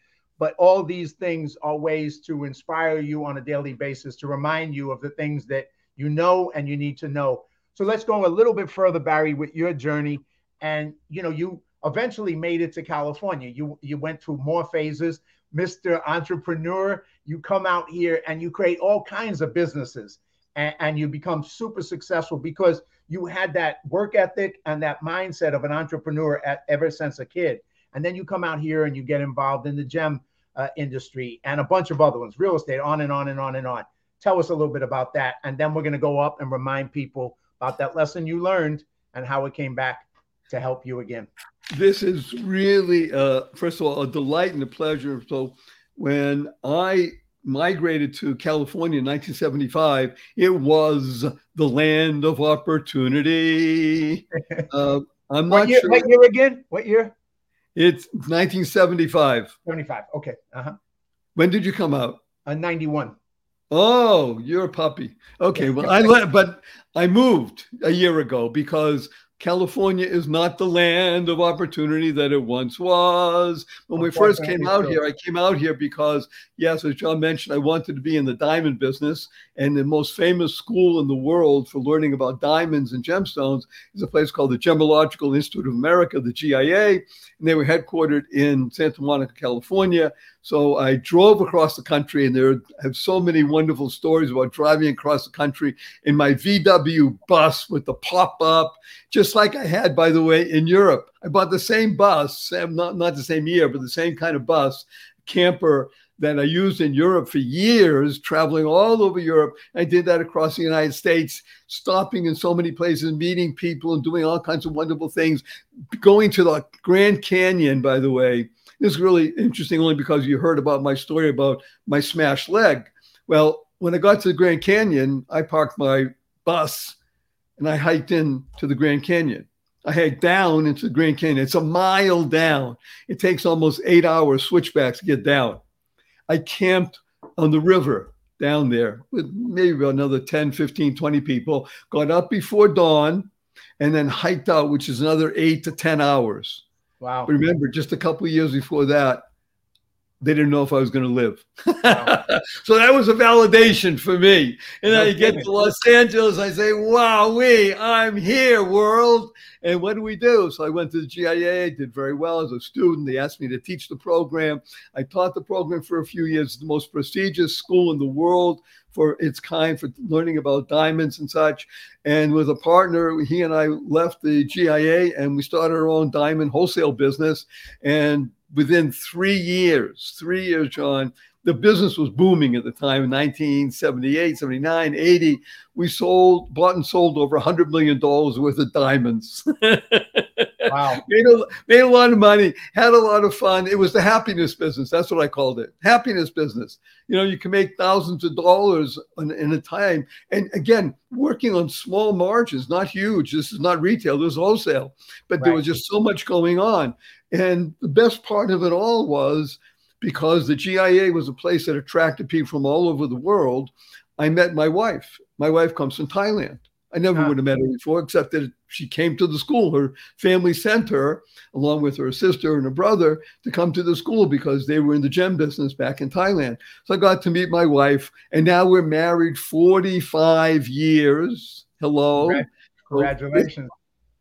but 0.42 0.56
all 0.58 0.82
these 0.82 1.12
things 1.12 1.56
are 1.62 1.76
ways 1.76 2.18
to 2.18 2.42
inspire 2.42 2.98
you 2.98 3.24
on 3.24 3.38
a 3.38 3.40
daily 3.40 3.74
basis 3.74 4.16
to 4.16 4.26
remind 4.26 4.74
you 4.74 4.90
of 4.90 5.00
the 5.00 5.10
things 5.10 5.46
that 5.46 5.68
you 5.94 6.08
know 6.08 6.50
and 6.56 6.68
you 6.68 6.76
need 6.76 6.98
to 6.98 7.06
know. 7.06 7.44
So 7.74 7.84
let's 7.84 8.02
go 8.02 8.26
a 8.26 8.28
little 8.28 8.52
bit 8.52 8.68
further 8.68 8.98
barry 8.98 9.34
with 9.34 9.54
your 9.54 9.72
journey. 9.72 10.18
And 10.60 10.94
you 11.08 11.22
know 11.22 11.30
you 11.30 11.62
eventually 11.84 12.34
made 12.34 12.60
it 12.60 12.72
to 12.72 12.82
california. 12.82 13.48
You 13.50 13.78
you 13.82 13.96
went 13.98 14.20
through 14.20 14.38
more 14.38 14.64
phases. 14.64 15.20
Mr 15.54 16.00
entrepreneur 16.06 17.04
you 17.24 17.38
come 17.38 17.64
out 17.64 17.88
here 17.88 18.20
and 18.26 18.42
you 18.42 18.50
create 18.50 18.80
all 18.80 19.04
kinds 19.04 19.42
of 19.42 19.54
businesses 19.54 20.18
and, 20.56 20.74
and 20.80 20.98
you 20.98 21.08
become 21.08 21.42
super 21.44 21.82
successful 21.82 22.38
because 22.38 22.82
you 23.08 23.26
had 23.26 23.52
that 23.54 23.78
work 23.88 24.14
ethic 24.14 24.60
and 24.66 24.82
that 24.82 25.00
mindset 25.02 25.54
of 25.54 25.64
an 25.64 25.72
entrepreneur 25.72 26.40
at, 26.44 26.64
ever 26.68 26.90
since 26.90 27.18
a 27.18 27.26
kid. 27.26 27.60
And 27.94 28.04
then 28.04 28.14
you 28.14 28.24
come 28.24 28.44
out 28.44 28.60
here 28.60 28.84
and 28.84 28.96
you 28.96 29.02
get 29.02 29.20
involved 29.20 29.66
in 29.66 29.76
the 29.76 29.84
gem 29.84 30.20
uh, 30.56 30.68
industry 30.76 31.40
and 31.44 31.60
a 31.60 31.64
bunch 31.64 31.90
of 31.90 32.00
other 32.00 32.18
ones, 32.18 32.38
real 32.38 32.56
estate, 32.56 32.80
on 32.80 33.00
and 33.02 33.12
on 33.12 33.28
and 33.28 33.38
on 33.38 33.56
and 33.56 33.66
on. 33.66 33.84
Tell 34.20 34.38
us 34.38 34.50
a 34.50 34.54
little 34.54 34.72
bit 34.72 34.82
about 34.82 35.12
that. 35.14 35.36
And 35.44 35.58
then 35.58 35.74
we're 35.74 35.82
going 35.82 35.92
to 35.92 35.98
go 35.98 36.18
up 36.18 36.40
and 36.40 36.50
remind 36.50 36.92
people 36.92 37.38
about 37.60 37.78
that 37.78 37.96
lesson 37.96 38.26
you 38.26 38.40
learned 38.40 38.84
and 39.14 39.26
how 39.26 39.44
it 39.46 39.54
came 39.54 39.74
back 39.74 40.06
to 40.50 40.60
help 40.60 40.86
you 40.86 41.00
again. 41.00 41.26
This 41.76 42.02
is 42.02 42.32
really, 42.42 43.12
uh, 43.12 43.42
first 43.54 43.80
of 43.80 43.86
all, 43.86 44.02
a 44.02 44.06
delight 44.06 44.52
and 44.52 44.62
a 44.62 44.66
pleasure. 44.66 45.22
So 45.28 45.54
when 45.94 46.52
I 46.64 47.12
migrated 47.44 48.14
to 48.14 48.34
California 48.36 48.98
in 48.98 49.04
1975, 49.04 50.18
it 50.36 50.50
was 50.50 51.24
the 51.54 51.68
land 51.68 52.24
of 52.24 52.40
opportunity. 52.40 54.26
Uh, 54.72 55.00
I'm 55.30 55.48
what 55.48 55.60
not 55.60 55.68
year, 55.68 55.80
sure. 55.80 55.90
What 55.90 56.08
year 56.08 56.22
again? 56.22 56.64
What 56.68 56.86
year? 56.86 57.14
It's 57.74 58.06
1975. 58.12 59.56
75. 59.66 60.04
Okay. 60.14 60.34
Uh-huh. 60.52 60.74
When 61.34 61.50
did 61.50 61.64
you 61.64 61.72
come 61.72 61.94
out? 61.94 62.18
Uh, 62.46 62.54
91. 62.54 63.16
Oh, 63.70 64.38
you're 64.40 64.64
a 64.64 64.68
puppy. 64.68 65.14
Okay. 65.40 65.70
Well, 65.70 65.88
I 65.88 66.00
let, 66.00 66.30
but 66.30 66.62
I 66.94 67.06
moved 67.06 67.64
a 67.82 67.90
year 67.90 68.20
ago 68.20 68.50
because 68.50 69.08
California 69.42 70.06
is 70.06 70.28
not 70.28 70.56
the 70.56 70.64
land 70.64 71.28
of 71.28 71.40
opportunity 71.40 72.12
that 72.12 72.30
it 72.30 72.38
once 72.38 72.78
was. 72.78 73.66
When 73.88 74.00
we 74.00 74.12
first 74.12 74.44
came 74.44 74.68
out 74.68 74.86
here, 74.86 75.04
I 75.04 75.10
came 75.10 75.36
out 75.36 75.58
here 75.58 75.74
because, 75.74 76.28
yes, 76.58 76.84
as 76.84 76.94
John 76.94 77.18
mentioned, 77.18 77.52
I 77.52 77.58
wanted 77.58 77.96
to 77.96 78.00
be 78.00 78.16
in 78.16 78.24
the 78.24 78.34
diamond 78.34 78.78
business. 78.78 79.28
And 79.56 79.76
the 79.76 79.82
most 79.82 80.14
famous 80.16 80.54
school 80.54 81.00
in 81.00 81.08
the 81.08 81.16
world 81.16 81.68
for 81.68 81.80
learning 81.80 82.12
about 82.12 82.40
diamonds 82.40 82.92
and 82.92 83.02
gemstones 83.02 83.64
is 83.96 84.02
a 84.02 84.06
place 84.06 84.30
called 84.30 84.52
the 84.52 84.58
Gemological 84.58 85.34
Institute 85.34 85.66
of 85.66 85.74
America, 85.74 86.20
the 86.20 86.32
GIA. 86.32 86.90
And 86.90 87.02
they 87.40 87.56
were 87.56 87.66
headquartered 87.66 88.26
in 88.32 88.70
Santa 88.70 89.02
Monica, 89.02 89.34
California. 89.34 90.12
So 90.42 90.76
I 90.76 90.96
drove 90.96 91.40
across 91.40 91.76
the 91.76 91.82
country, 91.82 92.26
and 92.26 92.34
there 92.34 92.60
have 92.82 92.96
so 92.96 93.20
many 93.20 93.44
wonderful 93.44 93.88
stories 93.88 94.32
about 94.32 94.52
driving 94.52 94.88
across 94.88 95.24
the 95.24 95.30
country 95.30 95.76
in 96.02 96.16
my 96.16 96.34
VW 96.34 97.16
bus 97.28 97.70
with 97.70 97.84
the 97.84 97.94
pop 97.94 98.38
up, 98.42 98.74
just 99.10 99.36
like 99.36 99.54
I 99.54 99.64
had, 99.64 99.94
by 99.94 100.10
the 100.10 100.22
way, 100.22 100.50
in 100.50 100.66
Europe. 100.66 101.10
I 101.22 101.28
bought 101.28 101.52
the 101.52 101.60
same 101.60 101.96
bus, 101.96 102.52
not, 102.52 102.96
not 102.96 103.14
the 103.14 103.22
same 103.22 103.46
year, 103.46 103.68
but 103.68 103.80
the 103.80 103.88
same 103.88 104.16
kind 104.16 104.34
of 104.34 104.44
bus, 104.44 104.84
camper 105.26 105.90
that 106.18 106.40
I 106.40 106.42
used 106.42 106.80
in 106.80 106.92
Europe 106.92 107.28
for 107.28 107.38
years, 107.38 108.18
traveling 108.20 108.66
all 108.66 109.00
over 109.00 109.20
Europe. 109.20 109.54
I 109.76 109.84
did 109.84 110.04
that 110.06 110.20
across 110.20 110.56
the 110.56 110.62
United 110.62 110.92
States, 110.92 111.42
stopping 111.68 112.26
in 112.26 112.34
so 112.34 112.52
many 112.52 112.72
places, 112.72 113.12
meeting 113.12 113.54
people, 113.54 113.94
and 113.94 114.02
doing 114.02 114.24
all 114.24 114.40
kinds 114.40 114.66
of 114.66 114.72
wonderful 114.72 115.08
things. 115.08 115.44
Going 116.00 116.32
to 116.32 116.42
the 116.42 116.66
Grand 116.82 117.22
Canyon, 117.22 117.80
by 117.80 118.00
the 118.00 118.10
way 118.10 118.50
this 118.82 118.94
is 118.94 119.00
really 119.00 119.28
interesting 119.38 119.80
only 119.80 119.94
because 119.94 120.26
you 120.26 120.38
heard 120.38 120.58
about 120.58 120.82
my 120.82 120.94
story 120.94 121.28
about 121.28 121.62
my 121.86 122.00
smashed 122.00 122.48
leg. 122.48 122.90
Well, 123.28 123.68
when 123.78 123.94
I 123.94 123.98
got 123.98 124.20
to 124.22 124.28
the 124.28 124.34
Grand 124.34 124.60
Canyon, 124.60 125.24
I 125.30 125.42
parked 125.42 125.78
my 125.78 126.06
bus 126.44 126.96
and 127.58 127.68
I 127.68 127.76
hiked 127.76 128.10
in 128.10 128.44
to 128.58 128.66
the 128.66 128.74
Grand 128.74 129.04
Canyon. 129.04 129.46
I 129.84 129.92
hiked 129.92 130.20
down 130.20 130.66
into 130.66 130.88
the 130.88 130.94
Grand 130.94 131.16
Canyon. 131.16 131.44
It's 131.44 131.54
a 131.54 131.60
mile 131.60 132.24
down. 132.24 132.76
It 133.06 133.20
takes 133.20 133.46
almost 133.46 133.80
eight 133.84 134.04
hours 134.04 134.42
switchbacks 134.42 134.98
to 134.98 135.04
get 135.04 135.22
down. 135.22 135.60
I 136.28 136.38
camped 136.38 136.98
on 137.38 137.52
the 137.52 137.60
river 137.60 138.14
down 138.40 138.68
there 138.68 139.02
with 139.12 139.30
maybe 139.32 139.84
another 139.84 140.18
10, 140.18 140.50
15, 140.50 140.96
20 140.96 141.20
people, 141.20 141.68
got 141.90 142.10
up 142.10 142.30
before 142.30 142.66
dawn, 142.66 143.30
and 143.78 143.94
then 143.94 144.08
hiked 144.08 144.48
out, 144.48 144.70
which 144.70 144.88
is 144.88 145.00
another 145.00 145.32
eight 145.36 145.62
to 145.64 145.70
10 145.70 146.00
hours. 146.00 146.64
Wow. 147.02 147.26
Remember, 147.26 147.66
just 147.66 147.90
a 147.90 147.96
couple 147.96 148.28
of 148.28 148.32
years 148.32 148.52
before 148.52 148.84
that, 148.84 149.24
they 150.22 150.34
didn't 150.34 150.50
know 150.50 150.62
if 150.62 150.72
I 150.72 150.78
was 150.78 150.90
going 150.90 151.04
to 151.04 151.12
live. 151.12 151.44
Wow. 151.66 152.24
so 152.62 152.76
that 152.76 152.94
was 152.94 153.08
a 153.08 153.14
validation 153.14 153.98
for 153.98 154.18
me. 154.18 154.56
And 154.82 154.92
no 154.92 155.02
I 155.02 155.12
get 155.12 155.34
to 155.34 155.50
Los 155.50 155.74
Angeles, 155.86 156.38
I 156.38 156.50
say, 156.50 156.72
wow, 156.72 157.28
we, 157.28 157.74
I'm 157.74 158.16
here, 158.16 158.62
world. 158.62 159.32
And 159.64 159.80
what 159.80 159.94
do 159.94 160.02
we 160.02 160.16
do? 160.16 160.50
So 160.50 160.64
I 160.64 160.68
went 160.68 160.92
to 160.92 161.00
the 161.00 161.06
GIA, 161.06 161.70
did 161.72 161.92
very 161.92 162.14
well 162.14 162.40
as 162.40 162.52
a 162.52 162.60
student. 162.60 163.06
They 163.06 163.18
asked 163.18 163.40
me 163.40 163.48
to 163.48 163.58
teach 163.58 163.88
the 163.88 163.96
program. 163.96 164.62
I 164.94 165.02
taught 165.02 165.34
the 165.34 165.42
program 165.42 165.82
for 165.82 166.00
a 166.00 166.06
few 166.06 166.26
years, 166.26 166.56
the 166.56 166.66
most 166.66 166.92
prestigious 166.92 167.56
school 167.56 167.92
in 167.92 167.98
the 167.98 168.06
world 168.06 168.60
for 168.92 169.16
its 169.20 169.40
kind 169.40 169.78
for 169.78 169.88
learning 170.08 170.38
about 170.38 170.68
diamonds 170.68 171.18
and 171.18 171.30
such. 171.30 171.66
And 172.04 172.32
with 172.32 172.50
a 172.50 172.56
partner, 172.56 173.20
he 173.24 173.42
and 173.42 173.54
I 173.54 173.66
left 173.66 174.22
the 174.22 174.44
GIA 174.44 175.18
and 175.18 175.34
we 175.34 175.42
started 175.42 175.74
our 175.74 175.88
own 175.88 176.10
diamond 176.10 176.50
wholesale 176.50 176.92
business. 176.92 177.46
And 177.82 178.30
within 178.54 178.92
three 178.92 179.36
years, 179.36 180.14
three 180.18 180.44
years, 180.44 180.68
John, 180.68 181.12
the 181.44 181.54
business 181.54 181.98
was 181.98 182.10
booming 182.10 182.54
at 182.54 182.64
the 182.64 182.70
time 182.70 183.04
in 183.04 183.10
1978 183.10 184.38
79 184.38 184.94
80 184.94 185.40
we 185.74 185.88
sold 185.88 186.52
bought 186.54 186.76
and 186.76 186.86
sold 186.86 187.18
over 187.18 187.36
100 187.36 187.70
million 187.70 187.98
dollars 187.98 188.38
worth 188.38 188.58
of 188.58 188.72
diamonds. 188.72 189.46
Wow. 190.70 191.02
Made 191.08 191.26
a, 191.26 191.44
made 191.66 191.80
a 191.80 191.86
lot 191.86 192.12
of 192.12 192.18
money 192.18 192.54
had 192.74 192.94
a 192.94 192.98
lot 192.98 193.24
of 193.24 193.34
fun. 193.34 193.66
It 193.66 193.78
was 193.78 193.92
the 193.92 194.00
happiness 194.00 194.54
business 194.54 194.88
that's 194.88 195.10
what 195.10 195.22
i 195.22 195.28
called 195.28 195.58
it 195.58 195.74
happiness 195.82 196.30
business. 196.30 196.78
You 197.08 197.16
know 197.16 197.24
you 197.24 197.36
can 197.36 197.50
make 197.50 197.76
thousands 197.76 198.24
of 198.24 198.36
dollars 198.36 198.98
in, 199.18 199.32
in 199.32 199.52
a 199.52 199.60
time. 199.60 200.06
And 200.30 200.48
again 200.54 200.94
working 201.10 201.54
on 201.54 201.68
small 201.68 202.12
margins 202.14 202.70
not 202.70 202.88
huge 202.88 203.32
this 203.32 203.52
is 203.52 203.60
not 203.60 203.82
retail 203.82 204.16
this 204.16 204.32
is 204.32 204.36
wholesale. 204.36 204.94
But 205.28 205.40
right. 205.40 205.46
there 205.46 205.54
was 205.54 205.66
just 205.66 205.86
so 205.86 206.00
much 206.00 206.24
going 206.24 206.58
on 206.58 206.94
and 207.32 207.74
the 207.80 207.88
best 207.88 208.22
part 208.22 208.50
of 208.50 208.62
it 208.62 208.72
all 208.72 209.06
was 209.06 209.58
because 210.00 210.46
the 210.46 210.56
GIA 210.56 211.12
was 211.12 211.28
a 211.28 211.32
place 211.32 211.66
that 211.66 211.76
attracted 211.76 212.28
people 212.28 212.48
from 212.48 212.66
all 212.66 212.88
over 212.88 213.06
the 213.06 213.16
world. 213.16 213.70
I 214.18 214.28
met 214.28 214.54
my 214.54 214.68
wife. 214.68 215.18
My 215.38 215.48
wife 215.48 215.74
comes 215.74 215.96
from 215.96 216.08
Thailand. 216.08 216.58
I 216.94 216.98
never 216.98 217.20
ah. 217.20 217.28
would 217.28 217.38
have 217.38 217.44
met 217.44 217.58
her 217.58 217.72
before, 217.72 218.00
except 218.00 218.32
that 218.32 218.52
she 218.68 218.86
came 218.86 219.16
to 219.16 219.26
the 219.26 219.38
school. 219.38 219.74
Her 219.74 219.94
family 220.18 220.52
sent 220.52 220.90
her, 220.90 221.22
along 221.54 221.80
with 221.82 221.96
her 221.96 222.12
sister 222.12 222.54
and 222.54 222.64
her 222.64 222.70
brother, 222.70 223.22
to 223.44 223.50
come 223.50 223.72
to 223.72 223.82
the 223.82 223.96
school 223.96 224.26
because 224.26 224.66
they 224.66 224.80
were 224.80 224.94
in 224.94 225.00
the 225.00 225.08
gem 225.08 225.36
business 225.36 225.72
back 225.72 226.00
in 226.00 226.10
Thailand. 226.10 226.58
So 226.84 226.94
I 226.94 226.98
got 226.98 227.22
to 227.22 227.30
meet 227.30 227.48
my 227.48 227.64
wife, 227.64 228.10
and 228.32 228.44
now 228.44 228.66
we're 228.66 228.82
married 228.82 229.38
45 229.38 230.68
years. 230.68 231.64
Hello. 231.80 232.30
Congratulations. 232.88 233.70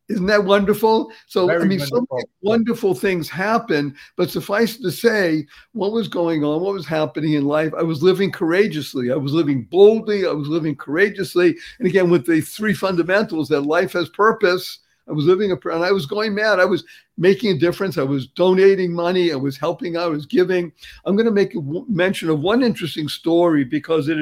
Isn't 0.09 0.25
that 0.25 0.43
wonderful? 0.43 1.11
So, 1.27 1.47
Very 1.47 1.61
I 1.61 1.65
mean, 1.65 1.79
wonderful. 1.79 2.07
so 2.09 2.15
many 2.15 2.25
wonderful 2.41 2.93
things 2.93 3.29
happen, 3.29 3.95
but 4.17 4.29
suffice 4.29 4.77
to 4.77 4.91
say, 4.91 5.45
what 5.71 5.93
was 5.93 6.07
going 6.07 6.43
on, 6.43 6.61
what 6.61 6.73
was 6.73 6.85
happening 6.85 7.33
in 7.33 7.45
life, 7.45 7.73
I 7.77 7.83
was 7.83 8.03
living 8.03 8.31
courageously. 8.31 9.11
I 9.11 9.15
was 9.15 9.33
living 9.33 9.63
boldly. 9.63 10.25
I 10.25 10.31
was 10.31 10.47
living 10.49 10.75
courageously. 10.75 11.55
And 11.79 11.87
again, 11.87 12.09
with 12.09 12.25
the 12.25 12.41
three 12.41 12.73
fundamentals 12.73 13.47
that 13.49 13.61
life 13.61 13.93
has 13.93 14.09
purpose, 14.09 14.79
I 15.07 15.13
was 15.13 15.25
living 15.25 15.51
a, 15.51 15.69
and 15.69 15.83
I 15.83 15.91
was 15.91 16.05
going 16.05 16.35
mad. 16.35 16.59
I 16.59 16.65
was 16.65 16.83
making 17.17 17.51
a 17.51 17.59
difference. 17.59 17.97
I 17.97 18.03
was 18.03 18.27
donating 18.27 18.93
money. 18.93 19.31
I 19.31 19.35
was 19.35 19.57
helping. 19.57 19.97
I 19.97 20.07
was 20.07 20.25
giving. 20.25 20.71
I'm 21.05 21.15
going 21.15 21.25
to 21.25 21.31
make 21.31 21.55
a 21.55 21.61
mention 21.89 22.29
of 22.29 22.39
one 22.41 22.63
interesting 22.63 23.09
story 23.09 23.63
because 23.63 24.07
it 24.09 24.17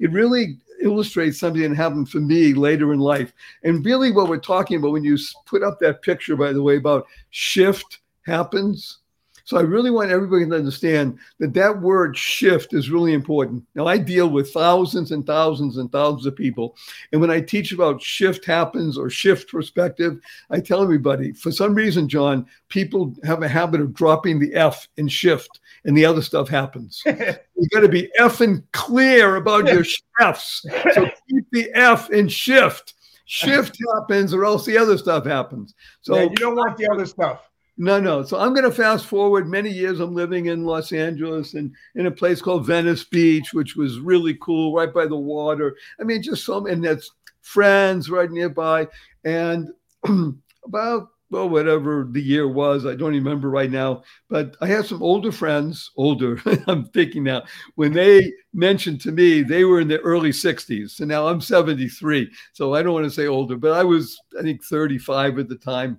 it 0.00 0.10
really 0.10 0.58
illustrates 0.82 1.38
something 1.38 1.62
that 1.62 1.76
happened 1.76 2.08
for 2.08 2.20
me 2.20 2.54
later 2.54 2.92
in 2.92 3.00
life. 3.00 3.32
And 3.62 3.84
really, 3.84 4.10
what 4.12 4.28
we're 4.28 4.38
talking 4.38 4.78
about 4.78 4.92
when 4.92 5.04
you 5.04 5.16
put 5.46 5.62
up 5.62 5.78
that 5.80 6.02
picture, 6.02 6.36
by 6.36 6.52
the 6.52 6.62
way, 6.62 6.76
about 6.76 7.06
shift 7.30 8.00
happens. 8.26 8.98
So 9.44 9.58
I 9.58 9.62
really 9.62 9.90
want 9.90 10.10
everybody 10.10 10.46
to 10.46 10.54
understand 10.54 11.18
that 11.40 11.54
that 11.54 11.80
word 11.80 12.16
shift 12.16 12.74
is 12.74 12.90
really 12.90 13.12
important. 13.12 13.64
Now 13.74 13.86
I 13.86 13.98
deal 13.98 14.28
with 14.28 14.52
thousands 14.52 15.10
and 15.10 15.26
thousands 15.26 15.78
and 15.78 15.90
thousands 15.90 16.26
of 16.26 16.36
people. 16.36 16.76
And 17.10 17.20
when 17.20 17.30
I 17.30 17.40
teach 17.40 17.72
about 17.72 18.00
shift 18.00 18.44
happens 18.44 18.96
or 18.96 19.10
shift 19.10 19.50
perspective, 19.50 20.20
I 20.50 20.60
tell 20.60 20.82
everybody, 20.82 21.32
for 21.32 21.50
some 21.50 21.74
reason, 21.74 22.08
John, 22.08 22.46
people 22.68 23.14
have 23.24 23.42
a 23.42 23.48
habit 23.48 23.80
of 23.80 23.92
dropping 23.92 24.38
the 24.38 24.54
F 24.54 24.88
in 24.96 25.08
shift 25.08 25.60
and 25.84 25.96
the 25.96 26.04
other 26.04 26.22
stuff 26.22 26.48
happens. 26.48 27.02
you 27.04 27.68
got 27.72 27.80
to 27.80 27.88
be 27.88 28.10
effing 28.18 28.62
clear 28.72 29.36
about 29.36 29.66
your 29.66 29.84
shifts. 30.20 30.64
So 30.94 31.08
keep 31.28 31.44
the 31.52 31.70
F 31.74 32.10
in 32.10 32.28
shift. 32.28 32.94
Shift 33.24 33.78
happens, 33.94 34.34
or 34.34 34.44
else 34.44 34.66
the 34.66 34.76
other 34.76 34.98
stuff 34.98 35.24
happens. 35.24 35.74
So 36.02 36.16
yeah, 36.16 36.22
you 36.24 36.36
don't 36.36 36.56
want 36.56 36.76
the 36.76 36.90
other 36.90 37.06
stuff. 37.06 37.48
No, 37.78 37.98
no. 37.98 38.22
So 38.22 38.38
I'm 38.38 38.52
going 38.52 38.68
to 38.68 38.70
fast 38.70 39.06
forward 39.06 39.48
many 39.48 39.70
years. 39.70 40.00
I'm 40.00 40.14
living 40.14 40.46
in 40.46 40.64
Los 40.64 40.92
Angeles 40.92 41.54
and 41.54 41.74
in 41.94 42.06
a 42.06 42.10
place 42.10 42.42
called 42.42 42.66
Venice 42.66 43.04
Beach, 43.04 43.54
which 43.54 43.76
was 43.76 43.98
really 43.98 44.36
cool, 44.42 44.74
right 44.74 44.92
by 44.92 45.06
the 45.06 45.16
water. 45.16 45.76
I 45.98 46.04
mean, 46.04 46.22
just 46.22 46.44
some, 46.44 46.66
and 46.66 46.84
that's 46.84 47.10
friends 47.40 48.10
right 48.10 48.30
nearby. 48.30 48.88
And 49.24 49.70
about 50.64 51.08
well, 51.32 51.48
whatever 51.48 52.06
the 52.10 52.20
year 52.20 52.46
was, 52.46 52.84
I 52.84 52.94
don't 52.94 53.12
remember 53.12 53.48
right 53.48 53.70
now. 53.70 54.02
But 54.28 54.54
I 54.60 54.66
have 54.66 54.86
some 54.86 55.02
older 55.02 55.32
friends, 55.32 55.90
older, 55.96 56.38
I'm 56.66 56.84
thinking 56.88 57.24
now, 57.24 57.44
when 57.74 57.94
they 57.94 58.30
mentioned 58.52 59.00
to 59.00 59.12
me 59.12 59.40
they 59.42 59.64
were 59.64 59.80
in 59.80 59.88
the 59.88 59.98
early 60.00 60.30
60s. 60.30 60.90
So 60.90 61.06
now 61.06 61.26
I'm 61.26 61.40
73. 61.40 62.30
So 62.52 62.74
I 62.74 62.82
don't 62.82 62.92
want 62.92 63.06
to 63.06 63.10
say 63.10 63.28
older, 63.28 63.56
but 63.56 63.72
I 63.72 63.82
was, 63.82 64.20
I 64.38 64.42
think, 64.42 64.62
35 64.62 65.38
at 65.38 65.48
the 65.48 65.56
time 65.56 65.98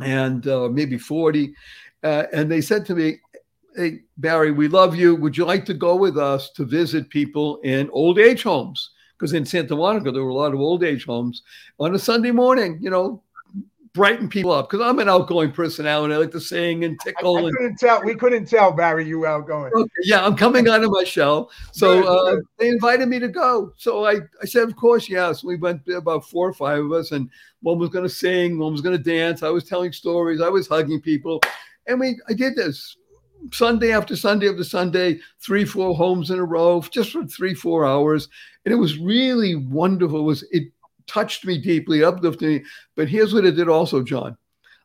and 0.00 0.46
uh, 0.48 0.70
maybe 0.70 0.96
40. 0.96 1.54
Uh, 2.02 2.24
and 2.32 2.50
they 2.50 2.62
said 2.62 2.86
to 2.86 2.94
me, 2.94 3.18
Hey, 3.76 4.00
Barry, 4.16 4.50
we 4.50 4.66
love 4.66 4.96
you. 4.96 5.14
Would 5.16 5.36
you 5.36 5.44
like 5.44 5.66
to 5.66 5.74
go 5.74 5.94
with 5.94 6.16
us 6.16 6.50
to 6.52 6.64
visit 6.64 7.10
people 7.10 7.60
in 7.64 7.90
old 7.90 8.18
age 8.18 8.44
homes? 8.44 8.92
Because 9.18 9.34
in 9.34 9.44
Santa 9.44 9.76
Monica, 9.76 10.10
there 10.10 10.24
were 10.24 10.30
a 10.30 10.34
lot 10.34 10.54
of 10.54 10.60
old 10.60 10.82
age 10.82 11.04
homes 11.04 11.42
on 11.78 11.94
a 11.94 11.98
Sunday 11.98 12.30
morning, 12.30 12.78
you 12.80 12.88
know, 12.88 13.22
brighten 13.98 14.28
people 14.28 14.52
up 14.52 14.70
because 14.70 14.86
I'm 14.86 15.00
an 15.00 15.08
outgoing 15.08 15.50
personality. 15.50 16.14
I 16.14 16.18
like 16.18 16.30
to 16.30 16.40
sing 16.40 16.84
and 16.84 16.96
tickle. 17.00 17.36
I, 17.36 17.40
I 17.40 17.42
and, 17.42 17.56
couldn't 17.56 17.76
tell. 17.78 18.04
We 18.04 18.14
couldn't 18.14 18.46
tell, 18.46 18.70
Barry, 18.70 19.04
you 19.04 19.26
outgoing. 19.26 19.72
Okay, 19.74 19.90
yeah, 20.04 20.24
I'm 20.24 20.36
coming 20.36 20.68
out 20.68 20.84
of 20.84 20.92
my 20.92 21.02
shell. 21.02 21.50
So 21.72 22.04
uh, 22.04 22.36
they 22.58 22.68
invited 22.68 23.08
me 23.08 23.18
to 23.18 23.26
go. 23.26 23.72
So 23.76 24.06
I, 24.06 24.20
I 24.40 24.46
said, 24.46 24.68
of 24.68 24.76
course, 24.76 25.08
yes. 25.08 25.42
We 25.42 25.56
went 25.56 25.82
about 25.88 26.24
four 26.24 26.48
or 26.48 26.52
five 26.52 26.84
of 26.84 26.92
us, 26.92 27.10
and 27.10 27.28
one 27.62 27.80
was 27.80 27.90
going 27.90 28.04
to 28.04 28.08
sing, 28.08 28.56
one 28.56 28.70
was 28.70 28.82
going 28.82 28.96
to 28.96 29.02
dance. 29.02 29.42
I 29.42 29.50
was 29.50 29.64
telling 29.64 29.92
stories. 29.92 30.40
I 30.40 30.48
was 30.48 30.68
hugging 30.68 31.00
people, 31.00 31.40
and 31.88 31.98
we 31.98 32.20
I 32.28 32.34
did 32.34 32.54
this. 32.54 32.96
Sunday 33.52 33.92
after 33.92 34.14
Sunday 34.14 34.48
after 34.48 34.64
Sunday, 34.64 35.18
three, 35.40 35.64
four 35.64 35.94
homes 35.94 36.30
in 36.30 36.38
a 36.38 36.44
row, 36.44 36.80
just 36.82 37.12
for 37.12 37.26
three, 37.26 37.54
four 37.54 37.84
hours. 37.84 38.28
And 38.64 38.72
it 38.72 38.76
was 38.76 38.98
really 38.98 39.56
wonderful. 39.56 40.20
It 40.20 40.22
was 40.22 40.44
it 40.52 40.72
touched 41.08 41.44
me 41.44 41.58
deeply, 41.58 42.04
uplifted 42.04 42.48
me. 42.48 42.64
But 42.94 43.08
here's 43.08 43.34
what 43.34 43.44
it 43.44 43.52
did 43.52 43.68
also, 43.68 44.02
John. 44.02 44.36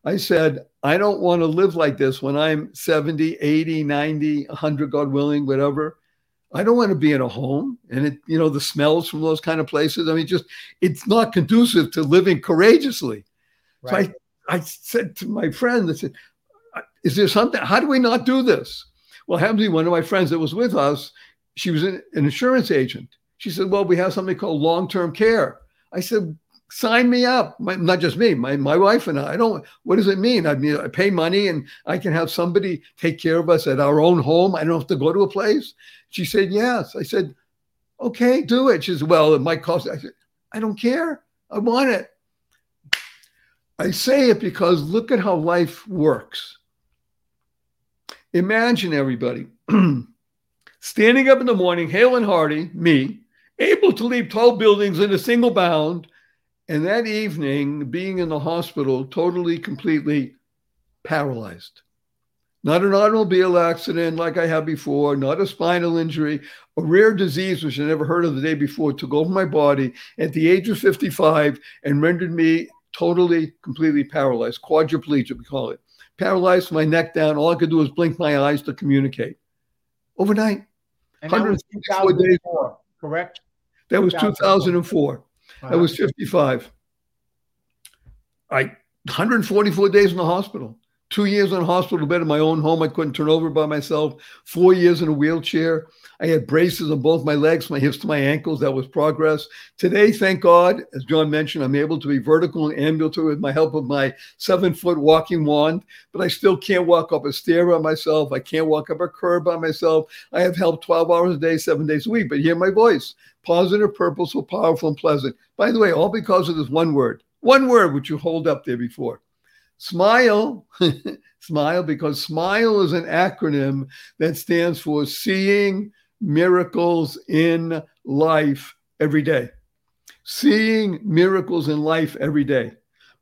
I 0.06 0.18
said, 0.18 0.66
I 0.84 0.98
don't 0.98 1.22
want 1.22 1.42
to 1.42 1.46
live 1.46 1.76
like 1.76 1.98
this 1.98 2.22
when 2.22 2.36
I'm 2.36 2.74
70, 2.74 3.36
80, 3.36 3.84
90, 3.84 4.48
100, 4.48 4.92
God 4.92 5.12
willing, 5.12 5.46
whatever. 5.46 5.98
I 6.54 6.64
don't 6.64 6.78
want 6.78 6.90
to 6.90 6.96
be 6.96 7.14
in 7.14 7.22
a 7.22 7.28
home 7.28 7.80
and 7.90 8.06
it, 8.06 8.20
you 8.28 8.38
know, 8.38 8.50
the 8.50 8.62
smells 8.62 9.10
from 9.10 9.22
those 9.22 9.42
kind 9.42 9.60
of 9.60 9.68
places. 9.68 10.08
I 10.08 10.14
mean, 10.14 10.28
just 10.28 10.46
it's 10.82 11.08
not 11.08 11.34
conducive 11.34 11.92
to 11.92 12.04
living 12.04 12.42
courageously. 12.42 13.26
Right. 13.82 14.08
So 14.08 14.14
I, 14.50 14.56
I 14.56 14.60
said 14.60 15.16
to 15.18 15.28
my 15.28 15.50
friend, 15.50 15.90
I 15.90 15.94
said, 15.94 16.14
uh, 16.76 16.82
is 17.04 17.16
there 17.16 17.28
something, 17.28 17.62
how 17.62 17.80
do 17.80 17.88
we 17.88 17.98
not 17.98 18.26
do 18.26 18.44
this? 18.44 18.86
Well, 19.26 19.40
happens 19.40 19.68
one 19.70 19.86
of 19.86 19.92
my 19.92 20.02
friends 20.02 20.30
that 20.30 20.40
was 20.40 20.54
with 20.54 20.76
us, 20.76 21.12
she 21.56 21.72
was 21.72 21.84
an, 21.84 22.04
an 22.14 22.26
insurance 22.26 22.72
agent. 22.72 23.10
She 23.38 23.50
said, 23.50 23.70
well, 23.70 23.86
we 23.86 23.98
have 23.98 24.14
something 24.14 24.38
called 24.38 24.62
long-term 24.62 25.14
care. 25.14 25.60
I 25.94 26.00
said, 26.00 26.38
sign 26.70 27.10
me 27.10 27.24
up. 27.24 27.60
My, 27.60 27.76
not 27.76 28.00
just 28.00 28.18
me, 28.18 28.34
my, 28.34 28.58
my 28.58 28.76
wife 28.76 29.08
and 29.08 29.20
I. 29.20 29.34
I 29.34 29.38
don't, 29.38 29.64
what 29.84 29.98
does 29.98 30.08
it 30.08 30.18
mean? 30.18 30.48
I 30.48 30.56
mean, 30.56 30.78
I 30.78 30.88
pay 30.88 31.12
money 31.12 31.48
and 31.48 31.68
I 31.86 32.00
can 32.00 32.12
have 32.14 32.32
somebody 32.32 32.82
take 32.98 33.20
care 33.20 33.38
of 33.38 33.50
us 33.50 33.68
at 33.68 33.80
our 33.80 34.02
own 34.02 34.20
home. 34.20 34.56
I 34.56 34.64
don't 34.64 34.80
have 34.80 34.88
to 34.88 34.96
go 34.96 35.14
to 35.14 35.22
a 35.22 35.30
place. 35.30 35.76
She 36.10 36.26
said, 36.26 36.52
yes. 36.52 36.96
I 36.96 37.04
said, 37.04 37.36
okay, 38.00 38.42
do 38.42 38.70
it. 38.70 38.84
She 38.84 38.98
said, 38.98 39.08
well, 39.08 39.36
it 39.36 39.42
might 39.42 39.62
cost. 39.62 39.88
I 39.88 39.98
said, 39.98 40.14
I 40.52 40.60
don't 40.60 40.80
care. 40.80 41.22
I 41.52 41.60
want 41.60 41.90
it. 41.90 42.10
I 43.78 43.92
say 43.92 44.30
it 44.30 44.40
because 44.40 44.82
look 44.82 45.12
at 45.12 45.20
how 45.20 45.36
life 45.36 45.88
works. 45.88 46.58
Imagine 48.34 48.94
everybody 48.94 49.48
standing 50.80 51.30
up 51.30 51.40
in 51.40 51.46
the 51.46 51.54
morning, 51.54 51.90
hale 51.90 52.16
and 52.16 52.26
hearty, 52.26 52.72
me, 52.74 53.20
able 53.60 53.94
to 53.94 54.04
leap 54.04 54.30
tall 54.30 54.58
buildings 54.58 55.00
in 55.00 55.12
a 55.12 55.18
single 55.18 55.52
bound, 55.52 56.08
and 56.68 56.86
that 56.86 57.06
evening 57.08 57.90
being 57.92 58.20
in 58.20 58.30
the 58.30 58.40
hospital 58.40 59.06
totally, 59.06 59.60
completely 59.60 60.36
paralyzed. 61.04 61.82
Not 62.66 62.84
an 62.84 62.94
automobile 62.94 63.58
accident 63.58 64.16
like 64.16 64.38
I 64.38 64.48
had 64.48 64.66
before, 64.66 65.18
not 65.18 65.42
a 65.42 65.46
spinal 65.46 65.98
injury, 65.98 66.40
a 66.78 66.82
rare 66.82 67.14
disease 67.14 67.62
which 67.62 67.78
I 67.78 67.84
never 67.84 68.06
heard 68.06 68.24
of 68.24 68.36
the 68.36 68.42
day 68.42 68.54
before 68.54 68.94
took 68.94 69.14
over 69.14 69.30
my 69.30 69.44
body 69.44 69.94
at 70.18 70.32
the 70.32 70.50
age 70.50 70.70
of 70.70 70.80
55 70.80 71.60
and 71.84 72.02
rendered 72.02 72.32
me 72.32 72.70
totally, 72.94 73.52
completely 73.64 74.06
paralyzed, 74.06 74.62
quadriplegic, 74.62 75.38
we 75.38 75.44
call 75.44 75.72
it. 75.72 75.82
Paralyzed 76.18 76.72
my 76.72 76.86
neck 76.86 77.14
down. 77.14 77.36
All 77.36 77.52
I 77.52 77.56
could 77.56 77.70
do 77.70 77.78
was 77.78 77.90
blink 77.90 78.18
my 78.18 78.40
eyes 78.40 78.62
to 78.62 78.74
communicate. 78.74 79.38
overnight. 80.18 80.64
And 81.22 81.32
that 81.32 81.42
was 81.42 81.64
2004, 81.74 82.78
correct? 83.04 83.42
That 83.90 84.02
was 84.02 84.14
2004. 84.14 85.16
Uh-huh. 85.18 85.70
That 85.70 85.78
was 85.78 85.98
55. 85.98 86.72
I 88.50 88.64
144 89.06 89.90
days 89.90 90.12
in 90.12 90.18
the 90.18 90.26
hospital 90.26 90.80
two 91.14 91.26
years 91.26 91.52
in 91.52 91.62
a 91.62 91.66
hospital 91.66 92.08
bed 92.08 92.22
in 92.22 92.28
my 92.28 92.40
own 92.40 92.60
home. 92.60 92.82
I 92.82 92.88
couldn't 92.88 93.14
turn 93.14 93.30
over 93.30 93.52
by 93.52 93.68
myself. 93.68 94.16
Four 94.46 94.74
years 94.74 95.04
in 95.04 95.10
a 95.10 95.14
wheelchair. 95.14 95.86
I 96.20 96.26
had 96.26 96.48
braces 96.48 96.90
on 96.90 97.02
both 97.02 97.24
my 97.24 97.36
legs, 97.36 97.70
my 97.70 97.78
hips 97.78 97.98
to 97.98 98.08
my 98.08 98.18
ankles. 98.18 98.60
That 98.60 98.72
was 98.72 98.88
progress. 98.88 99.48
Today, 99.78 100.12
thank 100.12 100.42
God, 100.42 100.82
as 100.96 101.06
John 101.06 101.30
mentioned, 101.30 101.64
I'm 101.64 101.76
able 101.76 102.00
to 102.00 102.08
be 102.08 102.18
vertical 102.18 102.70
and 102.70 102.80
ambulatory 102.80 103.28
with 103.28 103.40
my 103.40 103.52
help 103.52 103.76
of 103.76 103.86
my 103.86 104.12
seven 104.38 104.74
foot 104.74 104.98
walking 104.98 105.46
wand, 105.46 105.84
but 106.14 106.22
I 106.22 106.28
still 106.28 106.58
can't 106.58 106.88
walk 106.88 107.14
up 107.14 107.26
a 107.26 107.34
stair 107.34 107.68
by 107.68 107.78
myself. 107.78 108.32
I 108.32 108.40
can't 108.40 108.66
walk 108.66 108.90
up 108.90 109.00
a 109.00 109.08
curb 109.08 109.46
by 109.46 109.58
myself. 109.58 110.12
I 110.32 110.42
have 110.42 110.56
help 110.56 110.84
12 110.84 111.12
hours 111.12 111.36
a 111.36 111.40
day, 111.40 111.58
seven 111.58 111.86
days 111.86 112.08
a 112.08 112.10
week, 112.10 112.30
but 112.30 112.40
hear 112.40 112.56
my 112.56 112.72
voice 112.72 113.14
positive, 113.46 113.94
purposeful, 113.94 114.42
powerful, 114.42 114.90
and 114.90 114.98
pleasant. 114.98 115.36
By 115.58 115.72
the 115.72 115.78
way, 115.80 115.92
all 115.92 116.10
because 116.10 116.50
of 116.50 116.56
this 116.56 116.70
one 116.70 116.94
word, 116.94 117.22
one 117.42 117.68
word 117.68 117.94
which 117.94 118.10
you 118.10 118.18
hold 118.18 118.48
up 118.48 118.64
there 118.66 118.78
before 118.78 119.22
Smile, 119.78 120.66
smile, 121.40 121.84
because 121.84 122.24
SMILE 122.24 122.82
is 122.82 122.94
an 122.94 123.06
acronym 123.06 123.88
that 124.20 124.38
stands 124.38 124.80
for 124.80 125.06
Seeing 125.06 125.92
Miracles 126.22 127.20
in 127.28 127.82
Life 128.06 128.76
Every 129.00 129.22
Day. 129.22 129.50
Seeing 130.24 131.00
miracles 131.04 131.68
in 131.68 131.82
life 131.82 132.16
every 132.18 132.44
day. 132.44 132.72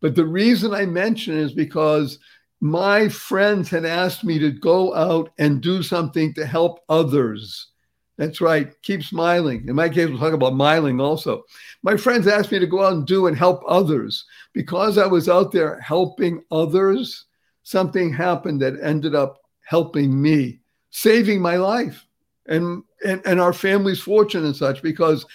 But 0.01 0.15
the 0.15 0.25
reason 0.25 0.73
I 0.73 0.85
mention 0.85 1.35
is 1.35 1.53
because 1.53 2.19
my 2.59 3.09
friends 3.09 3.69
had 3.69 3.85
asked 3.85 4.23
me 4.23 4.37
to 4.39 4.51
go 4.51 4.93
out 4.93 5.31
and 5.39 5.61
do 5.61 5.81
something 5.81 6.33
to 6.35 6.45
help 6.45 6.79
others. 6.89 7.70
That's 8.17 8.41
right. 8.41 8.73
Keep 8.83 9.03
smiling. 9.03 9.67
In 9.67 9.75
my 9.75 9.89
case, 9.89 10.09
we'll 10.09 10.19
talk 10.19 10.33
about 10.33 10.53
smiling 10.53 10.99
also. 10.99 11.43
My 11.81 11.97
friends 11.97 12.27
asked 12.27 12.51
me 12.51 12.59
to 12.59 12.67
go 12.67 12.83
out 12.83 12.93
and 12.93 13.07
do 13.07 13.27
and 13.27 13.37
help 13.37 13.63
others. 13.67 14.25
Because 14.53 14.97
I 14.97 15.07
was 15.07 15.29
out 15.29 15.51
there 15.51 15.79
helping 15.79 16.43
others, 16.51 17.25
something 17.63 18.13
happened 18.13 18.61
that 18.61 18.81
ended 18.81 19.15
up 19.15 19.39
helping 19.61 20.21
me, 20.21 20.59
saving 20.89 21.41
my 21.41 21.55
life 21.55 22.05
and, 22.47 22.83
and, 23.05 23.21
and 23.25 23.39
our 23.39 23.53
family's 23.53 24.01
fortune 24.01 24.45
and 24.45 24.55
such. 24.55 24.81
Because 24.81 25.25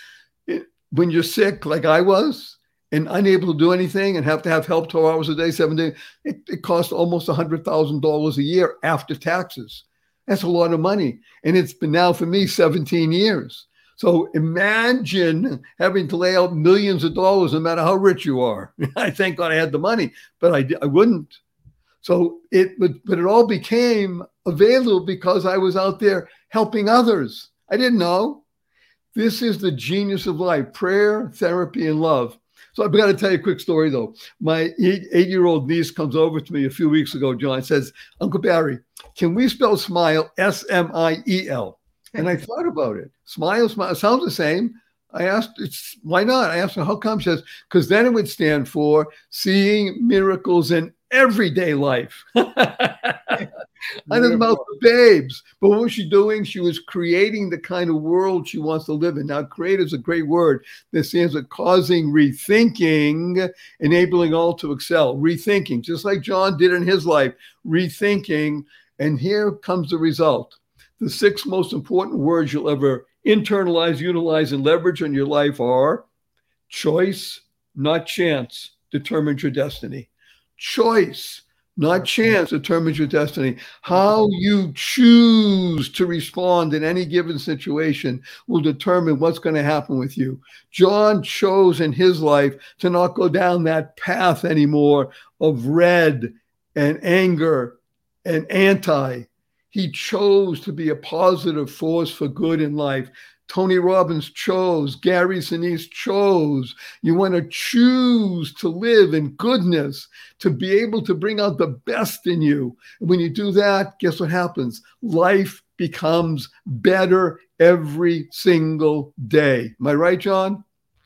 it, 0.46 0.66
when 0.90 1.10
you're 1.10 1.22
sick, 1.22 1.66
like 1.66 1.86
I 1.86 2.02
was, 2.02 2.56
and 2.92 3.08
unable 3.10 3.52
to 3.52 3.58
do 3.58 3.72
anything 3.72 4.16
and 4.16 4.24
have 4.24 4.42
to 4.42 4.50
have 4.50 4.66
help 4.66 4.88
12 4.88 5.06
hours 5.06 5.28
a 5.28 5.34
day, 5.34 5.50
seven 5.50 5.76
days, 5.76 5.94
it, 6.24 6.36
it 6.46 6.62
costs 6.62 6.92
almost 6.92 7.28
$100,000 7.28 8.36
a 8.36 8.42
year 8.42 8.76
after 8.82 9.14
taxes. 9.16 9.84
That's 10.26 10.42
a 10.42 10.48
lot 10.48 10.72
of 10.72 10.80
money. 10.80 11.20
And 11.44 11.56
it's 11.56 11.72
been 11.72 11.92
now 11.92 12.12
for 12.12 12.26
me 12.26 12.46
17 12.46 13.12
years. 13.12 13.66
So 13.96 14.26
imagine 14.34 15.62
having 15.78 16.06
to 16.08 16.16
lay 16.16 16.36
out 16.36 16.54
millions 16.54 17.02
of 17.02 17.14
dollars, 17.14 17.54
no 17.54 17.60
matter 17.60 17.80
how 17.80 17.94
rich 17.94 18.26
you 18.26 18.40
are. 18.40 18.74
I 18.96 19.10
thank 19.10 19.36
God 19.36 19.52
I 19.52 19.56
had 19.56 19.72
the 19.72 19.78
money, 19.78 20.12
but 20.38 20.54
I, 20.54 20.68
I 20.82 20.86
wouldn't. 20.86 21.34
So 22.02 22.40
it, 22.52 22.78
but, 22.78 22.92
but 23.04 23.18
it 23.18 23.24
all 23.24 23.46
became 23.46 24.22
available 24.44 25.04
because 25.04 25.46
I 25.46 25.56
was 25.56 25.76
out 25.76 25.98
there 25.98 26.28
helping 26.50 26.88
others. 26.88 27.50
I 27.70 27.76
didn't 27.76 27.98
know. 27.98 28.44
This 29.14 29.40
is 29.40 29.58
the 29.58 29.72
genius 29.72 30.26
of 30.26 30.36
life 30.38 30.74
prayer, 30.74 31.30
therapy, 31.34 31.86
and 31.88 32.00
love. 32.00 32.38
So 32.76 32.84
I've 32.84 32.92
got 32.92 33.06
to 33.06 33.14
tell 33.14 33.30
you 33.30 33.38
a 33.38 33.42
quick 33.42 33.58
story 33.58 33.88
though. 33.88 34.14
My 34.38 34.70
eight 34.78 35.28
year 35.28 35.46
old 35.46 35.66
niece 35.66 35.90
comes 35.90 36.14
over 36.14 36.42
to 36.42 36.52
me 36.52 36.66
a 36.66 36.70
few 36.70 36.90
weeks 36.90 37.14
ago, 37.14 37.34
John, 37.34 37.62
says, 37.62 37.90
Uncle 38.20 38.38
Barry, 38.38 38.80
can 39.16 39.34
we 39.34 39.48
spell 39.48 39.78
smile 39.78 40.30
S 40.36 40.62
M 40.68 40.90
I 40.92 41.22
E 41.26 41.48
L? 41.48 41.80
And 42.12 42.28
I 42.28 42.36
thought 42.36 42.66
about 42.66 42.96
it. 42.96 43.10
Smile, 43.24 43.70
smile, 43.70 43.94
sounds 43.94 44.26
the 44.26 44.30
same. 44.30 44.74
I 45.12 45.24
asked, 45.24 45.52
it's, 45.56 45.96
why 46.02 46.22
not? 46.22 46.50
I 46.50 46.58
asked 46.58 46.74
her, 46.74 46.84
how 46.84 46.96
come? 46.96 47.18
She 47.18 47.30
says, 47.30 47.42
because 47.66 47.88
then 47.88 48.04
it 48.04 48.12
would 48.12 48.28
stand 48.28 48.68
for 48.68 49.08
seeing 49.30 50.06
miracles 50.06 50.70
in 50.70 50.92
everyday 51.10 51.74
life. 51.74 52.24
I 54.10 54.16
didn't 54.20 54.34
about 54.34 54.58
the 54.58 54.78
babes. 54.80 55.42
But 55.60 55.70
what 55.70 55.80
was 55.80 55.92
she 55.92 56.08
doing? 56.08 56.44
She 56.44 56.60
was 56.60 56.78
creating 56.78 57.50
the 57.50 57.58
kind 57.58 57.90
of 57.90 58.02
world 58.02 58.48
she 58.48 58.58
wants 58.58 58.86
to 58.86 58.92
live 58.92 59.16
in. 59.16 59.26
Now, 59.26 59.42
create 59.42 59.80
is 59.80 59.92
a 59.92 59.98
great 59.98 60.26
word 60.26 60.64
that 60.92 61.04
stands 61.04 61.34
for 61.34 61.42
causing 61.42 62.12
rethinking, 62.12 63.50
enabling 63.80 64.34
all 64.34 64.54
to 64.54 64.72
excel. 64.72 65.16
Rethinking, 65.16 65.82
just 65.82 66.04
like 66.04 66.22
John 66.22 66.56
did 66.56 66.72
in 66.72 66.86
his 66.86 67.06
life, 67.06 67.34
rethinking. 67.66 68.64
And 68.98 69.20
here 69.20 69.52
comes 69.52 69.90
the 69.90 69.98
result. 69.98 70.56
The 71.00 71.10
six 71.10 71.44
most 71.44 71.72
important 71.72 72.18
words 72.18 72.52
you'll 72.52 72.70
ever 72.70 73.06
internalize, 73.26 73.98
utilize, 73.98 74.52
and 74.52 74.64
leverage 74.64 75.02
in 75.02 75.12
your 75.12 75.26
life 75.26 75.60
are 75.60 76.06
choice, 76.68 77.40
not 77.74 78.06
chance, 78.06 78.70
determines 78.90 79.42
your 79.42 79.52
destiny. 79.52 80.08
Choice 80.56 81.42
not 81.78 82.06
chance 82.06 82.50
determines 82.50 82.98
your 82.98 83.06
destiny. 83.06 83.56
How 83.82 84.28
you 84.30 84.72
choose 84.74 85.90
to 85.90 86.06
respond 86.06 86.72
in 86.72 86.82
any 86.82 87.04
given 87.04 87.38
situation 87.38 88.22
will 88.46 88.62
determine 88.62 89.18
what's 89.18 89.38
going 89.38 89.56
to 89.56 89.62
happen 89.62 89.98
with 89.98 90.16
you. 90.16 90.40
John 90.70 91.22
chose 91.22 91.82
in 91.82 91.92
his 91.92 92.22
life 92.22 92.54
to 92.78 92.88
not 92.88 93.14
go 93.14 93.28
down 93.28 93.64
that 93.64 93.96
path 93.98 94.44
anymore 94.44 95.10
of 95.40 95.66
red 95.66 96.32
and 96.74 96.98
anger 97.04 97.76
and 98.24 98.50
anti. 98.50 99.24
He 99.68 99.90
chose 99.90 100.60
to 100.60 100.72
be 100.72 100.88
a 100.88 100.96
positive 100.96 101.70
force 101.70 102.10
for 102.10 102.28
good 102.28 102.62
in 102.62 102.74
life. 102.74 103.10
Tony 103.48 103.78
Robbins 103.78 104.30
chose, 104.30 104.96
Gary 104.96 105.38
Sinise 105.38 105.90
chose. 105.90 106.74
You 107.02 107.14
want 107.14 107.34
to 107.34 107.46
choose 107.48 108.52
to 108.54 108.68
live 108.68 109.14
in 109.14 109.30
goodness, 109.36 110.08
to 110.40 110.50
be 110.50 110.78
able 110.78 111.02
to 111.02 111.14
bring 111.14 111.40
out 111.40 111.58
the 111.58 111.80
best 111.86 112.26
in 112.26 112.42
you. 112.42 112.76
And 113.00 113.08
when 113.08 113.20
you 113.20 113.30
do 113.30 113.52
that, 113.52 113.98
guess 114.00 114.20
what 114.20 114.30
happens? 114.30 114.82
Life 115.02 115.62
becomes 115.76 116.48
better 116.66 117.40
every 117.60 118.28
single 118.30 119.14
day. 119.28 119.74
Am 119.80 119.86
I 119.86 119.94
right, 119.94 120.18
John? 120.18 120.64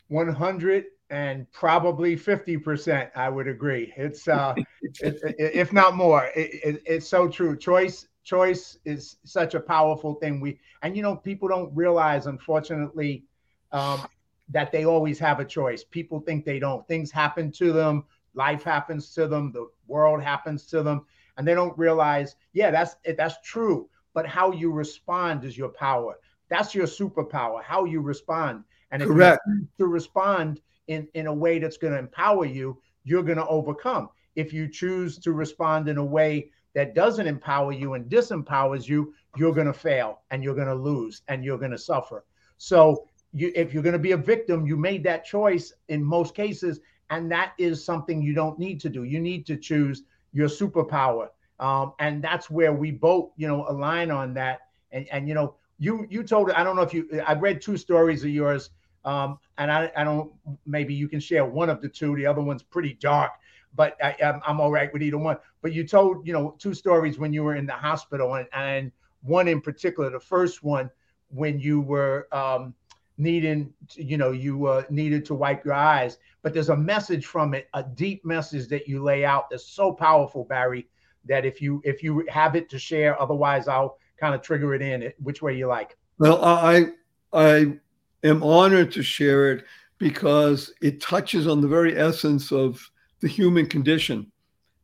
100 0.08 0.84
and 1.10 1.50
probably 1.52 2.16
50%, 2.16 3.10
I 3.16 3.28
would 3.28 3.48
agree. 3.48 3.92
It's, 3.96 4.28
uh, 4.28 4.54
it, 5.00 5.18
if 5.38 5.72
not 5.72 5.96
more, 5.96 6.30
it, 6.36 6.50
it, 6.64 6.82
it's 6.86 7.08
so 7.08 7.28
true. 7.28 7.56
Choice 7.56 8.06
choice 8.22 8.78
is 8.84 9.16
such 9.24 9.54
a 9.54 9.60
powerful 9.60 10.14
thing. 10.14 10.40
We 10.40 10.58
and 10.82 10.96
you 10.96 11.02
know 11.02 11.16
people 11.16 11.48
don't 11.48 11.74
realize, 11.74 12.26
unfortunately, 12.26 13.24
um, 13.72 14.06
that 14.48 14.72
they 14.72 14.84
always 14.84 15.18
have 15.18 15.40
a 15.40 15.44
choice. 15.44 15.84
People 15.84 16.20
think 16.20 16.44
they 16.44 16.58
don't. 16.58 16.86
Things 16.86 17.10
happen 17.10 17.50
to 17.52 17.72
them. 17.72 18.04
Life 18.34 18.62
happens 18.62 19.12
to 19.14 19.26
them. 19.26 19.52
The 19.52 19.68
world 19.86 20.22
happens 20.22 20.66
to 20.66 20.82
them, 20.82 21.06
and 21.36 21.46
they 21.46 21.54
don't 21.54 21.76
realize. 21.78 22.36
Yeah, 22.52 22.70
that's 22.70 22.96
that's 23.16 23.36
true. 23.42 23.88
But 24.12 24.26
how 24.26 24.52
you 24.52 24.72
respond 24.72 25.44
is 25.44 25.56
your 25.56 25.68
power. 25.68 26.18
That's 26.48 26.74
your 26.74 26.86
superpower. 26.86 27.62
How 27.62 27.84
you 27.84 28.00
respond. 28.00 28.64
And 28.90 29.02
if 29.02 29.08
Correct. 29.08 29.40
to 29.78 29.86
respond 29.86 30.60
in 30.88 31.08
in 31.14 31.26
a 31.26 31.34
way 31.34 31.58
that's 31.58 31.76
going 31.76 31.92
to 31.92 31.98
empower 31.98 32.44
you, 32.44 32.78
you're 33.04 33.22
going 33.22 33.38
to 33.38 33.46
overcome. 33.46 34.08
If 34.36 34.52
you 34.52 34.68
choose 34.68 35.18
to 35.18 35.32
respond 35.32 35.88
in 35.88 35.96
a 35.96 36.04
way 36.04 36.50
that 36.74 36.94
doesn't 36.94 37.26
empower 37.26 37.72
you 37.72 37.94
and 37.94 38.10
disempowers 38.10 38.88
you, 38.88 39.14
you're 39.36 39.54
going 39.54 39.66
to 39.66 39.72
fail 39.72 40.20
and 40.30 40.42
you're 40.42 40.54
going 40.54 40.68
to 40.68 40.74
lose 40.74 41.22
and 41.28 41.44
you're 41.44 41.58
going 41.58 41.70
to 41.70 41.78
suffer. 41.78 42.24
So, 42.58 43.06
you, 43.32 43.52
if 43.54 43.72
you're 43.72 43.82
going 43.82 43.94
to 43.94 43.98
be 43.98 44.12
a 44.12 44.16
victim, 44.16 44.66
you 44.66 44.76
made 44.76 45.04
that 45.04 45.24
choice 45.24 45.72
in 45.88 46.02
most 46.02 46.34
cases, 46.34 46.80
and 47.10 47.30
that 47.30 47.52
is 47.58 47.84
something 47.84 48.20
you 48.20 48.34
don't 48.34 48.58
need 48.58 48.80
to 48.80 48.88
do. 48.88 49.04
You 49.04 49.20
need 49.20 49.46
to 49.46 49.56
choose 49.56 50.02
your 50.32 50.48
superpower, 50.48 51.28
um, 51.60 51.92
and 52.00 52.22
that's 52.22 52.50
where 52.50 52.72
we 52.72 52.90
both, 52.90 53.30
you 53.36 53.46
know, 53.46 53.66
align 53.68 54.10
on 54.10 54.34
that. 54.34 54.60
And 54.90 55.06
and 55.12 55.28
you 55.28 55.34
know, 55.34 55.54
you 55.78 56.06
you 56.10 56.24
told 56.24 56.50
I 56.50 56.64
don't 56.64 56.74
know 56.74 56.82
if 56.82 56.92
you 56.92 57.22
I 57.24 57.34
read 57.34 57.62
two 57.62 57.76
stories 57.76 58.24
of 58.24 58.30
yours, 58.30 58.70
um, 59.04 59.38
and 59.58 59.70
I 59.70 59.92
I 59.96 60.02
don't 60.02 60.32
maybe 60.66 60.92
you 60.92 61.08
can 61.08 61.20
share 61.20 61.44
one 61.44 61.70
of 61.70 61.80
the 61.80 61.88
two. 61.88 62.16
The 62.16 62.26
other 62.26 62.42
one's 62.42 62.64
pretty 62.64 62.94
dark 62.94 63.30
but 63.74 63.96
I, 64.02 64.16
am 64.20 64.40
I'm 64.46 64.60
all 64.60 64.70
right 64.70 64.92
with 64.92 65.02
either 65.02 65.18
one. 65.18 65.36
But 65.62 65.72
you 65.72 65.86
told, 65.86 66.26
you 66.26 66.32
know, 66.32 66.56
two 66.58 66.74
stories 66.74 67.18
when 67.18 67.32
you 67.32 67.42
were 67.42 67.56
in 67.56 67.66
the 67.66 67.72
hospital, 67.72 68.34
and, 68.34 68.48
and 68.52 68.92
one 69.22 69.48
in 69.48 69.60
particular, 69.60 70.10
the 70.10 70.20
first 70.20 70.62
one 70.62 70.90
when 71.28 71.60
you 71.60 71.80
were 71.80 72.26
um, 72.32 72.74
needing, 73.18 73.72
to, 73.90 74.02
you 74.02 74.16
know, 74.16 74.32
you 74.32 74.66
uh, 74.66 74.82
needed 74.90 75.24
to 75.26 75.34
wipe 75.34 75.64
your 75.64 75.74
eyes. 75.74 76.18
But 76.42 76.54
there's 76.54 76.70
a 76.70 76.76
message 76.76 77.26
from 77.26 77.54
it, 77.54 77.68
a 77.74 77.82
deep 77.82 78.24
message 78.24 78.68
that 78.68 78.88
you 78.88 79.02
lay 79.02 79.24
out 79.24 79.50
that's 79.50 79.66
so 79.66 79.92
powerful, 79.92 80.44
Barry, 80.44 80.88
that 81.26 81.44
if 81.44 81.60
you 81.60 81.82
if 81.84 82.02
you 82.02 82.26
have 82.28 82.56
it 82.56 82.70
to 82.70 82.78
share, 82.78 83.20
otherwise 83.20 83.68
I'll 83.68 83.98
kind 84.18 84.34
of 84.34 84.42
trigger 84.42 84.74
it 84.74 84.82
in, 84.82 85.12
which 85.22 85.42
way 85.42 85.56
you 85.56 85.66
like. 85.66 85.96
Well, 86.18 86.42
I 86.42 86.86
I 87.32 87.76
am 88.24 88.42
honored 88.42 88.90
to 88.92 89.02
share 89.02 89.52
it 89.52 89.64
because 89.98 90.72
it 90.80 91.00
touches 91.00 91.46
on 91.46 91.60
the 91.60 91.68
very 91.68 91.96
essence 91.96 92.50
of 92.50 92.90
the 93.20 93.28
human 93.28 93.66
condition. 93.66 94.30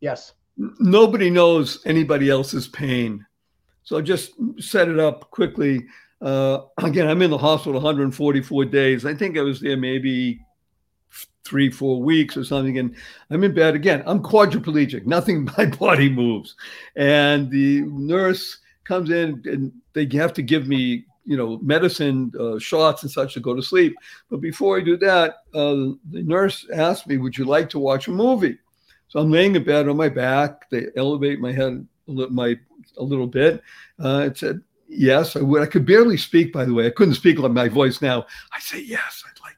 Yes. 0.00 0.34
Nobody 0.56 1.30
knows 1.30 1.84
anybody 1.84 2.30
else's 2.30 2.68
pain. 2.68 3.24
So 3.82 3.98
I 3.98 4.00
just 4.00 4.32
set 4.58 4.88
it 4.88 4.98
up 4.98 5.30
quickly. 5.30 5.86
Uh, 6.20 6.60
again, 6.78 7.08
I'm 7.08 7.22
in 7.22 7.30
the 7.30 7.38
hospital 7.38 7.74
144 7.74 8.64
days. 8.66 9.04
I 9.04 9.14
think 9.14 9.36
I 9.36 9.42
was 9.42 9.60
there 9.60 9.76
maybe 9.76 10.40
three, 11.44 11.70
four 11.70 12.02
weeks 12.02 12.36
or 12.36 12.44
something. 12.44 12.78
And 12.78 12.96
I'm 13.30 13.44
in 13.44 13.54
bed 13.54 13.74
again. 13.74 14.02
I'm 14.06 14.22
quadriplegic. 14.22 15.06
Nothing, 15.06 15.48
my 15.58 15.66
body 15.66 16.08
moves. 16.08 16.56
And 16.96 17.50
the 17.50 17.82
nurse 17.82 18.58
comes 18.84 19.10
in 19.10 19.42
and 19.46 19.72
they 19.92 20.08
have 20.16 20.32
to 20.34 20.42
give 20.42 20.66
me, 20.66 21.06
you 21.26 21.36
know, 21.36 21.58
medicine 21.58 22.32
uh, 22.38 22.58
shots 22.58 23.02
and 23.02 23.10
such 23.10 23.34
to 23.34 23.40
go 23.40 23.54
to 23.54 23.62
sleep. 23.62 23.94
But 24.30 24.40
before 24.40 24.78
I 24.78 24.82
do 24.82 24.96
that, 24.98 25.38
uh, 25.52 25.92
the 26.10 26.22
nurse 26.22 26.66
asked 26.72 27.06
me, 27.06 27.18
Would 27.18 27.36
you 27.36 27.44
like 27.44 27.68
to 27.70 27.78
watch 27.78 28.08
a 28.08 28.12
movie? 28.12 28.58
So 29.08 29.20
I'm 29.20 29.30
laying 29.30 29.54
in 29.54 29.64
bed 29.64 29.88
on 29.88 29.96
my 29.96 30.08
back. 30.08 30.68
They 30.70 30.86
elevate 30.96 31.40
my 31.40 31.52
head 31.52 31.86
my 32.06 32.56
a 32.96 33.02
little 33.02 33.26
bit. 33.26 33.62
Uh, 34.02 34.24
it 34.26 34.38
said, 34.38 34.60
yes, 34.88 35.36
I 35.36 35.40
would. 35.40 35.62
I 35.62 35.66
could 35.66 35.86
barely 35.86 36.16
speak, 36.16 36.52
by 36.52 36.64
the 36.64 36.74
way. 36.74 36.86
I 36.86 36.90
couldn't 36.90 37.14
speak 37.14 37.38
like 37.38 37.52
my 37.52 37.68
voice 37.68 38.00
now. 38.00 38.26
I 38.52 38.60
say, 38.60 38.80
yes, 38.80 39.24
I'd 39.26 39.40
like. 39.42 39.56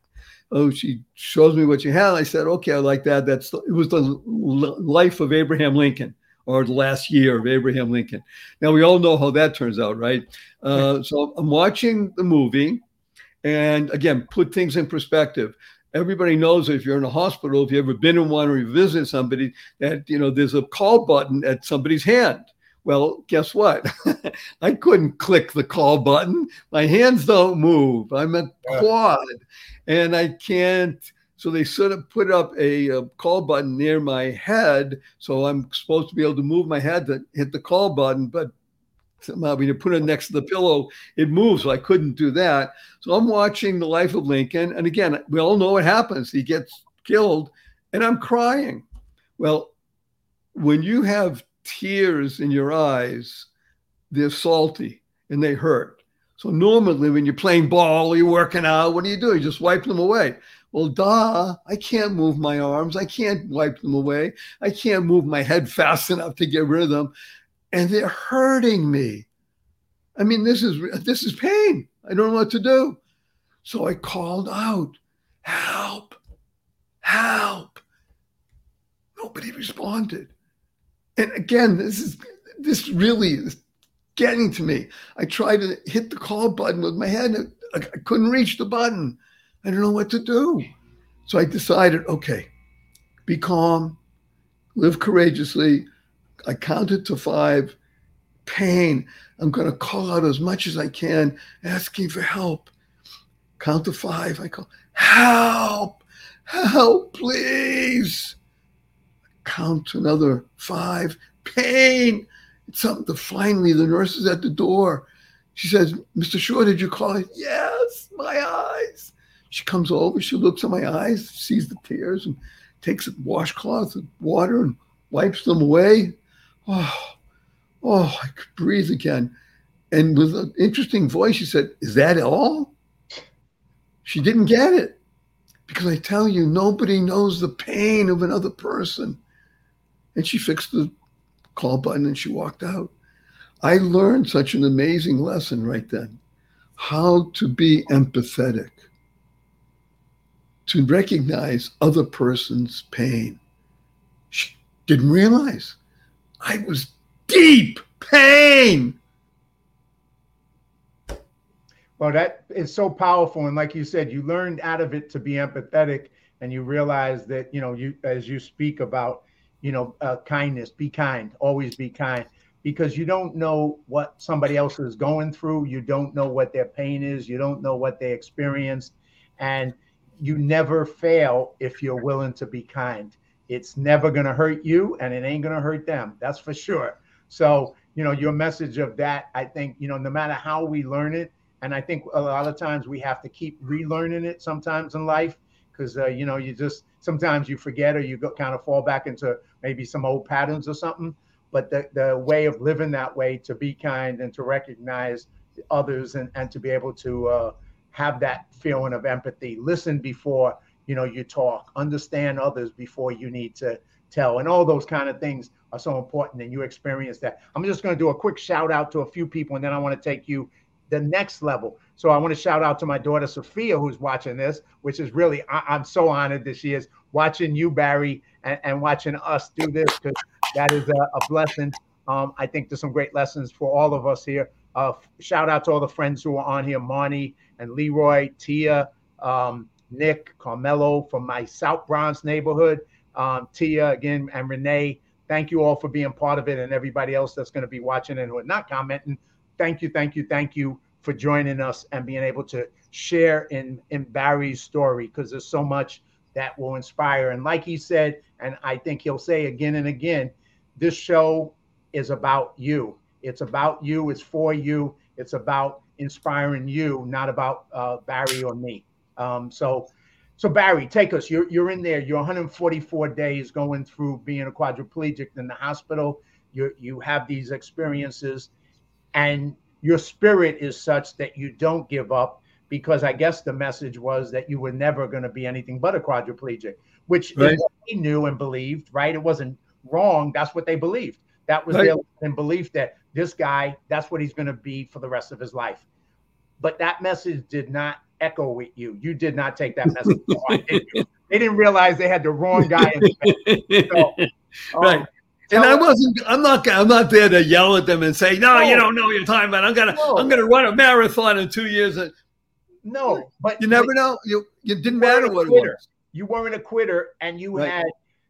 Oh, 0.50 0.70
she 0.70 1.02
shows 1.14 1.56
me 1.56 1.66
what 1.66 1.84
you 1.84 1.92
have. 1.92 2.14
I 2.14 2.22
said, 2.22 2.46
okay, 2.46 2.72
I 2.72 2.78
like 2.78 3.04
that. 3.04 3.26
That's 3.26 3.52
it 3.52 3.72
was 3.72 3.88
the 3.88 4.00
life 4.00 5.20
of 5.20 5.32
Abraham 5.32 5.74
Lincoln 5.74 6.14
or 6.48 6.64
the 6.64 6.72
last 6.72 7.10
year 7.10 7.38
of 7.38 7.46
Abraham 7.46 7.90
Lincoln. 7.90 8.22
Now 8.60 8.72
we 8.72 8.82
all 8.82 8.98
know 8.98 9.16
how 9.16 9.30
that 9.30 9.54
turns 9.54 9.78
out, 9.78 9.98
right? 9.98 10.24
Uh, 10.62 11.02
so 11.02 11.34
I'm 11.36 11.50
watching 11.50 12.12
the 12.16 12.24
movie, 12.24 12.80
and 13.44 13.90
again, 13.90 14.26
put 14.30 14.52
things 14.52 14.76
in 14.76 14.86
perspective. 14.86 15.54
Everybody 15.94 16.36
knows 16.36 16.68
if 16.68 16.84
you're 16.84 16.98
in 16.98 17.04
a 17.04 17.10
hospital, 17.10 17.64
if 17.64 17.70
you've 17.70 17.84
ever 17.84 17.94
been 17.94 18.18
in 18.18 18.28
one 18.28 18.48
or 18.48 18.58
you 18.58 18.72
visit 18.72 19.06
somebody, 19.06 19.52
that 19.78 20.08
you 20.08 20.18
know 20.18 20.30
there's 20.30 20.54
a 20.54 20.62
call 20.62 21.04
button 21.04 21.44
at 21.44 21.64
somebody's 21.64 22.04
hand 22.04 22.44
well, 22.88 23.22
guess 23.26 23.54
what? 23.54 23.86
I 24.62 24.72
couldn't 24.72 25.18
click 25.18 25.52
the 25.52 25.62
call 25.62 25.98
button. 25.98 26.48
My 26.72 26.86
hands 26.86 27.26
don't 27.26 27.58
move. 27.58 28.10
I'm 28.14 28.34
a 28.34 28.50
quad 28.78 29.26
and 29.86 30.16
I 30.16 30.28
can't. 30.28 30.98
So 31.38 31.50
they 31.50 31.62
sort 31.62 31.92
of 31.92 32.10
put 32.10 32.32
up 32.32 32.52
a, 32.58 32.88
a, 32.88 33.02
call 33.16 33.42
button 33.42 33.78
near 33.78 34.00
my 34.00 34.24
head. 34.24 35.00
So 35.20 35.46
I'm 35.46 35.70
supposed 35.72 36.08
to 36.08 36.16
be 36.16 36.22
able 36.22 36.34
to 36.34 36.42
move 36.42 36.66
my 36.66 36.80
head 36.80 37.06
to 37.06 37.20
hit 37.32 37.52
the 37.52 37.60
call 37.60 37.90
button, 37.90 38.26
but 38.26 38.50
somehow 39.20 39.54
when 39.54 39.68
you 39.68 39.74
put 39.74 39.94
it 39.94 40.02
next 40.02 40.26
to 40.26 40.32
the 40.32 40.42
pillow, 40.42 40.88
it 41.16 41.30
moves. 41.30 41.62
So 41.62 41.70
I 41.70 41.76
couldn't 41.76 42.16
do 42.16 42.32
that. 42.32 42.72
So 43.00 43.14
I'm 43.14 43.28
watching 43.28 43.78
the 43.78 43.86
life 43.86 44.16
of 44.16 44.26
Lincoln. 44.26 44.72
And 44.72 44.84
again, 44.84 45.22
we 45.28 45.38
all 45.38 45.56
know 45.56 45.70
what 45.70 45.84
happens. 45.84 46.32
He 46.32 46.42
gets 46.42 46.84
killed 47.04 47.50
and 47.92 48.04
I'm 48.04 48.18
crying. 48.18 48.84
Well, 49.38 49.70
when 50.54 50.82
you 50.82 51.02
have 51.02 51.44
tears 51.62 52.40
in 52.40 52.50
your 52.50 52.72
eyes, 52.72 53.46
they're 54.10 54.28
salty 54.28 55.02
and 55.30 55.40
they 55.40 55.54
hurt. 55.54 56.02
So 56.38 56.50
normally 56.50 57.10
when 57.10 57.24
you're 57.24 57.34
playing 57.34 57.68
ball 57.68 58.08
or 58.08 58.16
you're 58.16 58.26
working 58.26 58.64
out, 58.64 58.94
what 58.94 59.02
do 59.02 59.10
you 59.10 59.16
do? 59.16 59.34
You 59.34 59.40
just 59.40 59.60
wipe 59.60 59.82
them 59.82 59.98
away. 59.98 60.36
Well, 60.72 60.88
duh, 60.88 61.56
I 61.66 61.76
can't 61.76 62.12
move 62.12 62.38
my 62.38 62.58
arms. 62.58 62.96
I 62.96 63.04
can't 63.06 63.48
wipe 63.48 63.80
them 63.80 63.94
away. 63.94 64.34
I 64.60 64.70
can't 64.70 65.06
move 65.06 65.24
my 65.24 65.42
head 65.42 65.68
fast 65.70 66.10
enough 66.10 66.34
to 66.36 66.46
get 66.46 66.66
rid 66.66 66.82
of 66.82 66.90
them. 66.90 67.12
And 67.72 67.88
they're 67.90 68.08
hurting 68.08 68.90
me. 68.90 69.26
I 70.16 70.24
mean, 70.24 70.42
this 70.42 70.62
is 70.62 70.80
this 71.04 71.22
is 71.22 71.32
pain. 71.32 71.88
I 72.08 72.14
don't 72.14 72.28
know 72.28 72.34
what 72.34 72.50
to 72.50 72.58
do. 72.58 72.98
So 73.62 73.86
I 73.86 73.94
called 73.94 74.48
out, 74.48 74.92
help, 75.42 76.14
help. 77.00 77.78
Nobody 79.16 79.52
responded. 79.52 80.28
And 81.18 81.30
again, 81.32 81.76
this 81.76 82.00
is 82.00 82.16
this 82.58 82.88
really 82.88 83.34
is 83.34 83.56
getting 84.16 84.50
to 84.52 84.62
me. 84.62 84.88
I 85.16 85.24
tried 85.24 85.60
to 85.60 85.76
hit 85.86 86.10
the 86.10 86.16
call 86.16 86.50
button 86.50 86.82
with 86.82 86.94
my 86.94 87.06
head. 87.06 87.52
I 87.74 87.80
couldn't 87.80 88.30
reach 88.30 88.58
the 88.58 88.64
button. 88.64 89.18
I 89.64 89.70
don't 89.70 89.80
know 89.80 89.90
what 89.90 90.10
to 90.10 90.18
do. 90.18 90.64
So 91.26 91.38
I 91.38 91.44
decided, 91.44 92.06
okay, 92.06 92.48
be 93.26 93.36
calm, 93.36 93.98
live 94.76 94.98
courageously. 94.98 95.86
I 96.46 96.54
counted 96.54 97.04
to 97.06 97.16
five. 97.16 97.74
Pain. 98.46 99.06
I'm 99.38 99.50
going 99.50 99.70
to 99.70 99.76
call 99.76 100.10
out 100.10 100.24
as 100.24 100.40
much 100.40 100.66
as 100.66 100.78
I 100.78 100.88
can, 100.88 101.38
asking 101.64 102.08
for 102.08 102.22
help. 102.22 102.70
Count 103.58 103.84
to 103.84 103.92
five. 103.92 104.40
I 104.40 104.48
call, 104.48 104.70
help, 104.94 106.02
help, 106.44 107.12
please 107.12 108.36
count 109.44 109.94
another 109.94 110.44
five. 110.56 111.16
Pain. 111.44 112.26
It's 112.68 112.80
something 112.80 113.16
finally, 113.16 113.72
the 113.72 113.86
nurse 113.86 114.16
is 114.16 114.26
at 114.26 114.42
the 114.42 114.50
door. 114.50 115.06
She 115.54 115.68
says, 115.68 115.94
Mr. 116.16 116.38
Shore, 116.38 116.64
did 116.64 116.80
you 116.80 116.88
call? 116.88 117.20
Yes, 117.34 118.10
my 118.14 118.40
eyes. 118.40 119.12
She 119.50 119.64
comes 119.64 119.90
over, 119.90 120.20
she 120.20 120.36
looks 120.36 120.64
at 120.64 120.70
my 120.70 120.86
eyes, 120.86 121.28
sees 121.28 121.68
the 121.68 121.76
tears, 121.82 122.26
and 122.26 122.36
takes 122.82 123.06
a 123.06 123.12
washcloth 123.24 123.94
and 123.94 124.08
water 124.20 124.62
and 124.62 124.76
wipes 125.10 125.44
them 125.44 125.62
away. 125.62 126.12
Oh, 126.66 127.16
oh, 127.82 128.18
I 128.22 128.26
could 128.28 128.54
breathe 128.56 128.90
again. 128.90 129.34
And 129.90 130.18
with 130.18 130.36
an 130.36 130.52
interesting 130.58 131.08
voice, 131.08 131.36
she 131.36 131.46
said, 131.46 131.70
Is 131.80 131.94
that 131.94 132.20
all? 132.20 132.74
She 134.02 134.20
didn't 134.20 134.46
get 134.46 134.74
it. 134.74 135.00
Because 135.66 135.86
I 135.86 135.96
tell 135.96 136.28
you, 136.28 136.46
nobody 136.46 137.00
knows 137.00 137.40
the 137.40 137.48
pain 137.48 138.08
of 138.08 138.22
another 138.22 138.50
person. 138.50 139.18
And 140.16 140.26
she 140.26 140.38
fixed 140.38 140.72
the 140.72 140.90
call 141.54 141.78
button 141.78 142.06
and 142.06 142.16
she 142.16 142.30
walked 142.30 142.62
out. 142.62 142.90
I 143.62 143.78
learned 143.78 144.28
such 144.28 144.54
an 144.54 144.64
amazing 144.64 145.18
lesson 145.18 145.64
right 145.66 145.88
then 145.88 146.18
how 146.78 147.28
to 147.34 147.48
be 147.48 147.84
empathetic, 147.90 148.70
to 150.68 150.84
recognize 150.86 151.70
other 151.80 152.04
person's 152.04 152.82
pain. 152.90 153.38
She 154.30 154.56
didn't 154.86 155.10
realize 155.10 155.76
I 156.40 156.58
was 156.58 156.88
deep 157.26 157.80
pain. 158.00 158.98
Well, 161.98 162.12
that 162.12 162.44
is 162.50 162.72
so 162.72 162.88
powerful. 162.88 163.46
And 163.46 163.56
like 163.56 163.74
you 163.74 163.84
said, 163.84 164.12
you 164.12 164.22
learned 164.22 164.60
out 164.62 164.80
of 164.80 164.94
it 164.94 165.10
to 165.10 165.18
be 165.18 165.32
empathetic 165.32 166.08
and 166.40 166.52
you 166.52 166.62
realize 166.62 167.26
that, 167.26 167.52
you 167.52 167.60
know, 167.60 167.72
you 167.72 167.94
as 168.04 168.28
you 168.28 168.38
speak 168.38 168.80
about 168.80 169.24
you 169.60 169.72
know, 169.72 169.94
uh, 170.00 170.16
kindness, 170.24 170.70
be 170.70 170.88
kind, 170.88 171.32
always 171.40 171.74
be 171.74 171.88
kind, 171.88 172.24
because 172.62 172.96
you 172.96 173.04
don't 173.04 173.34
know 173.34 173.78
what 173.86 174.14
somebody 174.18 174.56
else 174.56 174.78
is 174.78 174.94
going 174.94 175.32
through. 175.32 175.64
You 175.66 175.80
don't 175.80 176.14
know 176.14 176.28
what 176.28 176.52
their 176.52 176.64
pain 176.64 177.02
is. 177.02 177.28
You 177.28 177.38
don't 177.38 177.62
know 177.62 177.76
what 177.76 177.98
they 177.98 178.12
experienced. 178.12 178.92
And 179.38 179.74
you 180.20 180.38
never 180.38 180.84
fail 180.84 181.54
if 181.60 181.82
you're 181.82 182.02
willing 182.02 182.32
to 182.34 182.46
be 182.46 182.62
kind. 182.62 183.16
It's 183.48 183.76
never 183.76 184.10
going 184.10 184.26
to 184.26 184.34
hurt 184.34 184.64
you 184.64 184.96
and 185.00 185.14
it 185.14 185.24
ain't 185.24 185.42
going 185.42 185.54
to 185.54 185.60
hurt 185.60 185.86
them. 185.86 186.16
That's 186.20 186.38
for 186.38 186.52
sure. 186.52 186.98
So, 187.28 187.74
you 187.94 188.04
know, 188.04 188.12
your 188.12 188.32
message 188.32 188.78
of 188.78 188.96
that, 188.96 189.30
I 189.34 189.44
think, 189.44 189.76
you 189.78 189.88
know, 189.88 189.98
no 189.98 190.10
matter 190.10 190.34
how 190.34 190.64
we 190.64 190.84
learn 190.84 191.14
it, 191.14 191.32
and 191.62 191.74
I 191.74 191.80
think 191.80 192.04
a 192.14 192.20
lot 192.20 192.46
of 192.46 192.56
times 192.56 192.86
we 192.86 193.00
have 193.00 193.20
to 193.22 193.28
keep 193.28 193.62
relearning 193.62 194.24
it 194.24 194.40
sometimes 194.40 194.94
in 194.94 195.06
life 195.06 195.36
because 195.72 195.96
uh, 195.96 196.06
you 196.06 196.26
know 196.26 196.36
you 196.36 196.52
just 196.52 196.84
sometimes 197.00 197.48
you 197.48 197.56
forget 197.56 197.96
or 197.96 198.00
you 198.00 198.16
go, 198.16 198.30
kind 198.30 198.54
of 198.54 198.64
fall 198.64 198.82
back 198.82 199.06
into 199.06 199.36
maybe 199.62 199.84
some 199.84 200.04
old 200.04 200.24
patterns 200.24 200.68
or 200.68 200.74
something. 200.74 201.14
But 201.50 201.70
the, 201.70 201.88
the 201.94 202.18
way 202.18 202.44
of 202.44 202.60
living 202.60 202.90
that 202.90 203.16
way 203.16 203.38
to 203.38 203.54
be 203.54 203.72
kind 203.72 204.20
and 204.20 204.34
to 204.34 204.42
recognize 204.42 205.28
others 205.70 206.14
and, 206.14 206.30
and 206.34 206.50
to 206.50 206.60
be 206.60 206.70
able 206.70 206.92
to 206.92 207.28
uh, 207.28 207.52
have 207.98 208.20
that 208.20 208.46
feeling 208.52 208.92
of 208.92 209.04
empathy, 209.04 209.58
listen 209.60 209.98
before 209.98 210.56
you 210.86 210.94
know 210.94 211.02
you 211.02 211.24
talk, 211.24 211.72
understand 211.74 212.38
others 212.38 212.70
before 212.70 213.10
you 213.10 213.28
need 213.28 213.56
to 213.56 213.78
tell, 214.08 214.38
and 214.38 214.46
all 214.46 214.64
those 214.64 214.86
kind 214.86 215.08
of 215.08 215.18
things 215.18 215.50
are 215.72 215.80
so 215.80 215.98
important. 215.98 216.40
And 216.40 216.52
you 216.52 216.62
experience 216.62 217.18
that. 217.18 217.40
I'm 217.56 217.64
just 217.64 217.82
going 217.82 217.94
to 217.94 217.98
do 217.98 218.10
a 218.10 218.14
quick 218.14 218.38
shout 218.38 218.70
out 218.70 218.92
to 218.92 219.00
a 219.00 219.06
few 219.06 219.26
people, 219.26 219.56
and 219.56 219.64
then 219.64 219.72
I 219.72 219.78
want 219.78 220.00
to 220.00 220.10
take 220.10 220.28
you 220.28 220.48
the 220.90 221.00
next 221.00 221.42
level. 221.42 221.78
So 221.96 222.10
I 222.10 222.16
want 222.16 222.32
to 222.32 222.40
shout 222.40 222.62
out 222.62 222.78
to 222.78 222.86
my 222.86 222.98
daughter 222.98 223.26
Sophia, 223.26 223.76
who's 223.76 223.98
watching 223.98 224.36
this, 224.36 224.60
which 224.82 225.00
is 225.00 225.12
really 225.12 225.42
I, 225.50 225.74
am 225.74 225.84
so 225.84 226.08
honored 226.08 226.44
that 226.44 226.56
she 226.56 226.74
is 226.74 226.88
watching 227.10 227.56
you, 227.56 227.68
Barry, 227.68 228.22
and, 228.44 228.60
and 228.62 228.80
watching 228.80 229.16
us 229.16 229.50
do 229.50 229.66
this 229.72 229.98
because 229.98 230.22
that 230.54 230.70
is 230.70 230.88
a, 230.88 230.92
a 230.92 231.28
blessing. 231.28 231.72
Um, 232.06 232.32
I 232.38 232.46
think 232.46 232.68
there's 232.68 232.80
some 232.80 232.92
great 232.92 233.12
lessons 233.12 233.50
for 233.50 233.76
all 233.76 233.92
of 233.92 234.06
us 234.06 234.24
here. 234.24 234.50
Uh, 234.78 234.92
shout 235.18 235.48
out 235.48 235.64
to 235.64 235.72
all 235.72 235.80
the 235.80 235.88
friends 235.88 236.22
who 236.22 236.36
are 236.36 236.44
on 236.44 236.64
here, 236.64 236.80
Marnie 236.80 237.34
and 237.58 237.72
Leroy, 237.72 238.30
Tia, 238.38 238.90
um, 239.18 239.68
Nick, 239.90 240.36
Carmelo 240.38 241.02
from 241.10 241.26
my 241.26 241.44
South 241.44 241.86
Bronx 241.86 242.22
neighborhood, 242.22 242.80
um, 243.14 243.48
Tia 243.52 243.90
again, 243.90 244.28
and 244.32 244.48
Renee. 244.48 245.00
Thank 245.26 245.50
you 245.50 245.62
all 245.62 245.76
for 245.76 245.88
being 245.88 246.12
part 246.12 246.38
of 246.38 246.48
it, 246.48 246.58
and 246.58 246.72
everybody 246.72 247.14
else 247.14 247.34
that's 247.34 247.50
going 247.50 247.62
to 247.62 247.68
be 247.68 247.80
watching 247.80 248.18
and 248.18 248.30
who 248.30 248.38
are 248.38 248.44
not 248.44 248.68
commenting 248.68 249.18
thank 249.58 249.82
you, 249.82 249.90
thank 249.90 250.16
you, 250.16 250.24
thank 250.24 250.56
you 250.56 250.80
for 251.02 251.12
joining 251.12 251.60
us 251.60 251.84
and 251.92 252.06
being 252.06 252.22
able 252.22 252.44
to 252.44 252.66
share 252.90 253.42
in 253.50 253.82
in 253.90 254.04
Barry's 254.04 254.62
story 254.62 255.08
because 255.08 255.30
there's 255.30 255.44
so 255.44 255.62
much 255.62 256.02
that 256.34 256.58
will 256.58 256.76
inspire. 256.76 257.30
And 257.30 257.44
like 257.44 257.64
he 257.64 257.76
said, 257.76 258.22
and 258.40 258.56
I 258.62 258.76
think 258.76 259.02
he'll 259.02 259.18
say 259.18 259.46
again 259.46 259.74
and 259.74 259.88
again, 259.88 260.30
this 260.76 260.94
show 260.94 261.52
is 261.92 262.10
about 262.10 262.54
you. 262.56 262.96
It's 263.22 263.40
about 263.40 263.84
you. 263.84 264.10
It's 264.10 264.20
for 264.20 264.54
you. 264.54 264.94
It's 265.16 265.32
about 265.32 265.82
inspiring 265.98 266.68
you, 266.68 267.04
not 267.06 267.28
about 267.28 267.66
uh, 267.72 267.98
Barry 268.06 268.42
or 268.42 268.54
me. 268.54 268.84
Um, 269.16 269.50
so, 269.50 269.88
so 270.36 270.48
Barry, 270.48 270.86
take 270.86 271.12
us. 271.12 271.28
You're 271.28 271.50
you're 271.50 271.70
in 271.70 271.82
there. 271.82 272.00
You're 272.00 272.18
144 272.18 273.08
days 273.08 273.50
going 273.50 273.84
through 273.84 274.22
being 274.24 274.42
a 274.42 274.52
quadriplegic 274.52 275.28
in 275.36 275.48
the 275.48 275.54
hospital. 275.54 276.20
You 276.52 276.72
you 276.78 277.00
have 277.00 277.26
these 277.26 277.50
experiences, 277.50 278.50
and 279.14 279.56
your 279.80 279.98
spirit 279.98 280.58
is 280.60 280.80
such 280.80 281.16
that 281.16 281.36
you 281.36 281.50
don't 281.52 281.88
give 281.88 282.12
up 282.12 282.42
because 282.68 283.02
I 283.02 283.12
guess 283.12 283.42
the 283.42 283.52
message 283.52 283.98
was 283.98 284.30
that 284.30 284.48
you 284.48 284.60
were 284.60 284.72
never 284.72 285.08
going 285.08 285.22
to 285.22 285.28
be 285.28 285.46
anything 285.46 285.78
but 285.78 285.94
a 285.94 286.00
quadriplegic, 286.00 286.74
which 287.06 287.34
right. 287.36 287.58
they 287.88 287.96
knew 287.96 288.26
and 288.26 288.38
believed. 288.38 288.90
Right? 288.92 289.14
It 289.14 289.22
wasn't 289.22 289.58
wrong. 289.90 290.30
That's 290.32 290.54
what 290.54 290.66
they 290.66 290.76
believed. 290.76 291.18
That 291.48 291.66
was 291.66 291.76
right. 291.76 291.90
their 292.20 292.32
belief 292.32 292.72
that 292.72 292.98
this 293.14 293.34
guy, 293.34 293.76
that's 293.88 294.10
what 294.10 294.20
he's 294.20 294.34
going 294.34 294.46
to 294.46 294.52
be 294.52 294.84
for 294.84 295.00
the 295.00 295.08
rest 295.08 295.32
of 295.32 295.40
his 295.40 295.54
life. 295.54 295.84
But 296.60 296.78
that 296.78 297.02
message 297.02 297.48
did 297.48 297.70
not 297.70 297.96
echo 298.20 298.52
with 298.52 298.68
you. 298.76 298.96
You 299.00 299.14
did 299.14 299.34
not 299.34 299.56
take 299.56 299.74
that 299.76 299.92
message. 299.92 300.18
did 300.68 301.06
they 301.28 301.38
didn't 301.38 301.56
realize 301.56 301.98
they 301.98 302.08
had 302.08 302.22
the 302.22 302.30
wrong 302.30 302.68
guy. 302.68 302.92
So, 304.70 304.78
um, 304.78 304.82
right. 304.82 305.06
And 305.52 305.62
I 305.62 305.74
wasn't. 305.74 306.20
I'm 306.26 306.42
not. 306.42 306.66
I'm 306.66 306.88
not 306.88 307.10
there 307.10 307.28
to 307.28 307.44
yell 307.44 307.76
at 307.76 307.84
them 307.84 308.02
and 308.02 308.16
say, 308.16 308.38
"No, 308.38 308.58
no 308.58 308.68
you 308.68 308.76
don't 308.76 308.94
know 308.94 309.04
what 309.04 309.14
you're 309.14 309.26
talking 309.26 309.50
about." 309.50 309.64
I'm 309.64 309.74
gonna. 309.74 309.92
No. 309.92 310.16
I'm 310.16 310.28
gonna 310.28 310.46
run 310.46 310.64
a 310.64 310.74
marathon 310.74 311.38
in 311.38 311.50
two 311.50 311.66
years. 311.66 311.98
No, 312.82 313.30
but 313.40 313.60
you 313.60 313.68
never 313.68 313.92
know. 313.92 314.18
You. 314.24 314.46
It 314.64 314.82
didn't 314.82 314.98
matter 314.98 315.30
what 315.30 315.46
it 315.46 315.50
was. 315.50 315.88
You 316.12 316.24
weren't 316.26 316.54
a 316.54 316.58
quitter, 316.58 317.10
and 317.20 317.38
you 317.40 317.58
right. 317.58 317.70
had. 317.70 317.86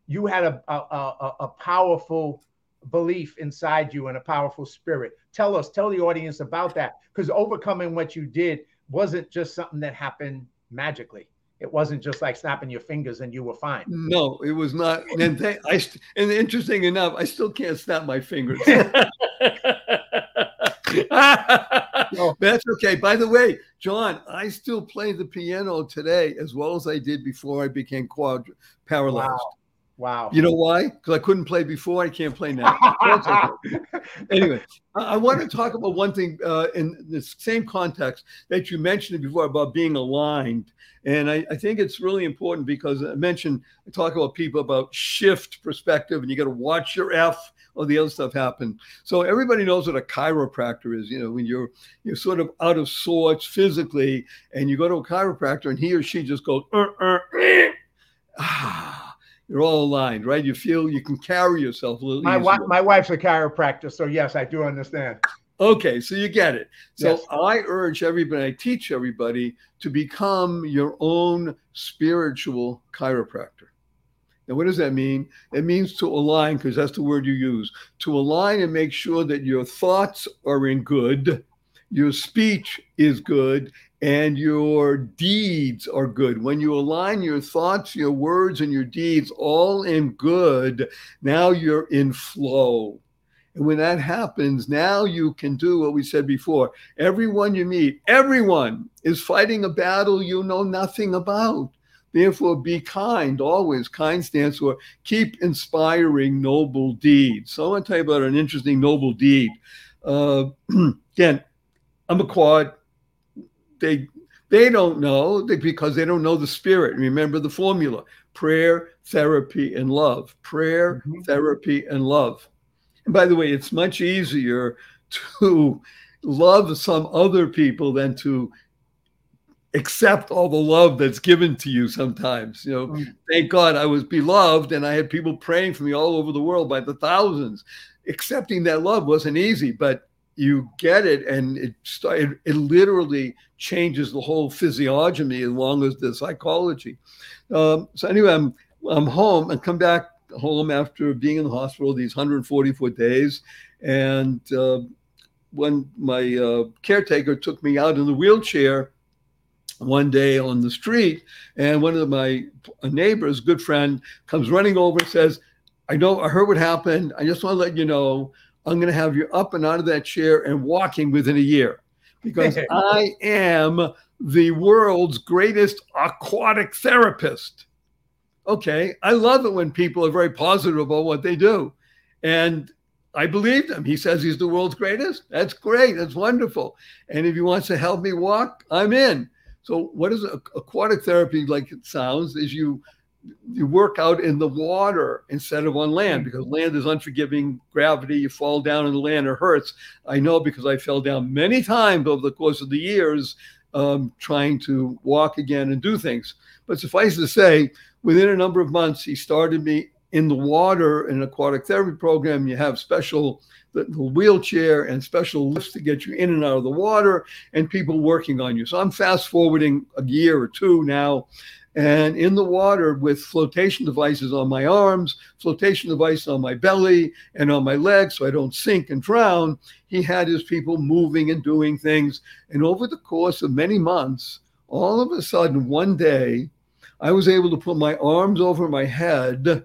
You 0.08 0.26
had 0.26 0.44
a, 0.44 0.62
a 0.68 0.74
a, 0.74 1.34
a 1.40 1.48
powerful 1.48 2.42
belief 2.90 3.36
inside 3.38 3.92
you 3.92 4.08
and 4.08 4.16
a 4.16 4.20
powerful 4.20 4.64
spirit. 4.64 5.12
Tell 5.32 5.56
us, 5.56 5.70
tell 5.70 5.90
the 5.90 6.00
audience 6.00 6.40
about 6.40 6.74
that, 6.74 6.96
because 7.14 7.30
overcoming 7.30 7.94
what 7.94 8.16
you 8.16 8.26
did 8.26 8.60
wasn't 8.90 9.30
just 9.30 9.54
something 9.54 9.80
that 9.80 9.94
happened 9.94 10.46
magically. 10.70 11.28
It 11.60 11.72
wasn't 11.72 12.02
just 12.02 12.22
like 12.22 12.36
snapping 12.36 12.70
your 12.70 12.80
fingers 12.80 13.20
and 13.20 13.34
you 13.34 13.42
were 13.42 13.54
fine. 13.54 13.84
Mm. 13.86 14.08
No, 14.08 14.38
it 14.44 14.52
was 14.52 14.74
not. 14.74 15.02
And 15.18 15.36
they, 15.38 15.58
I 15.66 15.84
and 16.16 16.30
interesting 16.30 16.84
enough, 16.84 17.14
I 17.16 17.24
still 17.24 17.50
can't 17.50 17.78
snap 17.78 18.04
my 18.04 18.20
fingers. 18.20 18.60
That's 22.40 22.64
okay. 22.74 22.94
By 22.94 23.16
the 23.16 23.28
way, 23.28 23.58
John, 23.80 24.20
I 24.28 24.48
still 24.48 24.82
play 24.82 25.12
the 25.12 25.24
piano 25.24 25.82
today 25.82 26.34
as 26.40 26.54
well 26.54 26.76
as 26.76 26.86
I 26.86 26.98
did 26.98 27.24
before 27.24 27.64
I 27.64 27.68
became 27.68 28.06
quad 28.06 28.46
paralyzed. 28.86 29.30
Wow. 29.30 29.54
Wow. 29.98 30.30
You 30.32 30.42
know 30.42 30.52
why? 30.52 30.84
Because 30.84 31.16
I 31.16 31.18
couldn't 31.18 31.46
play 31.46 31.64
before. 31.64 32.04
I 32.04 32.08
can't 32.08 32.34
play 32.34 32.52
now. 32.52 32.78
anyway, 34.30 34.62
I, 34.94 35.14
I, 35.14 35.16
want 35.16 35.40
to 35.40 35.48
talk 35.48 35.74
about 35.74 35.96
one 35.96 36.12
thing 36.12 36.38
uh, 36.44 36.68
in 36.76 37.04
the 37.10 37.20
same 37.20 37.66
context 37.66 38.24
that 38.48 38.70
you 38.70 38.78
mentioned 38.78 39.20
before 39.20 39.44
about 39.44 39.74
being 39.74 39.96
aligned. 39.96 40.70
And 41.04 41.28
I, 41.28 41.44
I, 41.50 41.56
think 41.56 41.80
it's 41.80 41.98
really 41.98 42.24
important 42.24 42.64
because 42.64 43.02
I 43.02 43.16
mentioned, 43.16 43.62
I 43.88 43.90
talk 43.90 44.14
about 44.14 44.34
people 44.34 44.60
about 44.60 44.94
shift 44.94 45.64
perspective 45.64 46.22
and 46.22 46.30
you 46.30 46.36
got 46.36 46.44
to 46.44 46.50
watch 46.50 46.94
your 46.94 47.12
F 47.12 47.52
or 47.74 47.84
the 47.84 47.98
other 47.98 48.10
stuff 48.10 48.32
happen. 48.32 48.78
So 49.02 49.22
everybody 49.22 49.64
knows 49.64 49.88
what 49.88 49.96
a 49.96 50.00
chiropractor 50.00 50.96
is. 50.96 51.10
You 51.10 51.18
know, 51.24 51.32
when 51.32 51.44
you're 51.44 51.70
you're 52.04 52.14
sort 52.14 52.38
of 52.38 52.50
out 52.60 52.78
of 52.78 52.88
sorts 52.88 53.44
physically 53.44 54.26
and 54.54 54.70
you 54.70 54.76
go 54.76 54.88
to 54.88 54.96
a 54.96 55.04
chiropractor 55.04 55.70
and 55.70 55.78
he 55.78 55.92
or 55.92 56.04
she 56.04 56.22
just 56.22 56.44
goes, 56.44 56.62
uh, 56.72 56.86
uh, 57.00 57.18
eh. 57.40 57.72
ah 58.38 58.97
you're 59.48 59.62
all 59.62 59.84
aligned, 59.84 60.26
right? 60.26 60.44
You 60.44 60.54
feel 60.54 60.90
you 60.90 61.02
can 61.02 61.16
carry 61.16 61.62
yourself 61.62 62.02
a 62.02 62.04
little. 62.04 62.22
My 62.22 62.36
wife, 62.36 62.60
my 62.66 62.80
wife's 62.80 63.10
a 63.10 63.16
chiropractor, 63.16 63.90
so 63.90 64.04
yes, 64.04 64.36
I 64.36 64.44
do 64.44 64.62
understand. 64.62 65.18
Okay, 65.60 66.00
so 66.00 66.14
you 66.14 66.28
get 66.28 66.54
it. 66.54 66.68
So 66.94 67.12
yes. 67.12 67.26
I 67.30 67.64
urge 67.66 68.02
everybody, 68.02 68.44
I 68.44 68.50
teach 68.52 68.92
everybody 68.92 69.56
to 69.80 69.90
become 69.90 70.64
your 70.66 70.96
own 71.00 71.56
spiritual 71.72 72.82
chiropractor. 72.92 73.68
Now, 74.46 74.54
what 74.54 74.66
does 74.66 74.76
that 74.76 74.92
mean? 74.92 75.28
It 75.52 75.64
means 75.64 75.96
to 75.96 76.06
align, 76.06 76.58
because 76.58 76.76
that's 76.76 76.92
the 76.92 77.02
word 77.02 77.26
you 77.26 77.32
use. 77.32 77.72
To 78.00 78.16
align 78.16 78.60
and 78.60 78.72
make 78.72 78.92
sure 78.92 79.24
that 79.24 79.42
your 79.42 79.64
thoughts 79.64 80.28
are 80.46 80.68
in 80.68 80.84
good, 80.84 81.44
your 81.90 82.12
speech 82.12 82.80
is 82.96 83.20
good, 83.20 83.72
and 84.00 84.38
your 84.38 84.96
deeds 84.96 85.88
are 85.88 86.06
good. 86.06 86.42
When 86.42 86.60
you 86.60 86.74
align 86.74 87.22
your 87.22 87.40
thoughts, 87.40 87.96
your 87.96 88.12
words, 88.12 88.60
and 88.60 88.72
your 88.72 88.84
deeds 88.84 89.32
all 89.32 89.82
in 89.82 90.12
good, 90.12 90.88
now 91.22 91.50
you're 91.50 91.88
in 91.88 92.12
flow. 92.12 93.00
And 93.54 93.66
when 93.66 93.78
that 93.78 93.98
happens, 93.98 94.68
now 94.68 95.04
you 95.04 95.34
can 95.34 95.56
do 95.56 95.80
what 95.80 95.92
we 95.92 96.04
said 96.04 96.26
before. 96.26 96.70
Everyone 96.96 97.56
you 97.56 97.64
meet, 97.64 98.00
everyone 98.06 98.88
is 99.02 99.20
fighting 99.20 99.64
a 99.64 99.68
battle 99.68 100.22
you 100.22 100.44
know 100.44 100.62
nothing 100.62 101.16
about. 101.16 101.70
Therefore, 102.12 102.56
be 102.56 102.80
kind 102.80 103.40
always. 103.40 103.88
Kind 103.88 104.24
stands 104.24 104.58
for 104.58 104.78
keep 105.04 105.42
inspiring 105.42 106.40
noble 106.40 106.94
deeds. 106.94 107.52
So 107.52 107.66
I 107.66 107.68
want 107.68 107.86
to 107.86 107.88
tell 107.88 107.96
you 107.98 108.04
about 108.04 108.22
an 108.22 108.36
interesting 108.36 108.80
noble 108.80 109.12
deed. 109.12 109.50
Uh, 110.04 110.46
again, 111.16 111.42
I'm 112.08 112.20
a 112.20 112.26
quad 112.26 112.72
they 113.80 114.08
they 114.50 114.70
don't 114.70 114.98
know 114.98 115.44
because 115.44 115.94
they 115.94 116.04
don't 116.04 116.22
know 116.22 116.36
the 116.36 116.46
spirit. 116.46 116.96
Remember 116.96 117.38
the 117.38 117.50
formula: 117.50 118.04
prayer, 118.34 118.90
therapy, 119.06 119.74
and 119.74 119.90
love. 119.90 120.34
Prayer, 120.42 121.02
mm-hmm. 121.06 121.20
therapy, 121.22 121.86
and 121.86 122.04
love. 122.04 122.48
And 123.04 123.14
by 123.14 123.26
the 123.26 123.36
way, 123.36 123.52
it's 123.52 123.72
much 123.72 124.00
easier 124.00 124.76
to 125.38 125.80
love 126.22 126.76
some 126.76 127.08
other 127.12 127.46
people 127.46 127.92
than 127.92 128.14
to 128.16 128.50
accept 129.74 130.30
all 130.30 130.48
the 130.48 130.56
love 130.56 130.98
that's 130.98 131.18
given 131.18 131.54
to 131.54 131.68
you 131.68 131.88
sometimes 131.88 132.64
you 132.64 132.72
know 132.72 132.86
mm-hmm. 132.88 133.10
thank 133.30 133.50
god 133.50 133.76
i 133.76 133.84
was 133.84 134.02
beloved 134.02 134.72
and 134.72 134.86
i 134.86 134.94
had 134.94 135.10
people 135.10 135.36
praying 135.36 135.74
for 135.74 135.84
me 135.84 135.92
all 135.92 136.16
over 136.16 136.32
the 136.32 136.42
world 136.42 136.70
by 136.70 136.80
the 136.80 136.94
thousands 136.94 137.64
accepting 138.08 138.64
that 138.64 138.82
love 138.82 139.04
wasn't 139.04 139.36
easy 139.36 139.70
but 139.70 140.07
you 140.38 140.70
get 140.78 141.04
it 141.04 141.26
and 141.26 141.58
it, 141.58 141.74
it, 142.04 142.38
it 142.44 142.54
literally 142.54 143.34
changes 143.56 144.12
the 144.12 144.20
whole 144.20 144.48
physiognomy 144.48 145.42
as 145.42 145.50
long 145.50 145.82
as 145.82 145.96
the 145.96 146.14
psychology. 146.14 146.96
Um, 147.52 147.88
so 147.94 148.08
anyway 148.08 148.32
i'm 148.32 148.54
i'm 148.88 149.06
home. 149.06 149.50
And 149.50 149.62
come 149.62 149.78
back 149.78 150.06
home 150.38 150.70
after 150.70 151.12
being 151.12 151.38
in 151.38 151.44
the 151.44 151.50
hospital 151.50 151.92
these 151.92 152.14
144 152.14 152.90
days 152.90 153.42
and 153.82 154.40
uh, 154.52 154.80
when 155.50 155.90
my 155.96 156.36
uh, 156.36 156.64
caretaker 156.82 157.34
took 157.34 157.62
me 157.62 157.78
out 157.78 157.96
in 157.96 158.06
the 158.06 158.14
wheelchair 158.14 158.92
one 159.78 160.10
day 160.10 160.38
on 160.38 160.60
the 160.60 160.70
street 160.70 161.24
and 161.56 161.80
one 161.82 161.96
of 161.96 162.08
my 162.08 162.44
neighbors 162.84 163.40
good 163.40 163.60
friend 163.60 164.00
comes 164.26 164.50
running 164.50 164.76
over 164.76 164.98
and 165.00 165.08
says 165.08 165.40
i 165.88 165.96
know 165.96 166.20
i 166.20 166.28
heard 166.28 166.46
what 166.46 166.56
happened. 166.56 167.12
I 167.18 167.24
just 167.24 167.42
want 167.42 167.54
to 167.54 167.58
let 167.58 167.76
you 167.76 167.84
know 167.86 168.32
I'm 168.68 168.80
going 168.80 168.92
to 168.92 168.98
have 168.98 169.16
you 169.16 169.28
up 169.32 169.54
and 169.54 169.64
out 169.64 169.78
of 169.78 169.86
that 169.86 170.04
chair 170.04 170.42
and 170.42 170.62
walking 170.62 171.10
within 171.10 171.36
a 171.36 171.40
year 171.40 171.80
because 172.22 172.58
I 172.70 173.12
am 173.22 173.92
the 174.20 174.50
world's 174.52 175.18
greatest 175.18 175.80
aquatic 175.94 176.74
therapist. 176.74 177.66
Okay, 178.46 178.94
I 179.02 179.12
love 179.12 179.44
it 179.44 179.52
when 179.52 179.70
people 179.70 180.04
are 180.06 180.10
very 180.10 180.30
positive 180.30 180.78
about 180.78 181.04
what 181.04 181.22
they 181.22 181.36
do. 181.36 181.72
And 182.22 182.70
I 183.14 183.26
believed 183.26 183.70
him. 183.70 183.84
He 183.84 183.96
says 183.96 184.22
he's 184.22 184.38
the 184.38 184.48
world's 184.48 184.74
greatest. 184.74 185.24
That's 185.28 185.54
great. 185.54 185.96
That's 185.96 186.14
wonderful. 186.14 186.76
And 187.08 187.26
if 187.26 187.34
he 187.34 187.40
wants 187.40 187.66
to 187.68 187.76
help 187.76 188.00
me 188.00 188.12
walk, 188.12 188.64
I'm 188.70 188.92
in. 188.92 189.28
So, 189.62 189.90
what 189.92 190.12
is 190.12 190.24
aquatic 190.24 191.04
therapy 191.04 191.44
like 191.44 191.72
it 191.72 191.84
sounds? 191.84 192.36
Is 192.36 192.54
you 192.54 192.82
you 193.52 193.66
work 193.66 193.98
out 193.98 194.20
in 194.20 194.38
the 194.38 194.48
water 194.48 195.24
instead 195.28 195.64
of 195.64 195.76
on 195.76 195.90
land 195.90 196.24
because 196.24 196.46
land 196.46 196.76
is 196.76 196.86
unforgiving. 196.86 197.60
Gravity 197.72 198.18
you 198.18 198.28
fall 198.28 198.60
down 198.60 198.86
in 198.86 198.92
the 198.92 198.98
land 198.98 199.26
it 199.26 199.36
hurts. 199.38 199.74
I 200.06 200.20
know 200.20 200.40
because 200.40 200.66
i 200.66 200.76
fell 200.76 201.00
down 201.00 201.32
many 201.32 201.62
times 201.62 202.06
over 202.06 202.22
the 202.22 202.32
course 202.32 202.60
of 202.60 202.70
the 202.70 202.78
years 202.78 203.36
um, 203.74 204.12
trying 204.18 204.58
to 204.60 204.98
walk 205.02 205.38
again 205.38 205.72
and 205.72 205.82
do 205.82 205.98
things. 205.98 206.34
But 206.66 206.80
suffice 206.80 207.16
to 207.16 207.26
say 207.26 207.70
within 208.02 208.28
a 208.28 208.36
number 208.36 208.60
of 208.60 208.70
months 208.70 209.02
he 209.02 209.14
started 209.14 209.64
me 209.64 209.88
in 210.12 210.28
the 210.28 210.34
water 210.34 211.08
in 211.08 211.16
an 211.16 211.22
aquatic 211.22 211.66
therapy 211.66 211.96
program. 211.96 212.46
You 212.46 212.56
have 212.56 212.78
special 212.78 213.42
the, 213.74 213.84
the 213.84 214.02
wheelchair 214.02 214.84
and 214.84 215.02
special 215.02 215.50
lifts 215.50 215.72
to 215.72 215.80
get 215.80 216.06
you 216.06 216.14
in 216.14 216.30
and 216.30 216.44
out 216.44 216.56
of 216.56 216.64
the 216.64 216.70
water 216.70 217.26
and 217.52 217.68
people 217.68 218.00
working 218.00 218.40
on 218.40 218.56
you. 218.56 218.64
So 218.64 218.80
i'm 218.80 218.90
fast 218.90 219.28
forwarding 219.28 219.84
a 219.96 220.04
year 220.04 220.40
or 220.40 220.48
two 220.48 220.84
now 220.84 221.26
and 221.78 222.16
in 222.16 222.34
the 222.34 222.44
water 222.44 222.94
with 222.94 223.20
flotation 223.20 223.86
devices 223.86 224.32
on 224.32 224.48
my 224.48 224.66
arms, 224.66 225.14
flotation 225.38 225.88
device 225.88 226.26
on 226.26 226.40
my 226.40 226.52
belly 226.52 227.12
and 227.36 227.52
on 227.52 227.62
my 227.62 227.76
legs 227.76 228.16
so 228.16 228.26
I 228.26 228.32
don't 228.32 228.52
sink 228.52 228.90
and 228.90 229.00
drown. 229.00 229.56
He 229.86 230.02
had 230.02 230.26
his 230.26 230.42
people 230.42 230.78
moving 230.78 231.30
and 231.30 231.40
doing 231.40 231.78
things. 231.78 232.22
And 232.50 232.64
over 232.64 232.88
the 232.88 232.96
course 232.96 233.42
of 233.42 233.52
many 233.52 233.78
months, 233.78 234.40
all 234.66 235.00
of 235.00 235.12
a 235.12 235.22
sudden, 235.22 235.68
one 235.68 235.96
day, 235.96 236.50
I 237.00 237.12
was 237.12 237.28
able 237.28 237.48
to 237.50 237.56
put 237.56 237.76
my 237.76 237.94
arms 237.98 238.40
over 238.40 238.68
my 238.68 238.84
head 238.84 239.64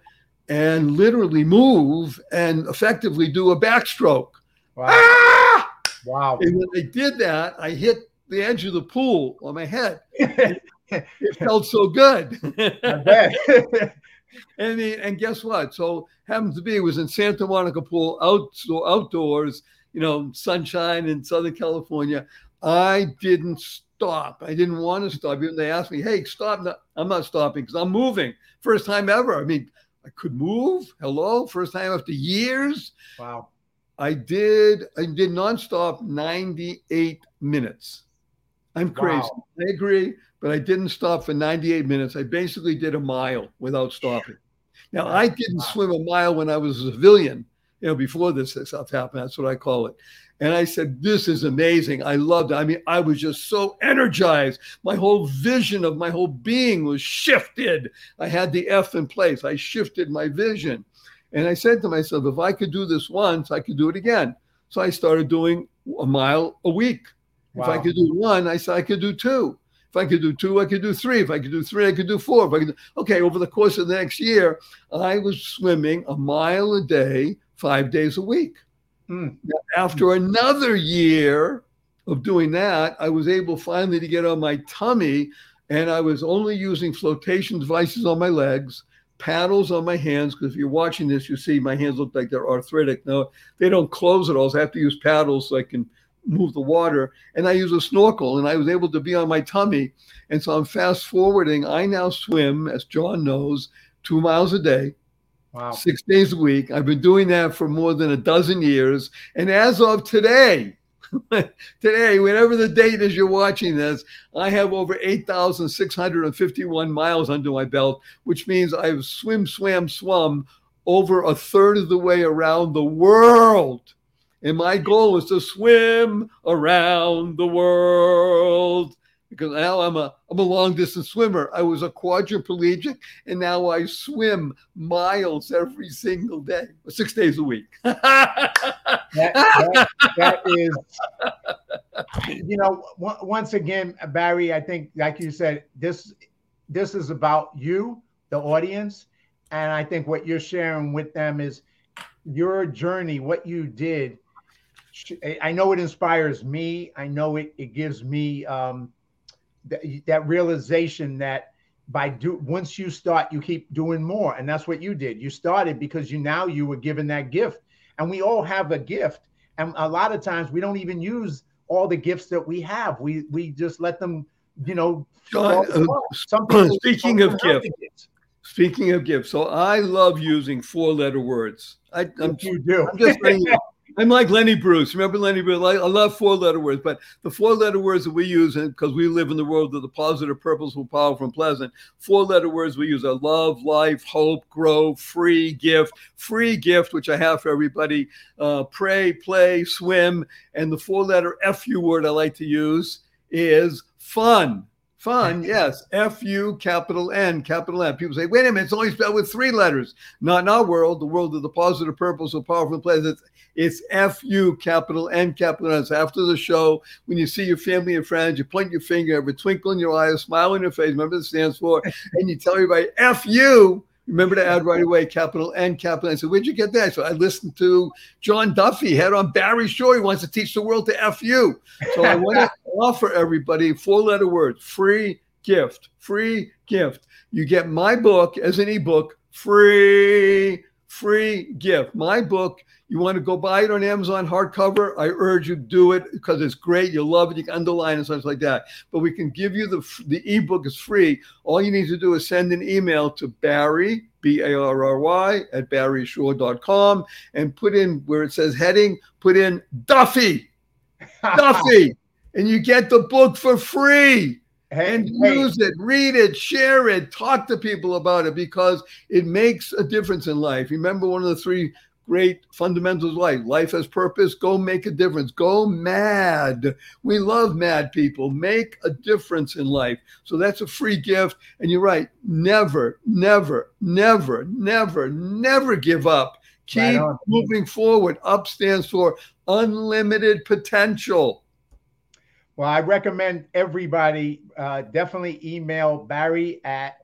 and 0.49 0.91
literally 0.91 1.43
move 1.43 2.19
and 2.31 2.67
effectively 2.67 3.27
do 3.27 3.49
a 3.49 3.59
backstroke. 3.59 4.33
Wow. 4.75 4.89
Ah! 4.89 5.73
Wow. 6.05 6.37
And 6.41 6.57
when 6.57 6.67
I 6.75 6.87
did 6.91 7.17
that, 7.17 7.55
I 7.57 7.71
hit 7.71 8.11
the 8.29 8.43
edge 8.43 8.65
of 8.65 8.73
the 8.73 8.83
pool 8.83 9.37
on 9.41 9.55
my 9.55 9.65
head. 9.65 10.01
it 11.19 11.35
felt 11.37 11.65
so 11.65 11.87
good. 11.87 12.39
And 14.57 14.79
the, 14.79 14.95
and 14.97 15.17
guess 15.17 15.43
what? 15.43 15.73
So 15.73 16.07
happens 16.27 16.55
to 16.55 16.61
be 16.61 16.75
it 16.75 16.79
was 16.79 16.97
in 16.97 17.07
Santa 17.07 17.45
Monica 17.45 17.81
Pool, 17.81 18.17
out 18.21 18.49
so 18.53 18.87
outdoors, 18.87 19.63
you 19.93 20.01
know, 20.01 20.31
sunshine 20.33 21.07
in 21.07 21.23
Southern 21.23 21.53
California. 21.53 22.25
I 22.61 23.07
didn't 23.21 23.59
stop. 23.59 24.43
I 24.45 24.53
didn't 24.53 24.77
want 24.77 25.09
to 25.09 25.15
stop. 25.15 25.37
Even 25.37 25.55
they 25.55 25.71
asked 25.71 25.91
me, 25.91 26.01
"Hey, 26.01 26.23
stop!" 26.23 26.61
No, 26.61 26.73
I'm 26.95 27.09
not 27.09 27.25
stopping 27.25 27.63
because 27.63 27.75
I'm 27.75 27.91
moving. 27.91 28.33
First 28.61 28.85
time 28.85 29.09
ever. 29.09 29.39
I 29.39 29.43
mean, 29.43 29.69
I 30.05 30.09
could 30.15 30.33
move. 30.33 30.93
Hello, 30.99 31.45
first 31.45 31.73
time 31.73 31.91
after 31.91 32.11
years. 32.11 32.93
wow. 33.19 33.49
I 33.99 34.13
did. 34.13 34.85
I 34.97 35.05
did 35.05 35.29
nonstop 35.29 36.01
98 36.01 37.19
minutes. 37.41 38.03
I'm 38.75 38.91
crazy. 38.91 39.21
Wow. 39.21 39.45
I 39.61 39.71
agree, 39.71 40.15
but 40.43 40.51
I 40.51 40.59
didn't 40.59 40.89
stop 40.89 41.23
for 41.23 41.33
98 41.33 41.85
minutes. 41.85 42.17
I 42.17 42.23
basically 42.23 42.75
did 42.75 42.95
a 42.95 42.99
mile 42.99 43.47
without 43.59 43.93
stopping. 43.93 44.35
Now 44.91 45.07
I 45.07 45.29
didn't 45.29 45.61
swim 45.61 45.91
a 45.91 46.03
mile 46.03 46.35
when 46.35 46.49
I 46.49 46.57
was 46.57 46.81
a 46.81 46.91
civilian. 46.91 47.45
You 47.79 47.87
know, 47.87 47.95
before 47.95 48.33
this 48.33 48.57
stuff 48.65 48.91
happened. 48.91 49.23
That's 49.23 49.37
what 49.37 49.47
I 49.47 49.55
call 49.55 49.87
it. 49.87 49.95
And 50.41 50.53
I 50.53 50.65
said, 50.65 51.01
"This 51.01 51.29
is 51.29 51.45
amazing. 51.45 52.03
I 52.03 52.17
loved 52.17 52.51
it. 52.51 52.55
I 52.55 52.65
mean, 52.65 52.81
I 52.87 52.99
was 52.99 53.21
just 53.21 53.47
so 53.47 53.77
energized. 53.81 54.59
My 54.83 54.95
whole 54.95 55.27
vision 55.27 55.85
of 55.85 55.95
my 55.95 56.09
whole 56.09 56.27
being 56.27 56.83
was 56.83 57.01
shifted. 57.01 57.89
I 58.19 58.27
had 58.27 58.51
the 58.51 58.67
F 58.67 58.95
in 58.95 59.07
place. 59.07 59.45
I 59.45 59.55
shifted 59.55 60.09
my 60.09 60.27
vision." 60.27 60.83
And 61.31 61.47
I 61.47 61.53
said 61.53 61.81
to 61.81 61.89
myself, 61.89 62.25
if 62.25 62.37
I 62.37 62.51
could 62.51 62.71
do 62.71 62.85
this 62.85 63.09
once, 63.09 63.49
I 63.49 63.61
could 63.61 63.77
do 63.77 63.87
it 63.87 63.95
again. 63.95 64.35
So 64.67 64.81
I 64.81 64.89
started 64.89 65.29
doing 65.29 65.69
a 65.99 66.05
mile 66.05 66.59
a 66.65 66.69
week. 66.69 67.07
If 67.55 67.63
I 67.63 67.77
could 67.77 67.95
do 67.95 68.13
one, 68.13 68.47
I 68.49 68.57
said 68.57 68.75
I 68.75 68.81
could 68.81 68.99
do 68.99 69.13
two. 69.13 69.57
If 69.93 69.97
I 69.97 70.07
could 70.07 70.21
do 70.21 70.33
two, 70.33 70.59
I 70.59 70.65
could 70.65 70.81
do 70.81 70.91
three. 70.91 71.19
If 71.19 71.29
I 71.29 71.37
could 71.37 71.51
do 71.51 71.61
three, 71.61 71.87
I 71.87 71.91
could 71.91 72.07
do 72.07 72.17
four. 72.17 72.47
If 72.47 72.53
I 72.53 72.59
could 72.65 72.67
do, 72.69 72.75
okay, 72.97 73.21
over 73.21 73.37
the 73.37 73.45
course 73.45 73.77
of 73.77 73.87
the 73.87 73.93
next 73.93 74.19
year, 74.19 74.59
I 74.91 75.19
was 75.19 75.43
swimming 75.43 76.03
a 76.07 76.17
mile 76.17 76.73
a 76.73 76.81
day, 76.83 77.37
five 77.57 77.91
days 77.91 78.17
a 78.17 78.21
week. 78.21 78.55
Hmm. 79.05 79.29
Now, 79.43 79.59
After 79.77 80.15
another 80.15 80.75
year 80.75 81.63
of 82.07 82.23
doing 82.23 82.49
that, 82.53 82.97
I 82.99 83.07
was 83.07 83.27
able 83.27 83.55
finally 83.55 83.99
to 83.99 84.07
get 84.07 84.25
on 84.25 84.39
my 84.39 84.57
tummy, 84.67 85.29
and 85.69 85.91
I 85.91 86.01
was 86.01 86.23
only 86.23 86.55
using 86.55 86.91
flotation 86.91 87.59
devices 87.59 88.07
on 88.07 88.17
my 88.17 88.29
legs, 88.29 88.85
paddles 89.19 89.71
on 89.71 89.85
my 89.85 89.95
hands. 89.95 90.33
Because 90.33 90.53
if 90.53 90.57
you're 90.57 90.69
watching 90.69 91.07
this, 91.07 91.29
you 91.29 91.37
see 91.37 91.59
my 91.59 91.75
hands 91.75 91.99
look 91.99 92.15
like 92.15 92.31
they're 92.31 92.49
arthritic. 92.49 93.05
No, 93.05 93.29
they 93.59 93.69
don't 93.69 93.91
close 93.91 94.31
at 94.31 94.35
all. 94.35 94.49
So 94.49 94.57
I 94.57 94.61
have 94.61 94.71
to 94.71 94.79
use 94.79 94.97
paddles 95.03 95.49
so 95.49 95.57
I 95.57 95.61
can 95.61 95.87
move 96.25 96.53
the 96.53 96.61
water. 96.61 97.11
And 97.35 97.47
I 97.47 97.53
use 97.53 97.71
a 97.71 97.81
snorkel, 97.81 98.37
and 98.39 98.47
I 98.47 98.55
was 98.55 98.67
able 98.69 98.91
to 98.91 98.99
be 98.99 99.15
on 99.15 99.27
my 99.27 99.41
tummy. 99.41 99.91
And 100.29 100.41
so 100.41 100.57
I'm 100.57 100.65
fast 100.65 101.05
forwarding. 101.05 101.65
I 101.65 101.85
now 101.85 102.09
swim, 102.09 102.67
as 102.67 102.85
John 102.85 103.23
knows, 103.23 103.69
two 104.03 104.21
miles 104.21 104.53
a 104.53 104.59
day 104.59 104.95
Wow. 105.53 105.71
six 105.71 106.01
days 106.01 106.33
a 106.33 106.37
week. 106.37 106.71
I've 106.71 106.85
been 106.85 107.01
doing 107.01 107.27
that 107.27 107.53
for 107.53 107.67
more 107.67 107.93
than 107.93 108.11
a 108.11 108.17
dozen 108.17 108.63
years. 108.63 109.11
And 109.35 109.51
as 109.51 109.79
of 109.79 110.03
today, 110.03 110.77
today, 111.79 112.19
whatever 112.19 112.55
the 112.55 112.67
date 112.67 113.03
is 113.03 113.15
you're 113.15 113.27
watching 113.27 113.77
this, 113.77 114.03
I 114.35 114.49
have 114.49 114.73
over 114.73 114.97
8,651 114.99 116.91
miles 116.91 117.29
under 117.29 117.51
my 117.51 117.65
belt, 117.65 118.01
which 118.23 118.47
means 118.47 118.73
I've 118.73 119.05
swim, 119.05 119.45
swam, 119.45 119.87
swum 119.87 120.47
over 120.87 121.23
a 121.23 121.35
third 121.35 121.77
of 121.77 121.87
the 121.87 121.99
way 121.99 122.23
around 122.23 122.73
the 122.73 122.83
world. 122.83 123.93
And 124.43 124.57
my 124.57 124.77
goal 124.77 125.17
is 125.17 125.25
to 125.25 125.39
swim 125.39 126.29
around 126.45 127.37
the 127.37 127.47
world 127.47 128.95
because 129.29 129.51
now 129.51 129.81
I'm 129.81 129.95
a 129.97 130.13
I'm 130.29 130.39
a 130.39 130.43
long 130.43 130.75
distance 130.75 131.09
swimmer. 131.09 131.49
I 131.53 131.61
was 131.61 131.81
a 131.81 131.89
quadriplegic 131.89 132.97
and 133.25 133.39
now 133.39 133.69
I 133.69 133.85
swim 133.85 134.53
miles 134.75 135.51
every 135.51 135.89
single 135.89 136.39
day, 136.41 136.65
six 136.89 137.13
days 137.13 137.37
a 137.37 137.43
week. 137.43 137.65
That, 139.15 139.33
that, 139.35 139.87
that 140.17 140.41
is, 140.47 140.75
you 142.27 142.57
know, 142.57 142.83
on- 142.99 143.27
once 143.27 143.53
again, 143.53 143.93
Barry. 144.07 144.51
I 144.51 144.59
think, 144.59 144.89
like 144.95 145.19
you 145.19 145.29
said, 145.29 145.65
this 145.75 146.15
this 146.67 146.95
is 146.95 147.11
about 147.11 147.51
you, 147.55 148.01
the 148.31 148.39
audience, 148.39 149.05
and 149.51 149.71
I 149.71 149.83
think 149.83 150.07
what 150.07 150.25
you're 150.25 150.39
sharing 150.39 150.93
with 150.93 151.13
them 151.13 151.39
is 151.39 151.61
your 152.25 152.65
journey, 152.65 153.19
what 153.19 153.45
you 153.45 153.67
did. 153.67 154.17
I- 155.23 155.37
I 155.41 155.51
know 155.51 155.71
it 155.71 155.79
inspires 155.79 156.43
me. 156.43 156.91
I 156.95 157.07
know 157.07 157.35
it 157.37 157.53
it 157.57 157.73
gives 157.73 158.03
me 158.03 158.45
um, 158.45 158.91
that, 159.65 159.81
that 160.05 160.27
realization 160.27 161.17
that 161.19 161.53
by 161.89 162.09
do 162.09 162.35
once 162.43 162.79
you 162.79 162.89
start, 162.89 163.31
you 163.31 163.41
keep 163.41 163.73
doing 163.73 164.03
more, 164.03 164.35
and 164.35 164.47
that's 164.47 164.67
what 164.67 164.81
you 164.81 164.95
did. 164.95 165.21
You 165.21 165.29
started 165.29 165.79
because 165.79 166.11
you 166.11 166.19
now 166.19 166.45
you 166.47 166.65
were 166.65 166.77
given 166.77 167.07
that 167.07 167.31
gift 167.31 167.59
and 167.99 168.09
we 168.09 168.21
all 168.21 168.41
have 168.41 168.71
a 168.71 168.79
gift 168.79 169.21
and 169.57 169.73
a 169.77 169.87
lot 169.87 170.11
of 170.11 170.21
times 170.21 170.51
we 170.51 170.59
don't 170.59 170.77
even 170.77 171.01
use 171.01 171.43
all 171.67 171.87
the 171.87 171.97
gifts 171.97 172.25
that 172.27 172.45
we 172.45 172.61
have 172.61 172.99
we 172.99 173.23
we 173.31 173.49
just 173.51 173.79
let 173.79 173.99
them 173.99 174.25
you 174.65 174.75
know 174.75 175.05
John, 175.31 175.65
uh, 175.65 175.83
apart. 175.83 176.03
Some 176.13 176.47
people 176.47 176.75
speaking 176.81 177.21
of 177.21 177.39
gifts, 177.39 177.69
gifts. 177.79 178.07
Speaking 178.43 178.91
of 178.91 179.05
gifts, 179.05 179.29
so 179.29 179.43
I 179.45 179.79
love 179.79 180.19
using 180.19 180.61
four 180.61 180.93
letter 180.93 181.19
words. 181.19 181.77
I, 181.93 182.09
I'm, 182.19 182.37
you 182.41 182.59
do 182.59 182.87
I'm 182.87 182.97
just 182.97 183.19
saying, 183.23 183.45
I'm 183.95 184.09
like 184.09 184.31
Lenny 184.31 184.55
Bruce. 184.55 184.95
Remember 184.95 185.19
Lenny 185.19 185.41
Bruce? 185.41 185.61
I, 185.61 185.85
love 185.85 186.17
four 186.17 186.35
letter 186.35 186.59
words, 186.59 186.81
but 186.83 186.99
the 187.21 187.29
four 187.29 187.53
letter 187.53 187.77
words 187.77 188.05
that 188.05 188.13
we 188.13 188.25
use, 188.25 188.55
because 188.55 188.91
we 188.93 189.07
live 189.07 189.29
in 189.29 189.37
the 189.37 189.45
world 189.45 189.75
of 189.75 189.83
the 189.83 189.87
positive, 189.87 190.41
purposeful, 190.41 190.85
powerful, 190.85 191.25
and 191.25 191.33
pleasant, 191.33 191.71
four 191.99 192.23
letter 192.23 192.49
words 192.49 192.75
we 192.75 192.87
use 192.87 193.05
are 193.05 193.13
love, 193.15 193.61
life, 193.61 194.03
hope, 194.03 194.49
grow, 194.49 194.95
free, 194.95 195.53
gift, 195.53 195.93
free 196.15 196.57
gift, 196.57 196.93
which 196.93 197.07
I 197.07 197.17
have 197.17 197.41
for 197.41 197.51
everybody, 197.51 198.09
uh, 198.39 198.63
pray, 198.63 199.13
play, 199.13 199.63
swim. 199.63 200.25
And 200.55 200.71
the 200.71 200.77
four 200.77 201.03
letter 201.03 201.37
FU 201.53 201.79
word 201.79 202.05
I 202.05 202.09
like 202.09 202.33
to 202.35 202.45
use 202.45 203.01
is 203.29 203.83
fun. 203.99 204.65
Fun, 205.03 205.43
yes. 205.43 205.83
F 205.91 206.23
U 206.23 206.55
capital 206.61 207.11
N, 207.11 207.41
capital 207.41 207.83
N. 207.83 207.97
People 207.97 208.15
say, 208.15 208.25
wait 208.25 208.45
a 208.45 208.51
minute, 208.53 208.63
it's 208.63 208.71
only 208.71 208.89
spelled 208.89 209.15
with 209.15 209.29
three 209.29 209.51
letters. 209.51 209.95
Not 210.21 210.43
in 210.43 210.47
our 210.47 210.63
world, 210.63 211.01
the 211.01 211.05
world 211.05 211.35
of 211.35 211.41
the 211.41 211.49
positive, 211.49 211.97
purposeful, 211.97 212.41
powerful, 212.41 212.75
and 212.75 212.81
pleasant. 212.81 213.19
It's 213.57 213.81
F 213.91 214.23
U 214.23 214.55
capital 214.55 215.09
N 215.09 215.33
capital 215.33 215.73
N. 215.73 215.83
So 215.83 216.01
after 216.01 216.21
the 216.21 216.37
show, 216.37 216.81
when 217.07 217.17
you 217.17 217.27
see 217.27 217.43
your 217.43 217.57
family 217.57 217.97
and 217.97 218.07
friends, 218.07 218.37
you 218.37 218.45
point 218.45 218.71
your 218.71 218.79
finger, 218.79 219.15
have 219.15 219.27
a 219.27 219.33
twinkle 219.33 219.71
in 219.71 219.79
your 219.79 219.93
eye, 219.93 220.07
a 220.07 220.17
smile 220.17 220.53
on 220.53 220.61
your 220.61 220.71
face, 220.71 220.91
remember 220.91 221.17
what 221.17 221.23
it 221.23 221.25
stands 221.25 221.57
for, 221.57 221.83
and 222.13 222.29
you 222.29 222.37
tell 222.37 222.53
everybody 222.53 222.87
F 222.95 223.25
you. 223.25 223.83
Remember 224.07 224.35
to 224.35 224.45
add 224.45 224.65
right 224.65 224.83
away 224.83 225.05
capital 225.05 225.53
N, 225.55 225.75
capital 225.75 226.11
N. 226.11 226.17
So 226.17 226.29
where'd 226.29 226.45
you 226.45 226.53
get 226.53 226.71
that? 226.73 226.93
So 226.93 227.03
I 227.03 227.11
listened 227.11 227.57
to 227.57 227.91
John 228.21 228.53
Duffy, 228.53 228.95
had 228.95 229.11
on 229.11 229.31
Barry 229.31 229.67
Shore. 229.67 229.95
He 229.95 230.01
wants 230.01 230.21
to 230.23 230.31
teach 230.31 230.53
the 230.53 230.61
world 230.61 230.85
to 230.87 231.03
F 231.03 231.21
you. 231.21 231.61
So 231.95 232.05
I 232.05 232.15
want 232.15 232.37
to 232.37 232.51
offer 232.81 233.11
everybody 233.13 233.73
four 233.73 234.01
letter 234.01 234.27
words 234.27 234.63
free 234.63 235.21
gift, 235.43 235.89
free 235.99 236.51
gift. 236.65 237.07
You 237.31 237.45
get 237.45 237.69
my 237.69 237.95
book 237.95 238.37
as 238.37 238.59
an 238.59 238.69
ebook, 238.69 239.17
free, 239.31 240.63
free 240.87 241.53
gift. 241.53 241.95
My 241.95 242.21
book, 242.21 242.63
you 242.87 242.99
want 242.99 243.15
to 243.15 243.21
go 243.21 243.35
buy 243.35 243.63
it 243.63 243.71
on 243.71 243.83
Amazon 243.83 244.27
hardcover? 244.27 244.93
I 244.97 245.07
urge 245.07 245.47
you 245.47 245.55
do 245.55 245.93
it 245.93 246.03
because 246.11 246.41
it's 246.41 246.53
great. 246.53 246.93
You'll 246.93 247.07
love 247.07 247.31
it. 247.31 247.37
You 247.37 247.43
can 247.43 247.55
underline 247.55 247.97
and 247.97 248.05
such 248.05 248.23
like 248.23 248.39
that. 248.39 248.65
But 248.91 248.99
we 248.99 249.11
can 249.11 249.31
give 249.31 249.55
you 249.55 249.67
the 249.67 249.81
the 250.07 250.21
ebook 250.25 250.67
is 250.67 250.77
free. 250.77 251.21
All 251.43 251.61
you 251.61 251.71
need 251.71 251.87
to 251.87 251.97
do 251.97 252.13
is 252.13 252.27
send 252.27 252.53
an 252.53 252.61
email 252.61 253.09
to 253.11 253.27
Barry, 253.27 254.03
B 254.21 254.41
A 254.41 254.53
R 254.53 254.85
R 254.85 254.99
Y, 254.99 255.41
at 255.51 255.69
barryshore.com 255.69 257.05
and 257.33 257.55
put 257.55 257.75
in 257.75 258.03
where 258.05 258.23
it 258.23 258.31
says 258.31 258.55
heading, 258.55 258.99
put 259.19 259.35
in 259.35 259.61
Duffy, 259.85 260.51
Duffy, 261.23 261.95
and 262.35 262.47
you 262.47 262.59
get 262.59 262.89
the 262.89 262.99
book 262.99 263.37
for 263.37 263.57
free 263.57 264.39
hey, 264.71 264.95
and 264.95 265.09
hey, 265.21 265.33
use 265.33 265.57
it, 265.59 265.73
read 265.77 266.15
it, 266.15 266.35
share 266.35 266.89
it, 266.89 267.11
talk 267.11 267.47
to 267.47 267.57
people 267.57 267.95
about 267.95 268.25
it 268.25 268.35
because 268.35 268.83
it 269.09 269.25
makes 269.25 269.73
a 269.73 269.83
difference 269.83 270.27
in 270.27 270.37
life. 270.37 270.71
Remember 270.71 271.07
one 271.07 271.23
of 271.23 271.29
the 271.29 271.35
three 271.35 271.73
great 272.05 272.41
fundamentals 272.51 273.11
of 273.11 273.17
life 273.17 273.39
life 273.45 273.71
has 273.71 273.87
purpose, 273.87 274.35
go 274.35 274.57
make 274.57 274.85
a 274.85 274.91
difference, 274.91 275.31
go 275.31 275.65
mad. 275.65 276.75
We 277.03 277.19
love 277.19 277.55
mad 277.55 277.91
people, 277.91 278.29
make 278.29 278.77
a 278.83 278.89
difference 278.89 279.55
in 279.55 279.67
life. 279.67 279.99
So 280.23 280.37
that's 280.37 280.61
a 280.61 280.67
free 280.67 280.97
gift. 280.97 281.37
And 281.59 281.71
you're 281.71 281.79
right, 281.79 282.09
never, 282.23 282.99
never, 283.05 283.71
never, 283.79 284.45
never, 284.45 285.09
never 285.09 285.75
give 285.75 286.07
up. 286.07 286.39
Keep 286.65 287.01
on. 287.01 287.17
moving 287.27 287.65
forward. 287.65 288.17
Up 288.23 288.47
stands 288.47 288.87
for 288.87 289.17
unlimited 289.47 290.45
potential. 290.45 291.42
Well 292.55 292.69
i 292.69 292.79
recommend 292.79 293.45
everybody 293.53 294.41
uh, 294.57 294.81
definitely 294.81 295.39
email 295.43 295.97
barry 295.97 296.61
at 296.65 296.97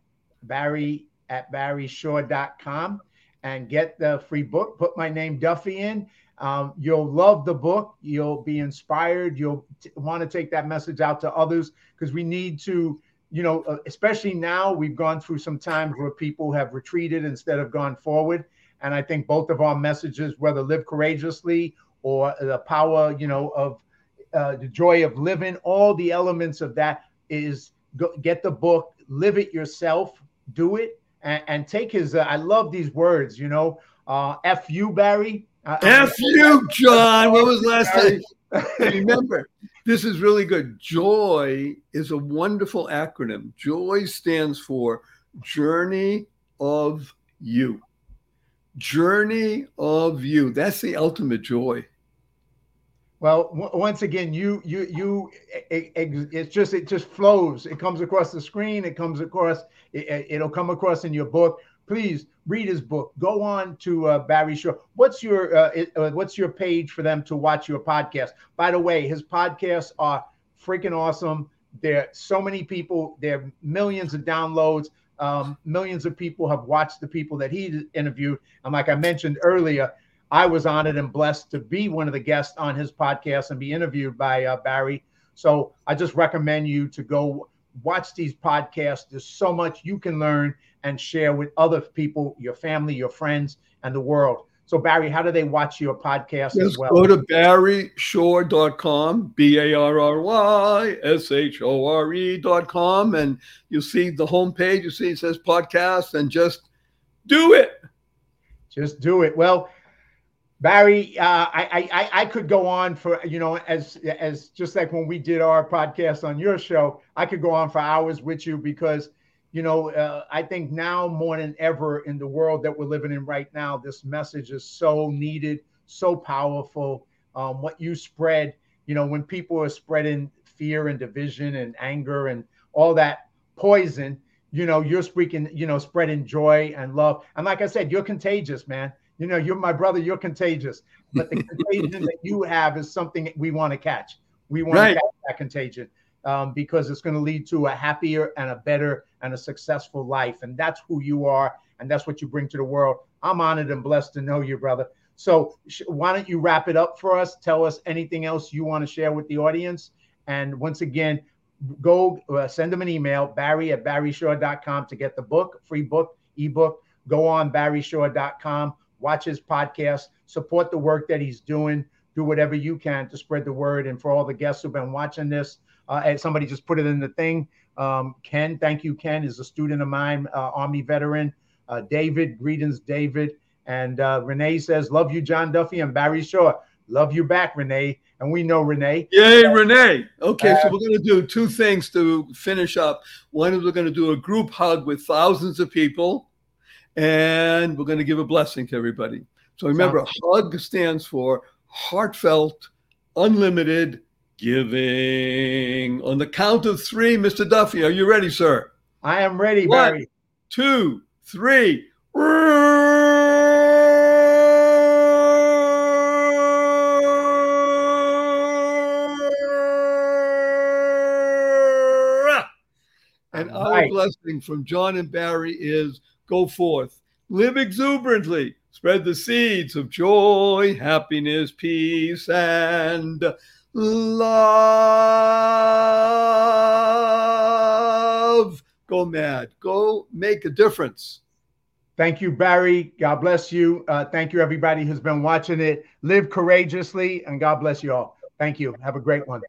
barry 0.43 1.05
at 1.29 1.51
barryshore.com 1.51 3.01
and 3.43 3.69
get 3.69 3.97
the 3.99 4.19
free 4.27 4.43
book 4.43 4.77
put 4.77 4.95
my 4.97 5.09
name 5.09 5.37
duffy 5.39 5.77
in 5.79 6.07
Um, 6.39 6.73
you'll 6.79 7.11
love 7.11 7.43
the 7.45 7.53
book. 7.53 7.95
You'll 8.01 8.41
be 8.43 8.59
inspired. 8.59 9.37
You'll 9.37 9.65
t- 9.81 9.91
want 9.95 10.21
to 10.21 10.27
take 10.27 10.49
that 10.51 10.67
message 10.67 11.01
out 11.01 11.19
to 11.21 11.33
others 11.33 11.71
because 11.95 12.13
we 12.13 12.23
need 12.23 12.59
to, 12.61 12.99
you 13.29 13.43
know, 13.43 13.63
uh, 13.63 13.77
especially 13.85 14.33
now 14.33 14.71
we've 14.73 14.95
gone 14.95 15.19
through 15.19 15.39
some 15.39 15.59
times 15.59 15.95
where 15.97 16.11
people 16.11 16.51
have 16.53 16.73
retreated 16.73 17.25
instead 17.25 17.59
of 17.59 17.71
gone 17.71 17.95
forward. 17.97 18.45
And 18.81 18.93
I 18.93 19.01
think 19.01 19.27
both 19.27 19.49
of 19.49 19.59
our 19.59 19.75
messages, 19.75 20.35
whether 20.39 20.61
live 20.61 20.85
courageously 20.85 21.75
or 22.03 22.33
the 22.39 22.59
power, 22.59 23.13
you 23.19 23.27
know, 23.27 23.49
of 23.49 23.79
uh, 24.33 24.55
the 24.55 24.67
joy 24.67 25.05
of 25.05 25.17
living, 25.17 25.55
all 25.57 25.93
the 25.95 26.11
elements 26.11 26.61
of 26.61 26.75
that 26.75 27.03
is 27.29 27.71
go, 27.95 28.15
get 28.21 28.43
the 28.43 28.51
book, 28.51 28.93
live 29.07 29.37
it 29.37 29.53
yourself, 29.53 30.21
do 30.53 30.75
it, 30.75 31.01
and, 31.23 31.43
and 31.47 31.67
take 31.67 31.91
his. 31.91 32.15
Uh, 32.15 32.19
I 32.19 32.35
love 32.35 32.71
these 32.71 32.91
words, 32.91 33.39
you 33.39 33.47
know. 33.47 33.79
Uh, 34.07 34.35
F 34.43 34.69
you, 34.69 34.91
Barry. 34.91 35.47
F 35.65 36.13
you, 36.19 36.67
John. 36.71 37.31
What 37.31 37.45
was 37.45 37.61
last 37.61 37.91
time? 37.93 38.21
Remember, 38.79 39.49
this 39.85 40.03
is 40.03 40.19
really 40.19 40.45
good. 40.45 40.79
Joy 40.79 41.75
is 41.93 42.11
a 42.11 42.17
wonderful 42.17 42.87
acronym. 42.87 43.55
Joy 43.55 44.05
stands 44.05 44.59
for 44.59 45.01
Journey 45.41 46.25
of 46.59 47.13
You. 47.39 47.81
Journey 48.77 49.67
of 49.77 50.23
You. 50.23 50.51
That's 50.51 50.81
the 50.81 50.95
ultimate 50.95 51.41
joy. 51.41 51.85
Well, 53.21 53.49
w- 53.49 53.69
once 53.73 54.01
again, 54.01 54.33
you 54.33 54.61
you 54.63 54.87
you 54.89 55.31
it, 55.69 55.91
it, 55.95 56.29
it's 56.31 56.53
just 56.53 56.73
it 56.73 56.87
just 56.87 57.05
flows. 57.05 57.65
It 57.65 57.77
comes 57.77 58.01
across 58.01 58.31
the 58.31 58.39
screen. 58.39 58.85
It 58.85 58.95
comes 58.95 59.19
across. 59.19 59.59
It, 59.91 60.39
will 60.39 60.49
come 60.49 60.69
across 60.69 61.03
in 61.03 61.13
your 61.13 61.25
book. 61.25 61.59
Please 61.85 62.27
read 62.47 62.67
his 62.67 62.79
book. 62.79 63.11
Go 63.19 63.41
on 63.41 63.75
to 63.77 64.07
uh, 64.07 64.19
Barry 64.19 64.55
Shore. 64.55 64.79
What's 64.95 65.21
your 65.21 65.55
uh, 65.55 65.85
uh, 65.97 66.11
what's 66.11 66.37
your 66.37 66.49
page 66.49 66.91
for 66.91 67.03
them 67.03 67.23
to 67.23 67.35
watch 67.35 67.67
your 67.67 67.79
podcast? 67.79 68.29
By 68.55 68.71
the 68.71 68.79
way, 68.79 69.07
his 69.07 69.21
podcasts 69.21 69.91
are 69.99 70.23
freaking 70.63 70.95
awesome. 70.97 71.49
There 71.81 72.07
so 72.13 72.41
many 72.41 72.63
people. 72.63 73.17
There 73.21 73.39
are 73.39 73.51
millions 73.61 74.13
of 74.13 74.21
downloads. 74.21 74.87
Um, 75.19 75.57
millions 75.65 76.05
of 76.05 76.15
people 76.15 76.47
have 76.47 76.63
watched 76.63 77.01
the 77.01 77.07
people 77.07 77.37
that 77.39 77.51
he 77.51 77.81
interviewed. 77.93 78.39
And 78.63 78.71
like 78.71 78.87
I 78.87 78.95
mentioned 78.95 79.37
earlier, 79.43 79.91
I 80.31 80.45
was 80.45 80.65
honored 80.65 80.97
and 80.97 81.11
blessed 81.11 81.51
to 81.51 81.59
be 81.59 81.89
one 81.89 82.07
of 82.07 82.13
the 82.13 82.19
guests 82.19 82.57
on 82.57 82.75
his 82.75 82.91
podcast 82.91 83.51
and 83.51 83.59
be 83.59 83.71
interviewed 83.71 84.17
by 84.17 84.45
uh, 84.45 84.57
Barry. 84.57 85.03
So 85.33 85.73
I 85.87 85.95
just 85.95 86.15
recommend 86.15 86.67
you 86.67 86.87
to 86.89 87.03
go 87.03 87.49
watch 87.83 88.13
these 88.13 88.33
podcasts. 88.33 89.09
There's 89.09 89.25
so 89.25 89.53
much 89.53 89.79
you 89.83 89.97
can 89.97 90.19
learn 90.19 90.53
and 90.83 90.99
share 90.99 91.31
with 91.33 91.51
other 91.57 91.81
people, 91.81 92.35
your 92.39 92.53
family, 92.53 92.93
your 92.93 93.09
friends, 93.09 93.57
and 93.83 93.95
the 93.95 94.01
world. 94.01 94.45
So, 94.65 94.77
Barry, 94.77 95.09
how 95.09 95.23
do 95.23 95.31
they 95.31 95.45
watch 95.45 95.81
your 95.81 95.95
podcast 95.95 96.53
Just 96.53 96.59
as 96.59 96.77
well? 96.77 96.91
Go 96.91 97.07
to 97.07 97.17
barryshore.com, 97.17 99.33
B 99.35 99.57
A 99.57 99.73
R 99.73 99.99
R 99.99 100.21
Y 100.21 100.97
S 101.01 101.31
H 101.31 101.63
O 101.63 101.87
R 101.87 102.13
E.com, 102.13 103.15
and 103.15 103.39
you'll 103.69 103.81
see 103.81 104.11
the 104.11 104.27
homepage. 104.27 104.83
You 104.83 104.91
see 104.91 105.09
it 105.09 105.17
says 105.17 105.39
podcast, 105.39 106.13
and 106.13 106.29
just 106.29 106.69
do 107.25 107.53
it. 107.53 107.81
Just 108.69 108.99
do 108.99 109.23
it. 109.23 109.35
Well, 109.35 109.71
Barry, 110.61 111.17
uh, 111.17 111.25
I, 111.53 111.89
I 111.93 112.09
I 112.21 112.25
could 112.25 112.49
go 112.49 112.67
on 112.67 112.95
for 112.95 113.25
you 113.25 113.39
know 113.39 113.55
as 113.67 113.95
as 114.19 114.49
just 114.49 114.75
like 114.75 114.91
when 114.91 115.07
we 115.07 115.17
did 115.17 115.39
our 115.41 115.67
podcast 115.67 116.27
on 116.27 116.37
your 116.37 116.57
show, 116.57 116.99
I 117.15 117.25
could 117.25 117.41
go 117.41 117.51
on 117.51 117.69
for 117.69 117.79
hours 117.79 118.21
with 118.21 118.45
you 118.45 118.57
because 118.57 119.09
you 119.53 119.61
know 119.63 119.89
uh, 119.91 120.25
I 120.29 120.43
think 120.43 120.69
now 120.71 121.07
more 121.07 121.37
than 121.37 121.55
ever 121.59 121.99
in 121.99 122.17
the 122.17 122.27
world 122.27 122.61
that 122.63 122.77
we're 122.77 122.85
living 122.87 123.13
in 123.13 123.25
right 123.25 123.47
now, 123.53 123.77
this 123.77 124.03
message 124.03 124.51
is 124.51 124.65
so 124.65 125.09
needed, 125.09 125.61
so 125.85 126.15
powerful. 126.17 127.07
Um, 127.35 127.61
what 127.61 127.79
you 127.79 127.95
spread, 127.95 128.53
you 128.85 128.95
know, 128.95 129.05
when 129.05 129.23
people 129.23 129.61
are 129.61 129.69
spreading 129.69 130.29
fear 130.43 130.89
and 130.89 130.99
division 130.99 131.55
and 131.55 131.73
anger 131.79 132.27
and 132.27 132.43
all 132.73 132.93
that 132.95 133.29
poison, 133.55 134.19
you 134.51 134.65
know, 134.65 134.81
you're 134.81 135.03
speaking, 135.03 135.49
you 135.53 135.67
know, 135.67 135.77
spreading 135.79 136.25
joy 136.25 136.73
and 136.75 136.95
love. 136.95 137.23
And 137.37 137.45
like 137.45 137.61
I 137.61 137.67
said, 137.67 137.91
you're 137.93 138.03
contagious, 138.03 138.67
man 138.67 138.91
you 139.19 139.27
know, 139.27 139.37
you're 139.37 139.55
my 139.55 139.73
brother, 139.73 139.99
you're 139.99 140.17
contagious. 140.17 140.81
But 141.13 141.29
the 141.29 141.43
contagion 141.71 142.03
that 142.03 142.17
you 142.23 142.41
have 142.43 142.77
is 142.77 142.91
something 142.91 143.31
we 143.35 143.51
want 143.51 143.71
to 143.71 143.77
catch. 143.77 144.17
We 144.47 144.63
want 144.63 144.79
right. 144.79 144.93
to 144.93 144.95
catch 144.95 145.13
that 145.27 145.37
contagion 145.37 145.89
um, 146.25 146.53
because 146.53 146.89
it's 146.89 147.01
going 147.01 147.13
to 147.13 147.19
lead 147.19 147.45
to 147.47 147.67
a 147.67 147.71
happier 147.71 148.31
and 148.37 148.49
a 148.49 148.55
better 148.55 149.05
and 149.21 149.33
a 149.33 149.37
successful 149.37 150.05
life. 150.05 150.37
And 150.41 150.57
that's 150.57 150.81
who 150.87 151.03
you 151.03 151.25
are. 151.25 151.53
And 151.79 151.91
that's 151.91 152.07
what 152.07 152.21
you 152.21 152.27
bring 152.27 152.47
to 152.49 152.57
the 152.57 152.63
world. 152.63 152.97
I'm 153.21 153.41
honored 153.41 153.69
and 153.69 153.83
blessed 153.83 154.13
to 154.13 154.21
know 154.21 154.41
you, 154.41 154.57
brother. 154.57 154.87
So 155.17 155.59
sh- 155.67 155.81
why 155.87 156.13
don't 156.13 156.27
you 156.29 156.39
wrap 156.39 156.69
it 156.69 156.77
up 156.77 156.97
for 156.97 157.19
us? 157.19 157.35
Tell 157.37 157.65
us 157.65 157.81
anything 157.85 158.25
else 158.25 158.53
you 158.53 158.63
want 158.63 158.87
to 158.87 158.91
share 158.91 159.11
with 159.11 159.27
the 159.27 159.37
audience. 159.37 159.91
And 160.27 160.57
once 160.57 160.79
again, 160.79 161.21
go 161.81 162.21
uh, 162.29 162.47
send 162.47 162.71
them 162.71 162.81
an 162.81 162.87
email, 162.87 163.27
barry 163.27 163.73
at 163.73 163.83
barryshore.com 163.83 164.85
to 164.85 164.95
get 164.95 165.17
the 165.17 165.21
book, 165.21 165.61
free 165.65 165.81
book, 165.81 166.17
ebook. 166.37 166.81
Go 167.09 167.27
on 167.27 167.51
barryshore.com 167.51 168.73
watch 168.99 169.25
his 169.25 169.39
podcast, 169.39 170.07
support 170.25 170.71
the 170.71 170.77
work 170.77 171.07
that 171.07 171.21
he's 171.21 171.41
doing, 171.41 171.85
do 172.15 172.23
whatever 172.23 172.55
you 172.55 172.77
can 172.77 173.09
to 173.09 173.17
spread 173.17 173.45
the 173.45 173.53
word. 173.53 173.87
And 173.87 173.99
for 173.99 174.11
all 174.11 174.25
the 174.25 174.33
guests 174.33 174.63
who've 174.63 174.73
been 174.73 174.91
watching 174.91 175.29
this, 175.29 175.57
uh, 175.87 176.01
and 176.05 176.19
somebody 176.19 176.45
just 176.45 176.65
put 176.65 176.79
it 176.79 176.85
in 176.85 176.99
the 176.99 177.09
thing. 177.09 177.47
Um, 177.77 178.15
Ken, 178.23 178.57
thank 178.59 178.83
you, 178.83 178.93
Ken, 178.93 179.23
is 179.23 179.39
a 179.39 179.43
student 179.43 179.81
of 179.81 179.87
mine, 179.87 180.27
uh, 180.33 180.51
Army 180.53 180.81
veteran. 180.81 181.33
Uh, 181.67 181.81
David, 181.81 182.37
greetings, 182.37 182.79
David. 182.79 183.37
And 183.65 183.99
uh, 183.99 184.21
Renee 184.23 184.59
says, 184.59 184.91
Love 184.91 185.11
you, 185.11 185.21
John 185.21 185.51
Duffy 185.51 185.79
and 185.79 185.93
Barry 185.93 186.23
Shore. 186.23 186.59
Love 186.87 187.13
you 187.13 187.23
back, 187.23 187.55
Renee. 187.55 187.99
And 188.19 188.31
we 188.31 188.43
know 188.43 188.61
Renee. 188.61 189.07
Yay, 189.11 189.45
Renee. 189.45 190.05
Okay, 190.21 190.57
so 190.61 190.67
uh, 190.67 190.71
we're 190.71 190.79
going 190.79 190.93
to 190.93 191.03
do 191.03 191.25
two 191.25 191.47
things 191.47 191.89
to 191.91 192.27
finish 192.33 192.75
up. 192.75 193.01
One 193.31 193.53
is 193.53 193.63
we're 193.63 193.71
going 193.71 193.85
to 193.85 193.91
do 193.91 194.11
a 194.11 194.17
group 194.17 194.49
hug 194.49 194.85
with 194.85 195.05
thousands 195.05 195.59
of 195.59 195.71
people 195.71 196.28
and 196.99 197.77
we're 197.77 197.85
going 197.85 197.97
to 197.97 198.03
give 198.03 198.19
a 198.19 198.25
blessing 198.25 198.67
to 198.67 198.75
everybody. 198.75 199.25
So 199.55 199.67
remember, 199.67 200.05
HUG 200.21 200.59
stands 200.59 201.05
for 201.05 201.43
heartfelt, 201.67 202.69
unlimited 203.15 204.01
giving. 204.37 206.01
On 206.01 206.17
the 206.17 206.27
count 206.27 206.65
of 206.65 206.83
three, 206.83 207.15
Mr. 207.15 207.49
Duffy, 207.49 207.83
are 207.85 207.89
you 207.89 208.05
ready, 208.05 208.29
sir? 208.29 208.71
I 209.01 209.21
am 209.21 209.39
ready, 209.39 209.65
One, 209.65 209.77
Barry. 209.77 210.09
Two, 210.49 211.03
three. 211.23 211.87
Our 223.79 223.89
blessing 223.89 224.41
from 224.41 224.63
John 224.65 224.97
and 224.97 225.11
Barry 225.11 225.53
is 225.53 226.01
Go 226.29 226.45
forth, 226.45 227.01
live 227.29 227.57
exuberantly, 227.57 228.55
spread 228.69 229.03
the 229.03 229.15
seeds 229.15 229.75
of 229.75 229.89
joy, 229.89 230.77
happiness, 230.79 231.51
peace, 231.51 232.29
and 232.29 233.23
love. 233.73 234.53
Go 238.85 239.05
mad. 239.05 239.49
Go 239.59 240.05
make 240.13 240.45
a 240.45 240.51
difference. 240.51 241.21
Thank 241.97 242.21
you, 242.21 242.31
Barry. 242.31 242.93
God 242.99 243.15
bless 243.21 243.51
you. 243.51 243.85
Uh, 243.87 244.05
thank 244.05 244.31
you, 244.31 244.39
everybody 244.39 244.85
who's 244.85 244.99
been 244.99 245.23
watching 245.23 245.59
it. 245.59 245.83
Live 246.03 246.29
courageously, 246.29 247.25
and 247.25 247.39
God 247.39 247.55
bless 247.61 247.81
you 247.81 247.91
all. 247.91 248.17
Thank 248.37 248.59
you. 248.59 248.75
Have 248.83 248.95
a 248.95 249.01
great 249.01 249.27
one. 249.27 249.41